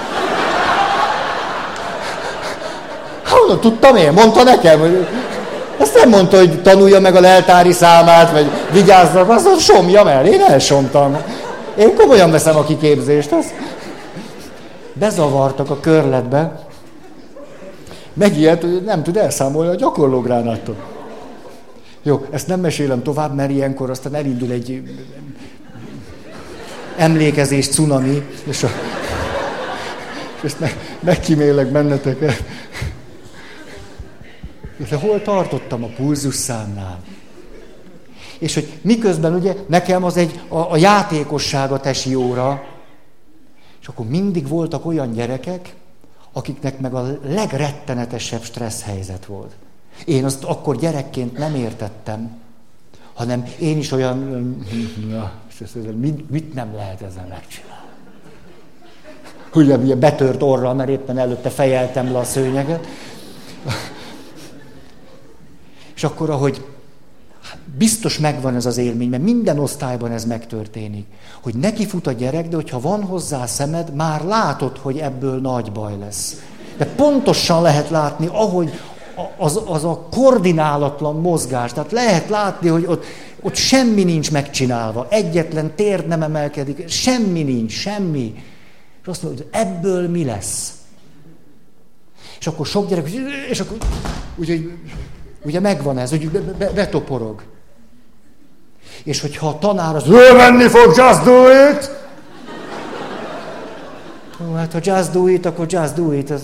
Honnan 3.29 3.61
tudtam 3.61 3.97
én? 3.97 4.13
Mondta 4.13 4.43
nekem, 4.43 4.81
hogy 4.81 5.07
azt 5.85 5.95
nem 5.95 6.09
mondta, 6.09 6.39
hogy 6.39 6.63
tanulja 6.63 7.01
meg 7.01 7.15
a 7.15 7.21
leltári 7.21 7.73
számát, 7.73 8.31
vagy 8.31 8.47
vigyázzak, 8.73 9.29
azt 9.29 9.61
somjam 9.61 10.07
el, 10.07 10.27
én 10.27 10.41
elsomtam. 10.41 11.17
Én 11.79 11.95
komolyan 11.95 12.31
veszem 12.31 12.57
a 12.57 12.65
kiképzést. 12.65 13.33
Azt... 13.33 13.55
Bezavartak 14.93 15.71
a 15.71 15.81
körletbe. 15.81 16.67
Megijedt, 18.13 18.63
hogy 18.63 18.83
nem 18.85 19.03
tud 19.03 19.17
elszámolni 19.17 19.71
a 19.71 19.75
gyakorló 19.75 20.21
gránáttól. 20.21 20.77
Jó, 22.03 22.27
ezt 22.31 22.47
nem 22.47 22.61
mesélem 22.61 23.03
tovább, 23.03 23.35
mert 23.35 23.51
ilyenkor 23.51 23.91
aztán 23.91 24.15
elindul 24.15 24.51
egy 24.51 24.83
emlékezés 26.97 27.69
cunami, 27.69 28.23
és, 28.45 28.63
a, 28.63 28.69
és 30.41 30.53
meg, 30.59 30.77
megkímélek 31.01 31.67
benneteket. 31.67 32.43
De 34.77 34.97
hol 34.97 35.23
tartottam 35.23 35.85
a 35.85 35.87
pulzusszámnál? 35.87 37.03
És 38.39 38.55
hogy 38.55 38.73
miközben 38.83 39.35
ugye 39.35 39.55
nekem 39.67 40.05
az 40.05 40.17
egy 40.17 40.41
a, 40.49 40.59
a 40.59 40.77
játékosság 40.77 41.73
a 41.73 41.81
tesi 41.81 42.15
óra, 42.15 42.65
és 43.81 43.87
akkor 43.87 44.07
mindig 44.07 44.49
voltak 44.49 44.87
olyan 44.87 45.13
gyerekek, 45.13 45.75
akiknek 46.33 46.81
meg 46.81 46.95
a 46.95 47.19
legrettenetesebb 47.25 48.43
stressz 48.43 48.83
helyzet 48.83 49.27
volt. 49.27 49.53
Én 50.05 50.25
azt 50.25 50.45
akkor 50.45 50.77
gyerekként 50.77 51.39
nem 51.39 51.55
értettem, 51.55 52.41
hanem 53.15 53.45
én 53.59 53.79
is 53.79 53.93
olyan, 53.93 54.19
na, 55.11 55.33
mit, 55.93 56.31
mit 56.31 56.55
nem 56.55 56.75
lehet 56.75 57.03
ezzel 57.03 57.27
megcsinálni? 57.29 57.83
Ugye, 59.55 59.77
ugye 59.77 59.95
betört 59.95 60.43
orra, 60.43 60.75
mert 60.75 60.89
éppen 60.89 61.19
előtte 61.19 61.51
fejeltem 61.51 62.13
le 62.13 62.19
a 62.19 62.25
szőnyeget. 62.25 62.87
És 65.95 66.05
akkor, 66.05 66.31
ahogy 66.31 66.65
biztos 67.79 68.19
megvan 68.19 68.55
ez 68.55 68.67
az 68.67 68.77
élmény, 68.77 69.09
mert 69.09 69.23
minden 69.23 69.59
osztályban 69.59 70.11
ez 70.13 70.25
megtörténik, 70.25 71.07
hogy 71.43 71.55
neki 71.55 71.87
fut 71.87 72.07
a 72.07 72.13
gyerek, 72.13 72.49
de 72.49 72.57
hogyha 72.57 72.81
van 72.81 73.03
hozzá 73.03 73.47
szemed, 73.47 73.95
már 73.95 74.25
látod, 74.25 74.79
hogy 74.79 74.99
ebből 74.99 75.41
nagy 75.41 75.73
baj 75.73 75.99
lesz. 75.99 76.43
De 76.77 76.87
pontosan 76.87 77.63
lehet 77.63 77.91
látni, 77.91 78.27
ahogy 78.27 78.71
az, 79.37 79.61
az 79.67 79.85
a 79.85 80.07
koordinálatlan 80.11 81.21
mozgás. 81.21 81.73
Tehát 81.73 81.93
lehet 81.93 82.29
látni, 82.29 82.69
hogy 82.69 82.85
ott, 82.87 83.05
ott 83.41 83.55
semmi 83.55 84.05
nincs 84.05 84.31
megcsinálva. 84.31 85.07
Egyetlen 85.11 85.75
tér 85.75 86.07
nem 86.07 86.23
emelkedik, 86.23 86.89
semmi 86.89 87.43
nincs, 87.43 87.73
semmi. 87.73 88.35
És 89.03 89.07
azt 89.07 89.23
mondja, 89.23 89.45
hogy 89.45 89.61
ebből 89.61 90.09
mi 90.09 90.25
lesz? 90.25 90.73
És 92.39 92.47
akkor 92.47 92.67
sok 92.67 92.89
gyerek, 92.89 93.11
és 93.51 93.61
akkor 93.61 93.77
úgy, 94.37 94.71
ugye 95.45 95.61
megvan 95.61 95.99
ez, 95.99 96.11
hogy 96.11 96.29
betoporog. 96.75 97.43
És 99.03 99.21
hogyha 99.21 99.49
a 99.49 99.59
tanár 99.59 99.97
az, 99.97 100.09
ő 100.09 100.37
menni 100.37 100.69
fog, 100.69 100.97
just 100.97 101.25
do 101.25 101.49
it! 101.51 101.91
Ó, 104.49 104.55
hát 104.55 104.73
ha 104.73 104.79
just 104.83 105.13
do 105.13 105.27
it, 105.27 105.47
akkor 105.47 105.67
just 105.69 105.95
do 105.95 106.13
it. 106.13 106.31
Az, 106.31 106.43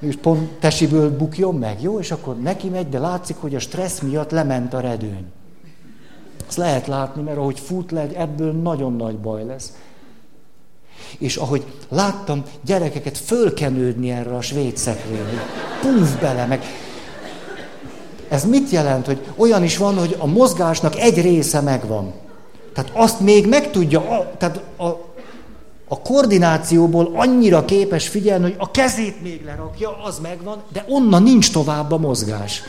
és 0.00 0.16
pont 0.16 0.50
tesiből 0.50 1.16
bukjon 1.16 1.54
meg, 1.54 1.82
jó? 1.82 1.98
És 1.98 2.10
akkor 2.10 2.36
neki 2.36 2.68
megy, 2.68 2.88
de 2.88 2.98
látszik, 2.98 3.36
hogy 3.36 3.54
a 3.54 3.58
stressz 3.58 4.00
miatt 4.00 4.30
lement 4.30 4.74
a 4.74 4.80
redőny. 4.80 5.24
Ezt 6.48 6.56
lehet 6.56 6.86
látni, 6.86 7.22
mert 7.22 7.36
ahogy 7.36 7.60
fut 7.60 7.90
le, 7.90 8.08
ebből 8.14 8.52
nagyon 8.52 8.96
nagy 8.96 9.18
baj 9.18 9.44
lesz. 9.44 9.72
És 11.18 11.36
ahogy 11.36 11.64
láttam 11.88 12.42
gyerekeket 12.64 13.18
fölkenődni 13.18 14.10
erre 14.10 14.36
a 14.36 14.40
svéd 14.40 14.76
szekrényre, 14.76 15.42
puf 15.80 16.20
bele, 16.20 16.46
meg 16.46 16.62
ez 18.28 18.44
mit 18.44 18.70
jelent, 18.70 19.06
hogy 19.06 19.26
olyan 19.36 19.62
is 19.62 19.76
van, 19.76 19.98
hogy 19.98 20.16
a 20.18 20.26
mozgásnak 20.26 20.96
egy 20.96 21.20
része 21.20 21.60
megvan. 21.60 22.12
Tehát 22.74 22.90
azt 22.94 23.20
még 23.20 23.46
meg 23.46 23.70
tudja, 23.70 24.32
tehát 24.38 24.60
a, 24.76 24.86
a 25.88 26.00
koordinációból 26.02 27.10
annyira 27.14 27.64
képes 27.64 28.08
figyelni, 28.08 28.42
hogy 28.42 28.56
a 28.58 28.70
kezét 28.70 29.22
még 29.22 29.44
lerakja, 29.44 30.02
az 30.02 30.18
megvan, 30.18 30.62
de 30.72 30.84
onnan 30.88 31.22
nincs 31.22 31.52
tovább 31.52 31.92
a 31.92 31.98
mozgás. 31.98 32.62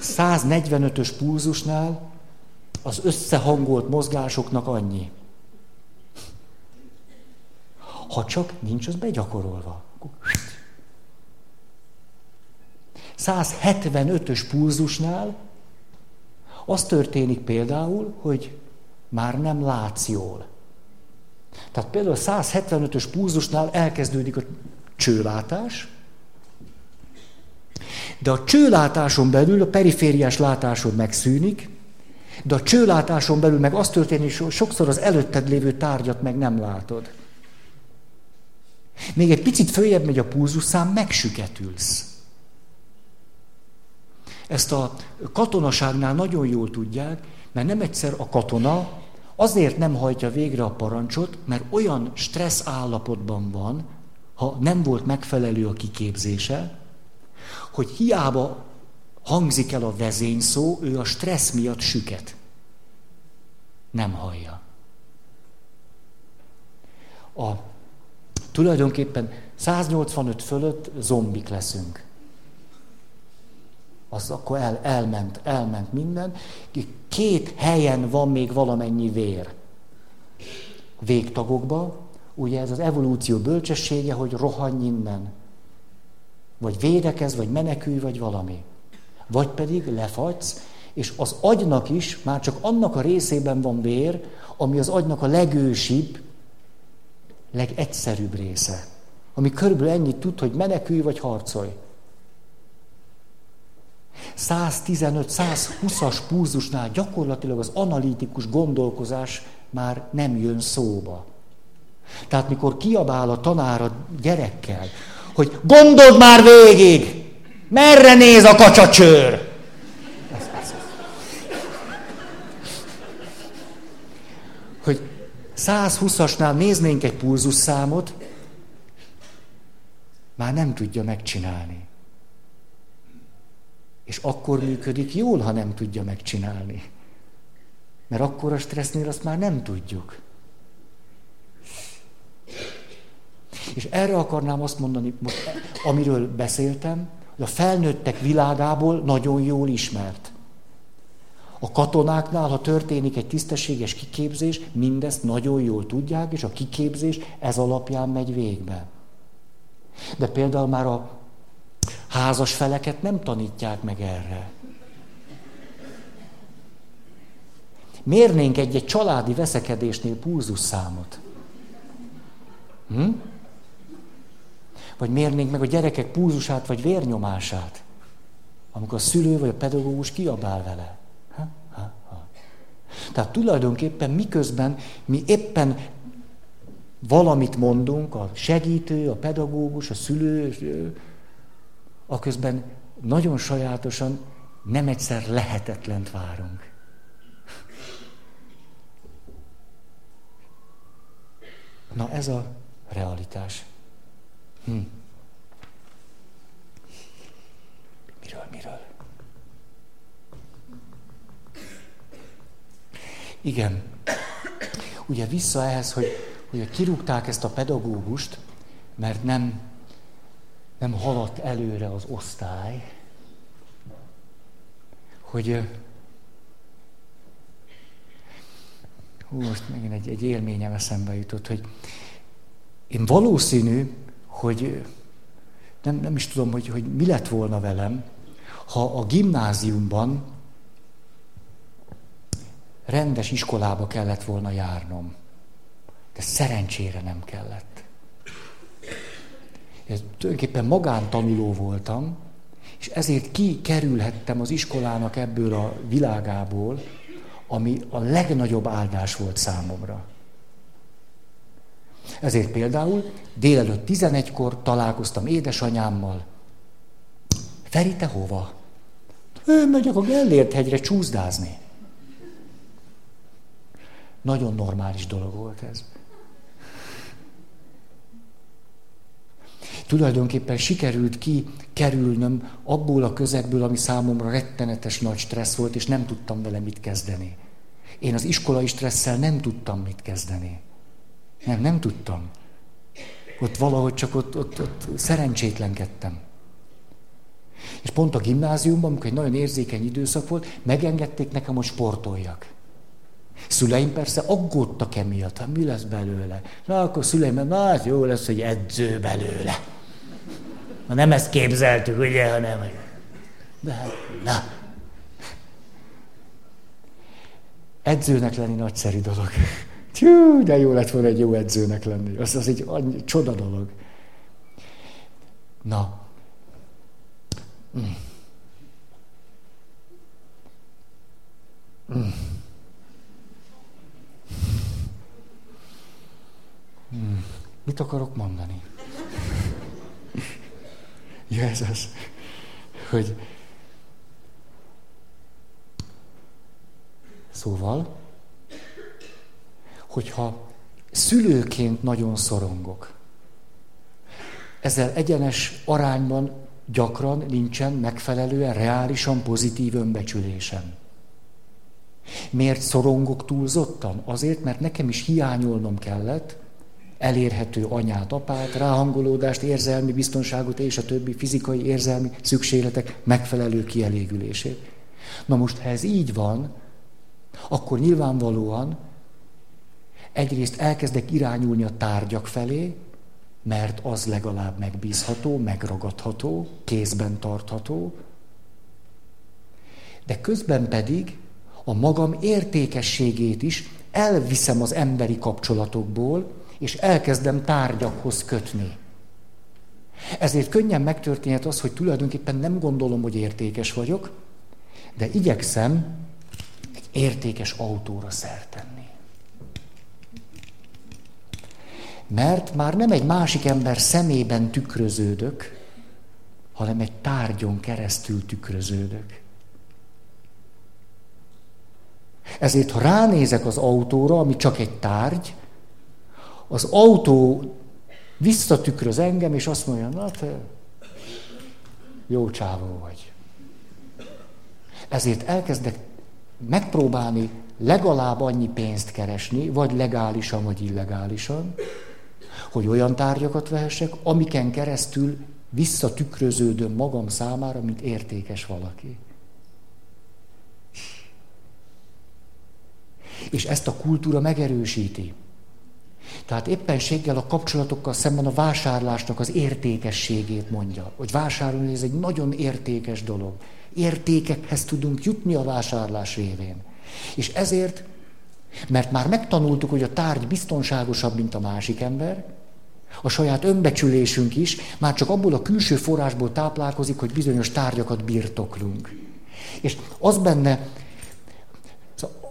145-ös 0.00 1.10
pulzusnál 1.18 2.10
az 2.82 3.00
összehangolt 3.02 3.88
mozgásoknak 3.88 4.66
annyi. 4.66 5.10
Ha 8.08 8.24
csak 8.24 8.52
nincs 8.60 8.86
az 8.86 8.94
begyakorolva. 8.94 9.82
175-ös 13.18 14.40
pulzusnál 14.50 15.34
az 16.66 16.84
történik 16.84 17.38
például, 17.38 18.14
hogy 18.20 18.56
már 19.08 19.40
nem 19.40 19.62
látsz 19.62 20.08
jól. 20.08 20.46
Tehát 21.72 21.90
például 21.90 22.14
a 22.14 22.18
175-ös 22.18 23.04
pulzusnál 23.10 23.70
elkezdődik 23.72 24.36
a 24.36 24.42
csőlátás, 24.96 25.88
de 28.18 28.30
a 28.30 28.44
csőlátáson 28.44 29.30
belül 29.30 29.62
a 29.62 29.66
perifériás 29.66 30.38
látásod 30.38 30.94
megszűnik, 30.94 31.68
de 32.42 32.54
a 32.54 32.62
csőlátáson 32.62 33.40
belül 33.40 33.58
meg 33.58 33.74
az 33.74 33.90
történik, 33.90 34.38
hogy 34.38 34.50
sokszor 34.50 34.88
az 34.88 34.98
előtted 34.98 35.48
lévő 35.48 35.72
tárgyat 35.72 36.22
meg 36.22 36.36
nem 36.36 36.60
látod. 36.60 37.10
Még 39.14 39.30
egy 39.30 39.42
picit 39.42 39.70
följebb 39.70 40.04
megy 40.04 40.18
a 40.18 40.24
pulzuszám, 40.24 40.88
megsüketülsz. 40.88 42.15
Ezt 44.46 44.72
a 44.72 44.94
katonaságnál 45.32 46.14
nagyon 46.14 46.46
jól 46.46 46.70
tudják, 46.70 47.26
mert 47.52 47.66
nem 47.66 47.80
egyszer 47.80 48.14
a 48.16 48.28
katona 48.28 48.88
azért 49.36 49.78
nem 49.78 49.94
hajtja 49.94 50.30
végre 50.30 50.64
a 50.64 50.70
parancsot, 50.70 51.38
mert 51.44 51.64
olyan 51.68 52.10
stressz 52.14 52.66
állapotban 52.66 53.50
van, 53.50 53.84
ha 54.34 54.56
nem 54.60 54.82
volt 54.82 55.06
megfelelő 55.06 55.66
a 55.66 55.72
kiképzése, 55.72 56.78
hogy 57.72 57.88
hiába 57.88 58.64
hangzik 59.22 59.72
el 59.72 59.82
a 59.82 59.96
vezényszó, 59.96 60.78
ő 60.82 60.98
a 60.98 61.04
stressz 61.04 61.50
miatt 61.50 61.80
süket. 61.80 62.36
Nem 63.90 64.12
hallja. 64.12 64.60
A, 67.36 67.50
tulajdonképpen 68.52 69.32
185 69.54 70.42
fölött 70.42 70.90
zombik 70.98 71.48
leszünk 71.48 72.05
az 74.16 74.30
akkor 74.30 74.58
el, 74.58 74.78
elment, 74.82 75.40
elment 75.42 75.92
minden. 75.92 76.32
Két 77.08 77.52
helyen 77.56 78.10
van 78.10 78.30
még 78.30 78.52
valamennyi 78.52 79.10
vér. 79.10 79.52
Végtagokba, 81.00 81.96
ugye 82.34 82.60
ez 82.60 82.70
az 82.70 82.78
evolúció 82.78 83.38
bölcsessége, 83.38 84.14
hogy 84.14 84.32
rohanj 84.32 84.86
innen. 84.86 85.32
Vagy 86.58 86.80
védekez, 86.80 87.36
vagy 87.36 87.50
menekülj, 87.50 87.98
vagy 87.98 88.18
valami. 88.18 88.62
Vagy 89.26 89.48
pedig 89.48 89.86
lefagysz, 89.94 90.66
és 90.92 91.12
az 91.16 91.36
agynak 91.40 91.90
is 91.90 92.22
már 92.22 92.40
csak 92.40 92.56
annak 92.60 92.96
a 92.96 93.00
részében 93.00 93.60
van 93.60 93.80
vér, 93.80 94.24
ami 94.56 94.78
az 94.78 94.88
agynak 94.88 95.22
a 95.22 95.26
legősibb, 95.26 96.18
legegyszerűbb 97.52 98.34
része. 98.34 98.86
Ami 99.34 99.50
körülbelül 99.50 99.92
ennyit 99.92 100.16
tud, 100.16 100.40
hogy 100.40 100.52
menekülj 100.52 101.00
vagy 101.00 101.18
harcolj. 101.18 101.68
115-120-as 104.38 106.16
púzusnál 106.28 106.90
gyakorlatilag 106.90 107.58
az 107.58 107.70
analitikus 107.74 108.48
gondolkozás 108.48 109.42
már 109.70 110.02
nem 110.10 110.36
jön 110.36 110.60
szóba. 110.60 111.24
Tehát 112.28 112.48
mikor 112.48 112.76
kiabál 112.76 113.30
a 113.30 113.40
tanár 113.40 113.82
a 113.82 113.92
gyerekkel, 114.22 114.86
hogy 115.34 115.60
gondold 115.62 116.18
már 116.18 116.42
végig, 116.42 117.24
merre 117.68 118.14
néz 118.14 118.44
a 118.44 118.54
kacsacsőr? 118.54 119.54
Hogy 124.84 125.00
120-asnál 125.56 126.56
néznénk 126.56 127.02
egy 127.02 127.14
pulzusszámot, 127.14 128.14
már 130.34 130.54
nem 130.54 130.74
tudja 130.74 131.02
megcsinálni. 131.02 131.85
És 134.06 134.16
akkor 134.16 134.58
működik 134.64 135.14
jól, 135.14 135.38
ha 135.38 135.52
nem 135.52 135.74
tudja 135.74 136.02
megcsinálni. 136.02 136.90
Mert 138.08 138.22
akkor 138.22 138.52
a 138.52 138.58
stressznél 138.58 139.08
azt 139.08 139.24
már 139.24 139.38
nem 139.38 139.62
tudjuk. 139.62 140.18
És 143.74 143.84
erre 143.90 144.16
akarnám 144.16 144.62
azt 144.62 144.78
mondani, 144.78 145.14
most, 145.18 145.36
amiről 145.84 146.34
beszéltem, 146.34 147.08
hogy 147.36 147.44
a 147.44 147.48
felnőttek 147.48 148.20
világából 148.20 149.00
nagyon 149.00 149.42
jól 149.42 149.68
ismert. 149.68 150.32
A 151.58 151.72
katonáknál, 151.72 152.48
ha 152.48 152.60
történik 152.60 153.16
egy 153.16 153.26
tisztességes 153.26 153.94
kiképzés, 153.94 154.60
mindezt 154.72 155.22
nagyon 155.22 155.60
jól 155.60 155.86
tudják, 155.86 156.32
és 156.32 156.44
a 156.44 156.52
kiképzés 156.52 157.18
ez 157.38 157.58
alapján 157.58 158.08
megy 158.08 158.34
végbe. 158.34 158.86
De 160.18 160.28
például 160.28 160.66
már 160.66 160.86
a 160.86 161.10
Házas 162.16 162.54
feleket 162.54 163.02
nem 163.02 163.20
tanítják 163.20 163.82
meg 163.82 164.00
erre. 164.00 164.50
Mérnénk 168.02 168.58
egy-egy 168.58 168.86
családi 168.86 169.34
veszekedésnél 169.34 170.16
pulzusszámot. 170.16 171.20
Hm? 172.88 173.08
Vagy 174.98 175.10
mérnénk 175.10 175.50
meg 175.50 175.60
a 175.60 175.66
gyerekek 175.66 176.10
pulzusát 176.10 176.66
vagy 176.66 176.82
vérnyomását, 176.82 177.82
amikor 178.72 178.98
a 178.98 179.00
szülő 179.00 179.38
vagy 179.38 179.48
a 179.48 179.54
pedagógus 179.54 180.10
kiabál 180.10 180.62
vele. 180.62 180.98
Ha? 181.34 181.48
Ha? 181.70 181.92
Ha. 182.08 182.26
Tehát 183.12 183.32
tulajdonképpen 183.32 184.10
miközben 184.10 184.76
mi 185.04 185.22
éppen 185.26 185.78
valamit 187.08 187.56
mondunk, 187.56 188.14
a 188.14 188.30
segítő, 188.32 189.10
a 189.10 189.14
pedagógus, 189.14 189.90
a 189.90 189.94
szülő, 189.94 190.56
aközben 192.06 192.64
nagyon 193.00 193.38
sajátosan 193.38 194.24
nem 194.62 194.88
egyszer 194.88 195.28
lehetetlent 195.28 196.10
várunk. 196.10 196.70
Na 201.92 202.10
ez 202.10 202.28
a 202.28 202.46
realitás. 202.88 203.64
Hm. 204.64 204.78
Miről, 208.20 208.44
miről? 208.50 208.80
Igen. 213.40 213.82
Ugye 215.06 215.26
vissza 215.26 215.64
ehhez, 215.64 215.92
hogy, 215.92 216.06
hogy 216.50 216.70
kirúgták 216.70 217.26
ezt 217.26 217.44
a 217.44 217.48
pedagógust, 217.48 218.38
mert 218.94 219.24
nem 219.24 219.60
nem 220.78 220.92
haladt 220.92 221.38
előre 221.38 221.92
az 221.92 222.04
osztály, 222.08 222.92
hogy 225.20 225.68
hú, 229.28 229.40
most 229.42 229.68
megint 229.68 229.92
egy, 229.92 230.08
egy 230.08 230.22
élményem 230.22 230.72
eszembe 230.72 231.14
jutott, 231.14 231.46
hogy 231.46 231.60
én 232.86 233.06
valószínű, 233.06 233.96
hogy 234.26 234.86
nem, 235.82 235.96
nem 235.96 236.16
is 236.16 236.26
tudom, 236.26 236.52
hogy, 236.52 236.68
hogy 236.68 236.94
mi 236.94 237.06
lett 237.06 237.28
volna 237.28 237.60
velem, 237.60 238.04
ha 238.66 238.98
a 238.98 239.06
gimnáziumban 239.06 240.24
rendes 242.84 243.30
iskolába 243.30 243.86
kellett 243.86 244.24
volna 244.24 244.50
járnom. 244.50 245.14
De 246.14 246.20
szerencsére 246.20 247.00
nem 247.00 247.24
kellett. 247.24 247.84
Ez 249.86 250.02
tulajdonképpen 250.18 250.64
magántanuló 250.64 251.52
voltam, 251.52 252.16
és 252.78 252.88
ezért 252.88 253.30
kikerülhettem 253.30 254.40
az 254.40 254.50
iskolának 254.50 255.16
ebből 255.16 255.54
a 255.54 255.72
világából, 255.88 256.82
ami 257.46 257.80
a 257.88 257.98
legnagyobb 257.98 258.66
áldás 258.66 259.16
volt 259.16 259.36
számomra. 259.36 260.04
Ezért 262.20 262.50
például 262.50 263.12
délelőtt 263.34 263.88
11-kor 263.88 264.62
találkoztam 264.62 265.26
édesanyámmal. 265.26 266.24
Feri, 267.62 267.94
te 267.94 268.06
hova? 268.06 268.52
Én 269.48 269.68
megyek 269.68 269.96
a 269.96 270.00
Gellért 270.00 270.52
hegyre 270.52 270.76
csúszdázni. 270.78 271.58
Nagyon 274.22 274.54
normális 274.54 275.06
dolog 275.06 275.34
volt 275.34 275.62
ez. 275.62 275.84
Tulajdonképpen 279.86 280.56
sikerült 280.56 281.18
ki 281.18 281.46
kerülnöm 281.72 282.50
abból 282.64 283.02
a 283.02 283.12
közegből, 283.12 283.62
ami 283.62 283.76
számomra 283.76 284.30
rettenetes 284.30 285.00
nagy 285.00 285.18
stressz 285.18 285.54
volt, 285.54 285.74
és 285.74 285.86
nem 285.86 286.06
tudtam 286.06 286.42
vele 286.42 286.58
mit 286.58 286.80
kezdeni. 286.80 287.36
Én 287.98 288.14
az 288.14 288.24
iskolai 288.24 288.66
stresszel 288.66 289.16
nem 289.16 289.40
tudtam 289.40 289.80
mit 289.80 290.02
kezdeni. 290.02 290.60
Nem, 291.46 291.60
nem 291.60 291.80
tudtam. 291.80 292.30
Ott 293.40 293.56
valahogy 293.56 293.94
csak 293.94 294.14
ott, 294.14 294.36
ott, 294.36 294.60
ott 294.60 294.88
szerencsétlenkedtem. 294.94 296.18
És 297.82 297.90
pont 297.90 298.14
a 298.14 298.18
gimnáziumban, 298.18 298.90
amikor 298.90 299.06
egy 299.06 299.12
nagyon 299.12 299.34
érzékeny 299.34 299.84
időszak 299.84 300.28
volt, 300.28 300.58
megengedték 300.62 301.32
nekem, 301.32 301.54
hogy 301.54 301.64
sportoljak. 301.64 302.46
Szüleim 303.48 303.92
persze 303.92 304.20
aggódtak 304.20 304.96
emiatt, 304.96 305.38
hát 305.38 305.56
mi 305.56 305.64
lesz 305.64 305.82
belőle. 305.82 306.42
Na, 306.66 306.82
akkor 306.82 307.04
szüleim, 307.04 307.48
na, 307.48 307.62
hát 307.62 307.84
jó 307.84 308.04
lesz, 308.04 308.26
hogy 308.26 308.40
edző 308.40 309.00
belőle. 309.00 309.74
Na 310.86 310.94
nem 310.94 311.12
ezt 311.12 311.30
képzeltük, 311.30 311.98
ugye, 311.98 312.30
hanem... 312.30 312.70
De 313.60 313.72
hát, 313.72 313.92
na. 314.24 314.42
Edzőnek 317.82 318.34
lenni 318.34 318.54
nagyszerű 318.54 319.00
dolog. 319.00 319.28
Tjú, 319.92 320.42
de 320.42 320.56
jó 320.56 320.72
lett 320.72 320.90
volna 320.90 321.06
egy 321.06 321.18
jó 321.18 321.32
edzőnek 321.32 321.84
lenni. 321.84 322.16
Az, 322.16 322.34
az 322.34 322.48
egy 322.48 322.64
annyi, 322.66 323.04
csoda 323.04 323.32
dolog. 323.32 323.68
Na. 325.62 326.00
Mm. 327.78 327.92
Mm. 336.94 337.16
Mit 337.64 337.80
akarok 337.80 338.16
mondani? 338.16 338.62
Az, 341.70 341.88
hogy 342.90 343.14
szóval, 347.30 347.96
hogyha 349.86 350.48
szülőként 350.90 351.82
nagyon 351.82 352.16
szorongok, 352.16 352.94
ezzel 354.60 354.92
egyenes 354.94 355.62
arányban 355.64 356.32
gyakran 356.64 357.24
nincsen 357.28 357.72
megfelelően 357.72 358.54
reálisan 358.54 359.22
pozitív 359.22 359.74
önbecsülésem. 359.74 360.74
Miért 362.30 362.60
szorongok 362.60 363.24
túlzottan? 363.24 364.02
Azért, 364.04 364.44
mert 364.44 364.60
nekem 364.60 364.88
is 364.88 365.04
hiányolnom 365.04 365.78
kellett 365.78 366.36
elérhető 366.98 367.64
anyát, 367.64 368.12
apát, 368.12 368.54
ráhangolódást, 368.54 369.42
érzelmi 369.42 369.92
biztonságot 369.92 370.58
és 370.58 370.78
a 370.78 370.84
többi 370.84 371.12
fizikai, 371.12 371.64
érzelmi 371.64 372.10
szükségletek 372.22 373.00
megfelelő 373.04 373.64
kielégülését. 373.64 374.70
Na 375.26 375.36
most, 375.36 375.58
ha 375.58 375.68
ez 375.68 375.82
így 375.82 376.14
van, 376.14 376.54
akkor 377.48 377.78
nyilvánvalóan 377.78 378.78
egyrészt 380.12 380.60
elkezdek 380.60 381.12
irányulni 381.12 381.64
a 381.64 381.76
tárgyak 381.76 382.26
felé, 382.26 382.76
mert 383.42 383.80
az 383.82 384.06
legalább 384.06 384.58
megbízható, 384.58 385.36
megragadható, 385.36 386.48
kézben 386.64 387.18
tartható, 387.18 387.94
de 390.06 390.20
közben 390.20 390.68
pedig 390.68 391.18
a 391.64 391.72
magam 391.72 392.16
értékességét 392.20 393.42
is 393.42 393.68
elviszem 393.90 394.62
az 394.62 394.74
emberi 394.74 395.18
kapcsolatokból, 395.18 396.30
és 396.58 396.74
elkezdem 396.74 397.44
tárgyakhoz 397.44 398.24
kötni. 398.24 398.76
Ezért 400.18 400.48
könnyen 400.48 400.82
megtörténhet 400.82 401.44
az, 401.44 401.60
hogy 401.60 401.72
tulajdonképpen 401.72 402.36
nem 402.36 402.58
gondolom, 402.58 403.02
hogy 403.02 403.14
értékes 403.14 403.72
vagyok, 403.72 404.10
de 404.96 405.06
igyekszem 405.12 405.86
egy 406.74 406.88
értékes 406.92 407.52
autóra 407.52 408.10
szert 408.10 408.48
tenni. 408.48 408.86
Mert 412.06 412.54
már 412.54 412.76
nem 412.76 412.90
egy 412.90 413.04
másik 413.04 413.44
ember 413.44 413.78
szemében 413.78 414.50
tükröződök, 414.50 415.64
hanem 416.52 416.80
egy 416.80 416.92
tárgyon 416.92 417.60
keresztül 417.60 418.26
tükröződök. 418.26 419.20
Ezért, 422.38 422.70
ha 422.70 422.80
ránézek 422.80 423.46
az 423.46 423.56
autóra, 423.56 424.18
ami 424.18 424.36
csak 424.36 424.58
egy 424.58 424.70
tárgy, 424.70 425.34
az 426.48 426.64
autó 426.64 427.54
visszatükröz 428.18 428.98
engem, 428.98 429.34
és 429.34 429.46
azt 429.46 429.66
mondja, 429.66 429.88
na 429.88 430.10
te 430.10 430.38
jó 432.06 432.30
csávó 432.30 432.78
vagy. 432.78 433.12
Ezért 434.88 435.22
elkezdek 435.22 435.78
megpróbálni 436.48 437.30
legalább 437.58 438.20
annyi 438.20 438.48
pénzt 438.48 438.90
keresni, 438.90 439.48
vagy 439.48 439.72
legálisan, 439.72 440.44
vagy 440.44 440.62
illegálisan, 440.64 441.54
hogy 442.52 442.66
olyan 442.66 442.96
tárgyakat 442.96 443.48
vehessek, 443.48 443.92
amiken 444.02 444.50
keresztül 444.50 445.16
visszatükröződöm 445.50 446.72
magam 446.72 447.08
számára, 447.08 447.60
mint 447.60 447.80
értékes 447.80 448.46
valaki. 448.46 448.96
És 453.30 453.44
ezt 453.44 453.68
a 453.68 453.72
kultúra 453.72 454.20
megerősíti. 454.20 455.14
Tehát 456.26 456.46
éppenséggel 456.46 457.16
a 457.16 457.26
kapcsolatokkal 457.26 457.92
szemben 457.92 458.26
a 458.26 458.32
vásárlásnak 458.32 459.20
az 459.20 459.34
értékességét 459.34 460.50
mondja. 460.50 460.92
Hogy 460.96 461.10
vásárolni 461.10 461.72
ez 461.72 461.82
egy 461.82 461.98
nagyon 461.98 462.32
értékes 462.32 463.02
dolog. 463.02 463.32
Értékekhez 463.74 464.64
tudunk 464.64 465.04
jutni 465.04 465.34
a 465.34 465.42
vásárlás 465.42 466.16
révén. 466.16 466.56
És 467.14 467.28
ezért, 467.28 467.84
mert 468.68 468.90
már 468.90 469.08
megtanultuk, 469.08 469.70
hogy 469.70 469.82
a 469.82 469.92
tárgy 469.92 470.26
biztonságosabb, 470.26 471.14
mint 471.14 471.34
a 471.34 471.40
másik 471.40 471.80
ember, 471.80 472.24
a 473.02 473.08
saját 473.08 473.44
önbecsülésünk 473.44 474.36
is 474.36 474.56
már 474.78 474.94
csak 474.94 475.08
abból 475.08 475.34
a 475.34 475.42
külső 475.42 475.76
forrásból 475.76 476.32
táplálkozik, 476.32 476.98
hogy 476.98 477.12
bizonyos 477.12 477.50
tárgyakat 477.50 478.04
birtoklunk. 478.04 478.96
És 479.60 479.76
az 479.98 480.18
benne, 480.18 480.68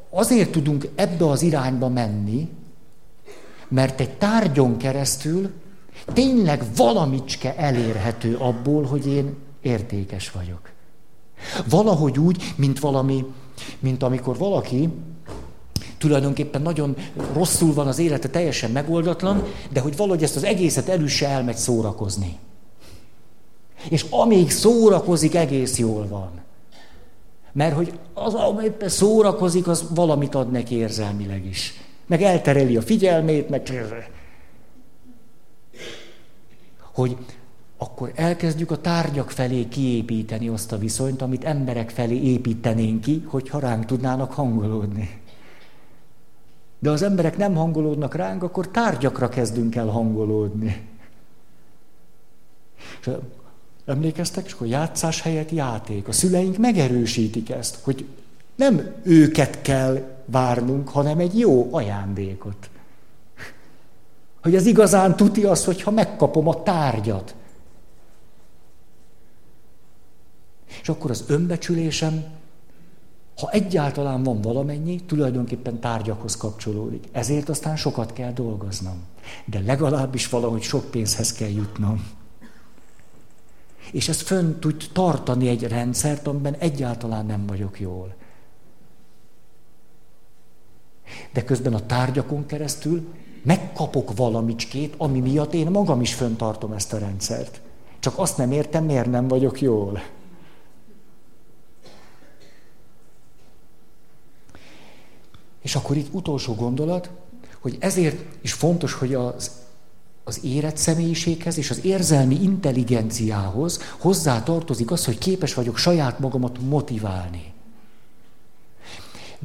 azért 0.09 0.51
tudunk 0.51 0.87
ebbe 0.95 1.29
az 1.29 1.41
irányba 1.41 1.89
menni, 1.89 2.49
mert 3.67 3.99
egy 3.99 4.17
tárgyon 4.17 4.77
keresztül 4.77 5.51
tényleg 6.13 6.63
valamicske 6.75 7.55
elérhető 7.55 8.35
abból, 8.35 8.83
hogy 8.83 9.07
én 9.07 9.35
értékes 9.61 10.31
vagyok. 10.31 10.69
Valahogy 11.69 12.19
úgy, 12.19 12.53
mint 12.55 12.79
valami, 12.79 13.25
mint 13.79 14.03
amikor 14.03 14.37
valaki 14.37 14.89
tulajdonképpen 15.97 16.61
nagyon 16.61 16.95
rosszul 17.33 17.73
van 17.73 17.87
az 17.87 17.99
élete, 17.99 18.29
teljesen 18.29 18.71
megoldatlan, 18.71 19.43
de 19.71 19.79
hogy 19.79 19.95
valahogy 19.95 20.23
ezt 20.23 20.35
az 20.35 20.43
egészet 20.43 20.89
elüsse 20.89 21.27
elmegy 21.27 21.55
szórakozni. 21.55 22.37
És 23.89 24.05
amíg 24.09 24.51
szórakozik, 24.51 25.35
egész 25.35 25.77
jól 25.77 26.07
van. 26.07 26.29
Mert 27.51 27.75
hogy 27.75 27.99
az, 28.13 28.33
ami 28.33 28.71
szórakozik, 28.85 29.67
az 29.67 29.85
valamit 29.89 30.35
ad 30.35 30.51
neki 30.51 30.75
érzelmileg 30.75 31.45
is 31.45 31.84
meg 32.07 32.21
eltereli 32.21 32.77
a 32.77 32.81
figyelmét, 32.81 33.49
meg... 33.49 33.71
Hogy 36.93 37.17
akkor 37.77 38.11
elkezdjük 38.15 38.71
a 38.71 38.81
tárgyak 38.81 39.31
felé 39.31 39.67
kiépíteni 39.67 40.47
azt 40.47 40.71
a 40.71 40.77
viszonyt, 40.77 41.21
amit 41.21 41.43
emberek 41.43 41.89
felé 41.89 42.21
építenénk 42.21 43.01
ki, 43.01 43.23
hogyha 43.27 43.59
ránk 43.59 43.85
tudnának 43.85 44.33
hangolódni. 44.33 45.21
De 46.79 46.89
az 46.89 47.01
emberek 47.01 47.37
nem 47.37 47.55
hangolódnak 47.55 48.15
ránk, 48.15 48.43
akkor 48.43 48.67
tárgyakra 48.67 49.29
kezdünk 49.29 49.75
el 49.75 49.87
hangolódni. 49.87 50.87
És 53.01 53.09
emlékeztek, 53.85 54.53
hogy 54.53 54.73
a 54.73 54.77
játszás 54.77 55.21
helyett 55.21 55.51
játék. 55.51 56.07
A 56.07 56.11
szüleink 56.11 56.57
megerősítik 56.57 57.49
ezt, 57.49 57.79
hogy 57.81 58.05
nem 58.55 58.93
őket 59.03 59.61
kell 59.61 60.14
várnunk, 60.25 60.89
hanem 60.89 61.19
egy 61.19 61.39
jó 61.39 61.67
ajándékot. 61.71 62.69
Hogy 64.41 64.55
az 64.55 64.65
igazán 64.65 65.15
tuti 65.15 65.43
az, 65.43 65.65
hogyha 65.65 65.91
megkapom 65.91 66.47
a 66.47 66.63
tárgyat. 66.63 67.35
És 70.81 70.89
akkor 70.89 71.09
az 71.09 71.23
önbecsülésem, 71.27 72.23
ha 73.37 73.49
egyáltalán 73.51 74.23
van 74.23 74.41
valamennyi, 74.41 74.99
tulajdonképpen 75.05 75.79
tárgyakhoz 75.79 76.37
kapcsolódik. 76.37 77.03
Ezért 77.11 77.49
aztán 77.49 77.75
sokat 77.75 78.13
kell 78.13 78.31
dolgoznom. 78.31 79.03
De 79.45 79.59
legalábbis 79.59 80.29
valahogy 80.29 80.61
sok 80.61 80.91
pénzhez 80.91 81.31
kell 81.31 81.49
jutnom. 81.49 82.07
És 83.91 84.09
ez 84.09 84.21
fönn 84.21 84.59
tud 84.59 84.83
tartani 84.93 85.47
egy 85.47 85.63
rendszert, 85.63 86.27
amiben 86.27 86.55
egyáltalán 86.55 87.25
nem 87.25 87.45
vagyok 87.45 87.79
jól. 87.79 88.15
De 91.33 91.43
közben 91.43 91.73
a 91.73 91.85
tárgyakon 91.85 92.45
keresztül 92.45 93.07
megkapok 93.43 94.15
valamicskét, 94.15 94.93
ami 94.97 95.19
miatt 95.19 95.53
én 95.53 95.67
magam 95.67 96.01
is 96.01 96.13
föntartom 96.13 96.71
ezt 96.71 96.93
a 96.93 96.97
rendszert. 96.97 97.61
Csak 97.99 98.17
azt 98.17 98.37
nem 98.37 98.51
értem, 98.51 98.85
miért 98.85 99.09
nem 99.09 99.27
vagyok 99.27 99.61
jól. 99.61 100.03
És 105.61 105.75
akkor 105.75 105.97
itt 105.97 106.13
utolsó 106.13 106.53
gondolat, 106.53 107.09
hogy 107.59 107.77
ezért 107.79 108.25
is 108.41 108.53
fontos, 108.53 108.93
hogy 108.93 109.13
az, 109.13 109.51
az 110.23 110.39
érett 110.43 110.77
személyiséghez 110.77 111.57
és 111.57 111.69
az 111.69 111.85
érzelmi 111.85 112.41
intelligenciához 112.41 113.79
hozzá 113.99 114.43
tartozik 114.43 114.91
az, 114.91 115.05
hogy 115.05 115.17
képes 115.17 115.53
vagyok 115.53 115.77
saját 115.77 116.19
magamat 116.19 116.59
motiválni. 116.59 117.54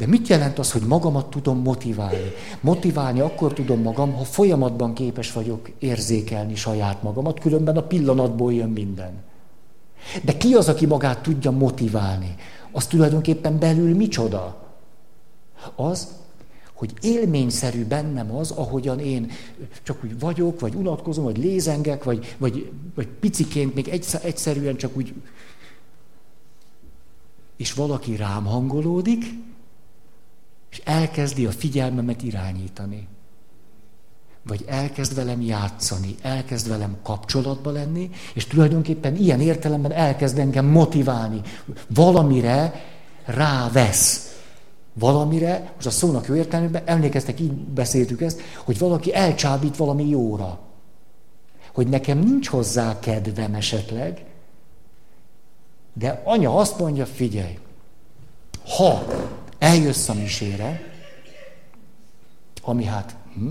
De 0.01 0.07
mit 0.07 0.29
jelent 0.29 0.59
az, 0.59 0.73
hogy 0.73 0.83
magamat 0.83 1.31
tudom 1.31 1.59
motiválni? 1.59 2.33
Motiválni 2.61 3.21
akkor 3.21 3.53
tudom 3.53 3.83
magam, 3.83 4.15
ha 4.15 4.25
folyamatban 4.25 4.95
képes 4.95 5.33
vagyok 5.33 5.71
érzékelni 5.79 6.55
saját 6.55 7.03
magamat, 7.03 7.41
különben 7.41 7.77
a 7.77 7.83
pillanatból 7.83 8.53
jön 8.53 8.69
minden. 8.69 9.13
De 10.23 10.37
ki 10.37 10.55
az, 10.55 10.69
aki 10.69 10.87
magát 10.87 11.23
tudja 11.23 11.51
motiválni? 11.51 12.35
Az 12.73 12.87
tulajdonképpen 12.87 13.59
belül 13.59 13.97
micsoda? 13.97 14.57
Az, 15.75 16.09
hogy 16.75 16.93
élményszerű 17.01 17.85
bennem 17.85 18.35
az, 18.35 18.51
ahogyan 18.51 18.99
én 18.99 19.31
csak 19.83 20.05
úgy 20.05 20.19
vagyok, 20.19 20.61
vagy 20.61 20.75
unatkozom, 20.75 21.25
vagy 21.25 21.39
lézengek, 21.39 22.05
vagy, 22.05 22.37
vagy, 22.39 22.73
vagy 22.95 23.07
piciként 23.07 23.75
még 23.75 23.89
egyszerűen 24.23 24.77
csak 24.77 24.97
úgy, 24.97 25.15
és 27.57 27.73
valaki 27.73 28.17
rám 28.17 28.45
hangolódik, 28.45 29.25
és 30.71 30.81
elkezdi 30.85 31.47
a 31.47 31.51
figyelmemet 31.51 32.23
irányítani. 32.23 33.09
Vagy 34.43 34.65
elkezd 34.67 35.15
velem 35.15 35.41
játszani, 35.41 36.15
elkezd 36.23 36.69
velem 36.69 36.97
kapcsolatba 37.03 37.71
lenni, 37.71 38.11
és 38.35 38.47
tulajdonképpen 38.47 39.17
ilyen 39.17 39.41
értelemben 39.41 39.93
elkezd 39.93 40.39
engem 40.39 40.67
motiválni. 40.67 41.41
Valamire 41.89 42.85
rávesz. 43.25 44.35
Valamire, 44.93 45.73
most 45.75 45.87
a 45.87 45.91
szónak 45.91 46.27
jó 46.27 46.35
értelmében, 46.35 46.83
emlékeztek, 46.85 47.41
így 47.41 47.53
beszéltük 47.53 48.21
ezt, 48.21 48.41
hogy 48.65 48.79
valaki 48.79 49.15
elcsábít 49.15 49.77
valami 49.77 50.09
jóra. 50.09 50.59
Hogy 51.73 51.89
nekem 51.89 52.19
nincs 52.19 52.49
hozzá 52.49 52.99
kedvem 52.99 53.55
esetleg, 53.55 54.25
de 55.93 56.23
anya 56.25 56.57
azt 56.57 56.79
mondja, 56.79 57.07
figyelj, 57.07 57.59
ha 58.77 59.05
eljössz 59.61 60.09
a 60.09 60.15
misére, 60.15 60.93
ami 62.63 62.85
hát 62.85 63.17
hm, 63.35 63.49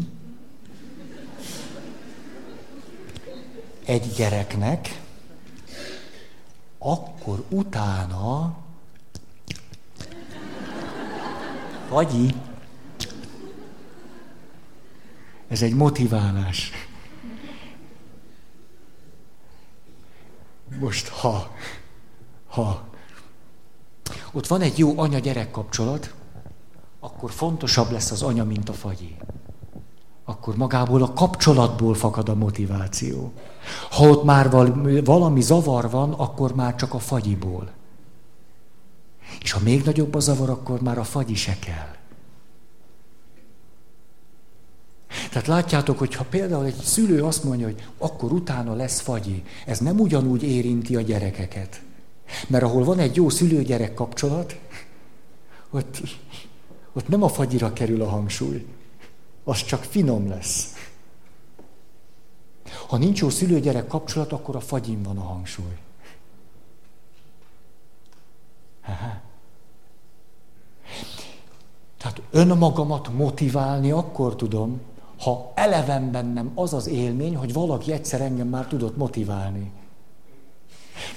egy 3.85 4.13
gyereknek, 4.15 5.01
akkor 6.77 7.45
utána 7.49 8.57
Agyi. 11.89 12.35
Ez 15.47 15.61
egy 15.61 15.73
motiválás. 15.73 16.71
Most 20.79 21.07
ha, 21.07 21.55
ha 22.47 22.88
ott 24.33 24.47
van 24.47 24.61
egy 24.61 24.77
jó 24.77 24.99
anya-gyerek 24.99 25.51
kapcsolat, 25.51 26.13
akkor 26.99 27.31
fontosabb 27.31 27.91
lesz 27.91 28.11
az 28.11 28.21
anya, 28.21 28.43
mint 28.43 28.69
a 28.69 28.73
fagyi. 28.73 29.15
Akkor 30.25 30.55
magából 30.55 31.03
a 31.03 31.13
kapcsolatból 31.13 31.93
fakad 31.93 32.29
a 32.29 32.35
motiváció. 32.35 33.31
Ha 33.91 34.09
ott 34.09 34.23
már 34.23 34.49
valami 35.03 35.41
zavar 35.41 35.89
van, 35.89 36.13
akkor 36.13 36.55
már 36.55 36.75
csak 36.75 36.93
a 36.93 36.99
fagyiból. 36.99 37.71
És 39.41 39.51
ha 39.51 39.59
még 39.63 39.83
nagyobb 39.83 40.15
a 40.15 40.19
zavar, 40.19 40.49
akkor 40.49 40.81
már 40.81 40.97
a 40.97 41.03
fagyi 41.03 41.35
se 41.35 41.59
kell. 41.59 41.97
Tehát 45.29 45.47
látjátok, 45.47 45.97
hogy 45.97 46.15
ha 46.15 46.23
például 46.23 46.65
egy 46.65 46.81
szülő 46.81 47.23
azt 47.23 47.43
mondja, 47.43 47.65
hogy 47.65 47.87
akkor 47.97 48.31
utána 48.31 48.73
lesz 48.73 48.99
fagyi, 48.99 49.43
ez 49.65 49.79
nem 49.79 49.99
ugyanúgy 49.99 50.43
érinti 50.43 50.95
a 50.95 51.01
gyerekeket. 51.01 51.81
Mert 52.47 52.63
ahol 52.63 52.83
van 52.83 52.99
egy 52.99 53.15
jó 53.15 53.29
szülő-gyerek 53.29 53.93
kapcsolat, 53.93 54.59
ott, 55.69 56.01
ott 56.93 57.07
nem 57.07 57.23
a 57.23 57.29
fagyira 57.29 57.73
kerül 57.73 58.01
a 58.01 58.09
hangsúly, 58.09 58.65
az 59.43 59.63
csak 59.63 59.83
finom 59.83 60.27
lesz. 60.27 60.73
Ha 62.87 62.97
nincs 62.97 63.19
jó 63.19 63.29
szülő-gyerek 63.29 63.87
kapcsolat, 63.87 64.31
akkor 64.31 64.55
a 64.55 64.59
fagyin 64.59 65.03
van 65.03 65.17
a 65.17 65.23
hangsúly. 65.23 65.77
Aha. 68.85 69.21
Tehát 71.97 72.21
önmagamat 72.31 73.13
motiválni 73.13 73.91
akkor 73.91 74.35
tudom, 74.35 74.81
ha 75.19 75.51
eleven 75.55 76.11
bennem 76.11 76.51
az 76.55 76.73
az 76.73 76.87
élmény, 76.87 77.35
hogy 77.35 77.53
valaki 77.53 77.91
egyszer 77.91 78.21
engem 78.21 78.47
már 78.47 78.67
tudott 78.67 78.97
motiválni. 78.97 79.71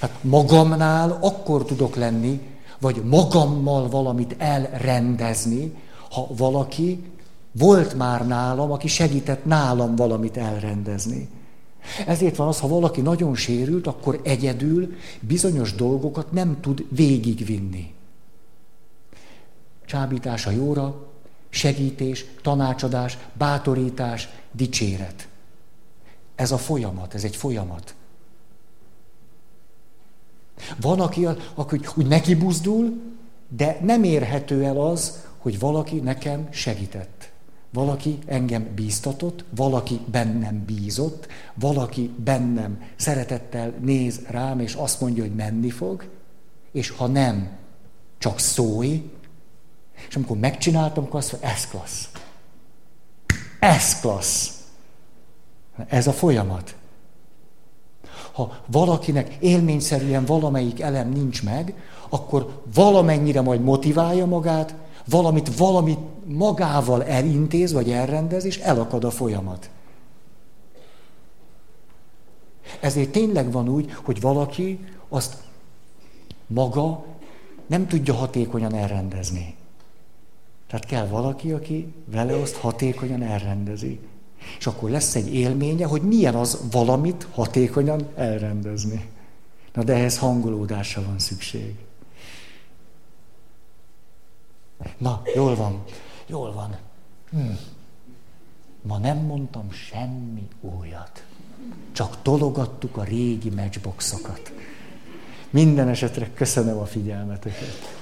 Hát 0.03 0.23
magamnál 0.23 1.17
akkor 1.21 1.65
tudok 1.65 1.95
lenni, 1.95 2.41
vagy 2.79 3.03
magammal 3.03 3.89
valamit 3.89 4.35
elrendezni, 4.37 5.73
ha 6.11 6.27
valaki 6.37 7.11
volt 7.51 7.93
már 7.93 8.27
nálam, 8.27 8.71
aki 8.71 8.87
segített 8.87 9.45
nálam 9.45 9.95
valamit 9.95 10.37
elrendezni. 10.37 11.29
Ezért 12.07 12.35
van 12.35 12.47
az, 12.47 12.59
ha 12.59 12.67
valaki 12.67 13.01
nagyon 13.01 13.35
sérült, 13.35 13.87
akkor 13.87 14.19
egyedül 14.23 14.93
bizonyos 15.19 15.75
dolgokat 15.75 16.31
nem 16.31 16.57
tud 16.61 16.85
végigvinni. 16.89 17.93
Csábítás 19.85 20.45
a 20.45 20.51
jóra, 20.51 21.07
segítés, 21.49 22.25
tanácsadás, 22.41 23.17
bátorítás, 23.33 24.29
dicséret. 24.51 25.27
Ez 26.35 26.51
a 26.51 26.57
folyamat, 26.57 27.13
ez 27.13 27.23
egy 27.23 27.35
folyamat. 27.35 27.95
Van, 30.81 30.99
aki, 30.99 31.27
aki 31.55 31.79
úgy 31.95 32.07
neki 32.07 32.35
buzdul, 32.35 33.01
de 33.47 33.77
nem 33.81 34.03
érhető 34.03 34.63
el 34.63 34.77
az, 34.77 35.23
hogy 35.37 35.59
valaki 35.59 35.95
nekem 35.95 36.47
segített. 36.51 37.31
Valaki 37.73 38.19
engem 38.25 38.67
bíztatott, 38.75 39.43
valaki 39.55 39.99
bennem 40.05 40.63
bízott, 40.65 41.27
valaki 41.53 42.13
bennem 42.23 42.81
szeretettel 42.95 43.73
néz 43.81 44.21
rám, 44.27 44.59
és 44.59 44.73
azt 44.73 45.01
mondja, 45.01 45.23
hogy 45.23 45.35
menni 45.35 45.69
fog, 45.69 46.09
és 46.71 46.89
ha 46.89 47.07
nem, 47.07 47.49
csak 48.17 48.39
szólj, 48.39 49.11
és 50.07 50.15
amikor 50.15 50.37
megcsináltam, 50.37 51.03
akkor 51.03 51.19
azt 51.19 51.31
mondja, 51.31 51.49
ez 51.49 51.67
klassz. 51.67 52.09
Ez 53.59 53.99
klassz. 53.99 54.61
Ez 55.87 56.07
a 56.07 56.13
folyamat. 56.13 56.75
Ha 58.33 58.57
valakinek 58.65 59.37
élményszerűen 59.39 60.25
valamelyik 60.25 60.81
elem 60.81 61.09
nincs 61.09 61.43
meg, 61.43 61.73
akkor 62.09 62.61
valamennyire 62.73 63.41
majd 63.41 63.61
motiválja 63.61 64.25
magát, 64.25 64.75
valamit, 65.05 65.57
valamit 65.57 65.99
magával 66.25 67.03
elintéz, 67.03 67.73
vagy 67.73 67.91
elrendez, 67.91 68.45
és 68.45 68.57
elakad 68.57 69.03
a 69.03 69.11
folyamat. 69.11 69.69
Ezért 72.79 73.09
tényleg 73.09 73.51
van 73.51 73.69
úgy, 73.69 73.91
hogy 74.03 74.21
valaki 74.21 74.79
azt 75.09 75.37
maga 76.47 77.05
nem 77.67 77.87
tudja 77.87 78.13
hatékonyan 78.13 78.73
elrendezni. 78.73 79.55
Tehát 80.67 80.85
kell 80.85 81.07
valaki, 81.07 81.51
aki 81.51 81.93
vele 82.05 82.35
azt 82.35 82.55
hatékonyan 82.55 83.21
elrendezi. 83.21 83.99
És 84.59 84.67
akkor 84.67 84.89
lesz 84.89 85.15
egy 85.15 85.33
élménye, 85.33 85.85
hogy 85.85 86.01
milyen 86.01 86.35
az 86.35 86.59
valamit 86.71 87.27
hatékonyan 87.31 88.07
elrendezni. 88.15 89.09
Na 89.73 89.83
de 89.83 89.93
ehhez 89.93 90.17
hangolódásra 90.17 91.03
van 91.05 91.19
szükség. 91.19 91.75
Na, 94.97 95.21
jól 95.35 95.55
van, 95.55 95.83
jól 96.27 96.53
van. 96.53 96.77
Hm. 97.29 97.53
Ma 98.81 98.97
nem 98.97 99.17
mondtam 99.17 99.71
semmi 99.71 100.47
újat. 100.61 101.25
Csak 101.91 102.21
tologattuk 102.21 102.97
a 102.97 103.03
régi 103.03 103.49
matchboxokat. 103.49 104.51
Minden 105.49 105.87
esetre 105.87 106.29
köszönöm 106.33 106.77
a 106.77 106.85
figyelmeteket. 106.85 108.01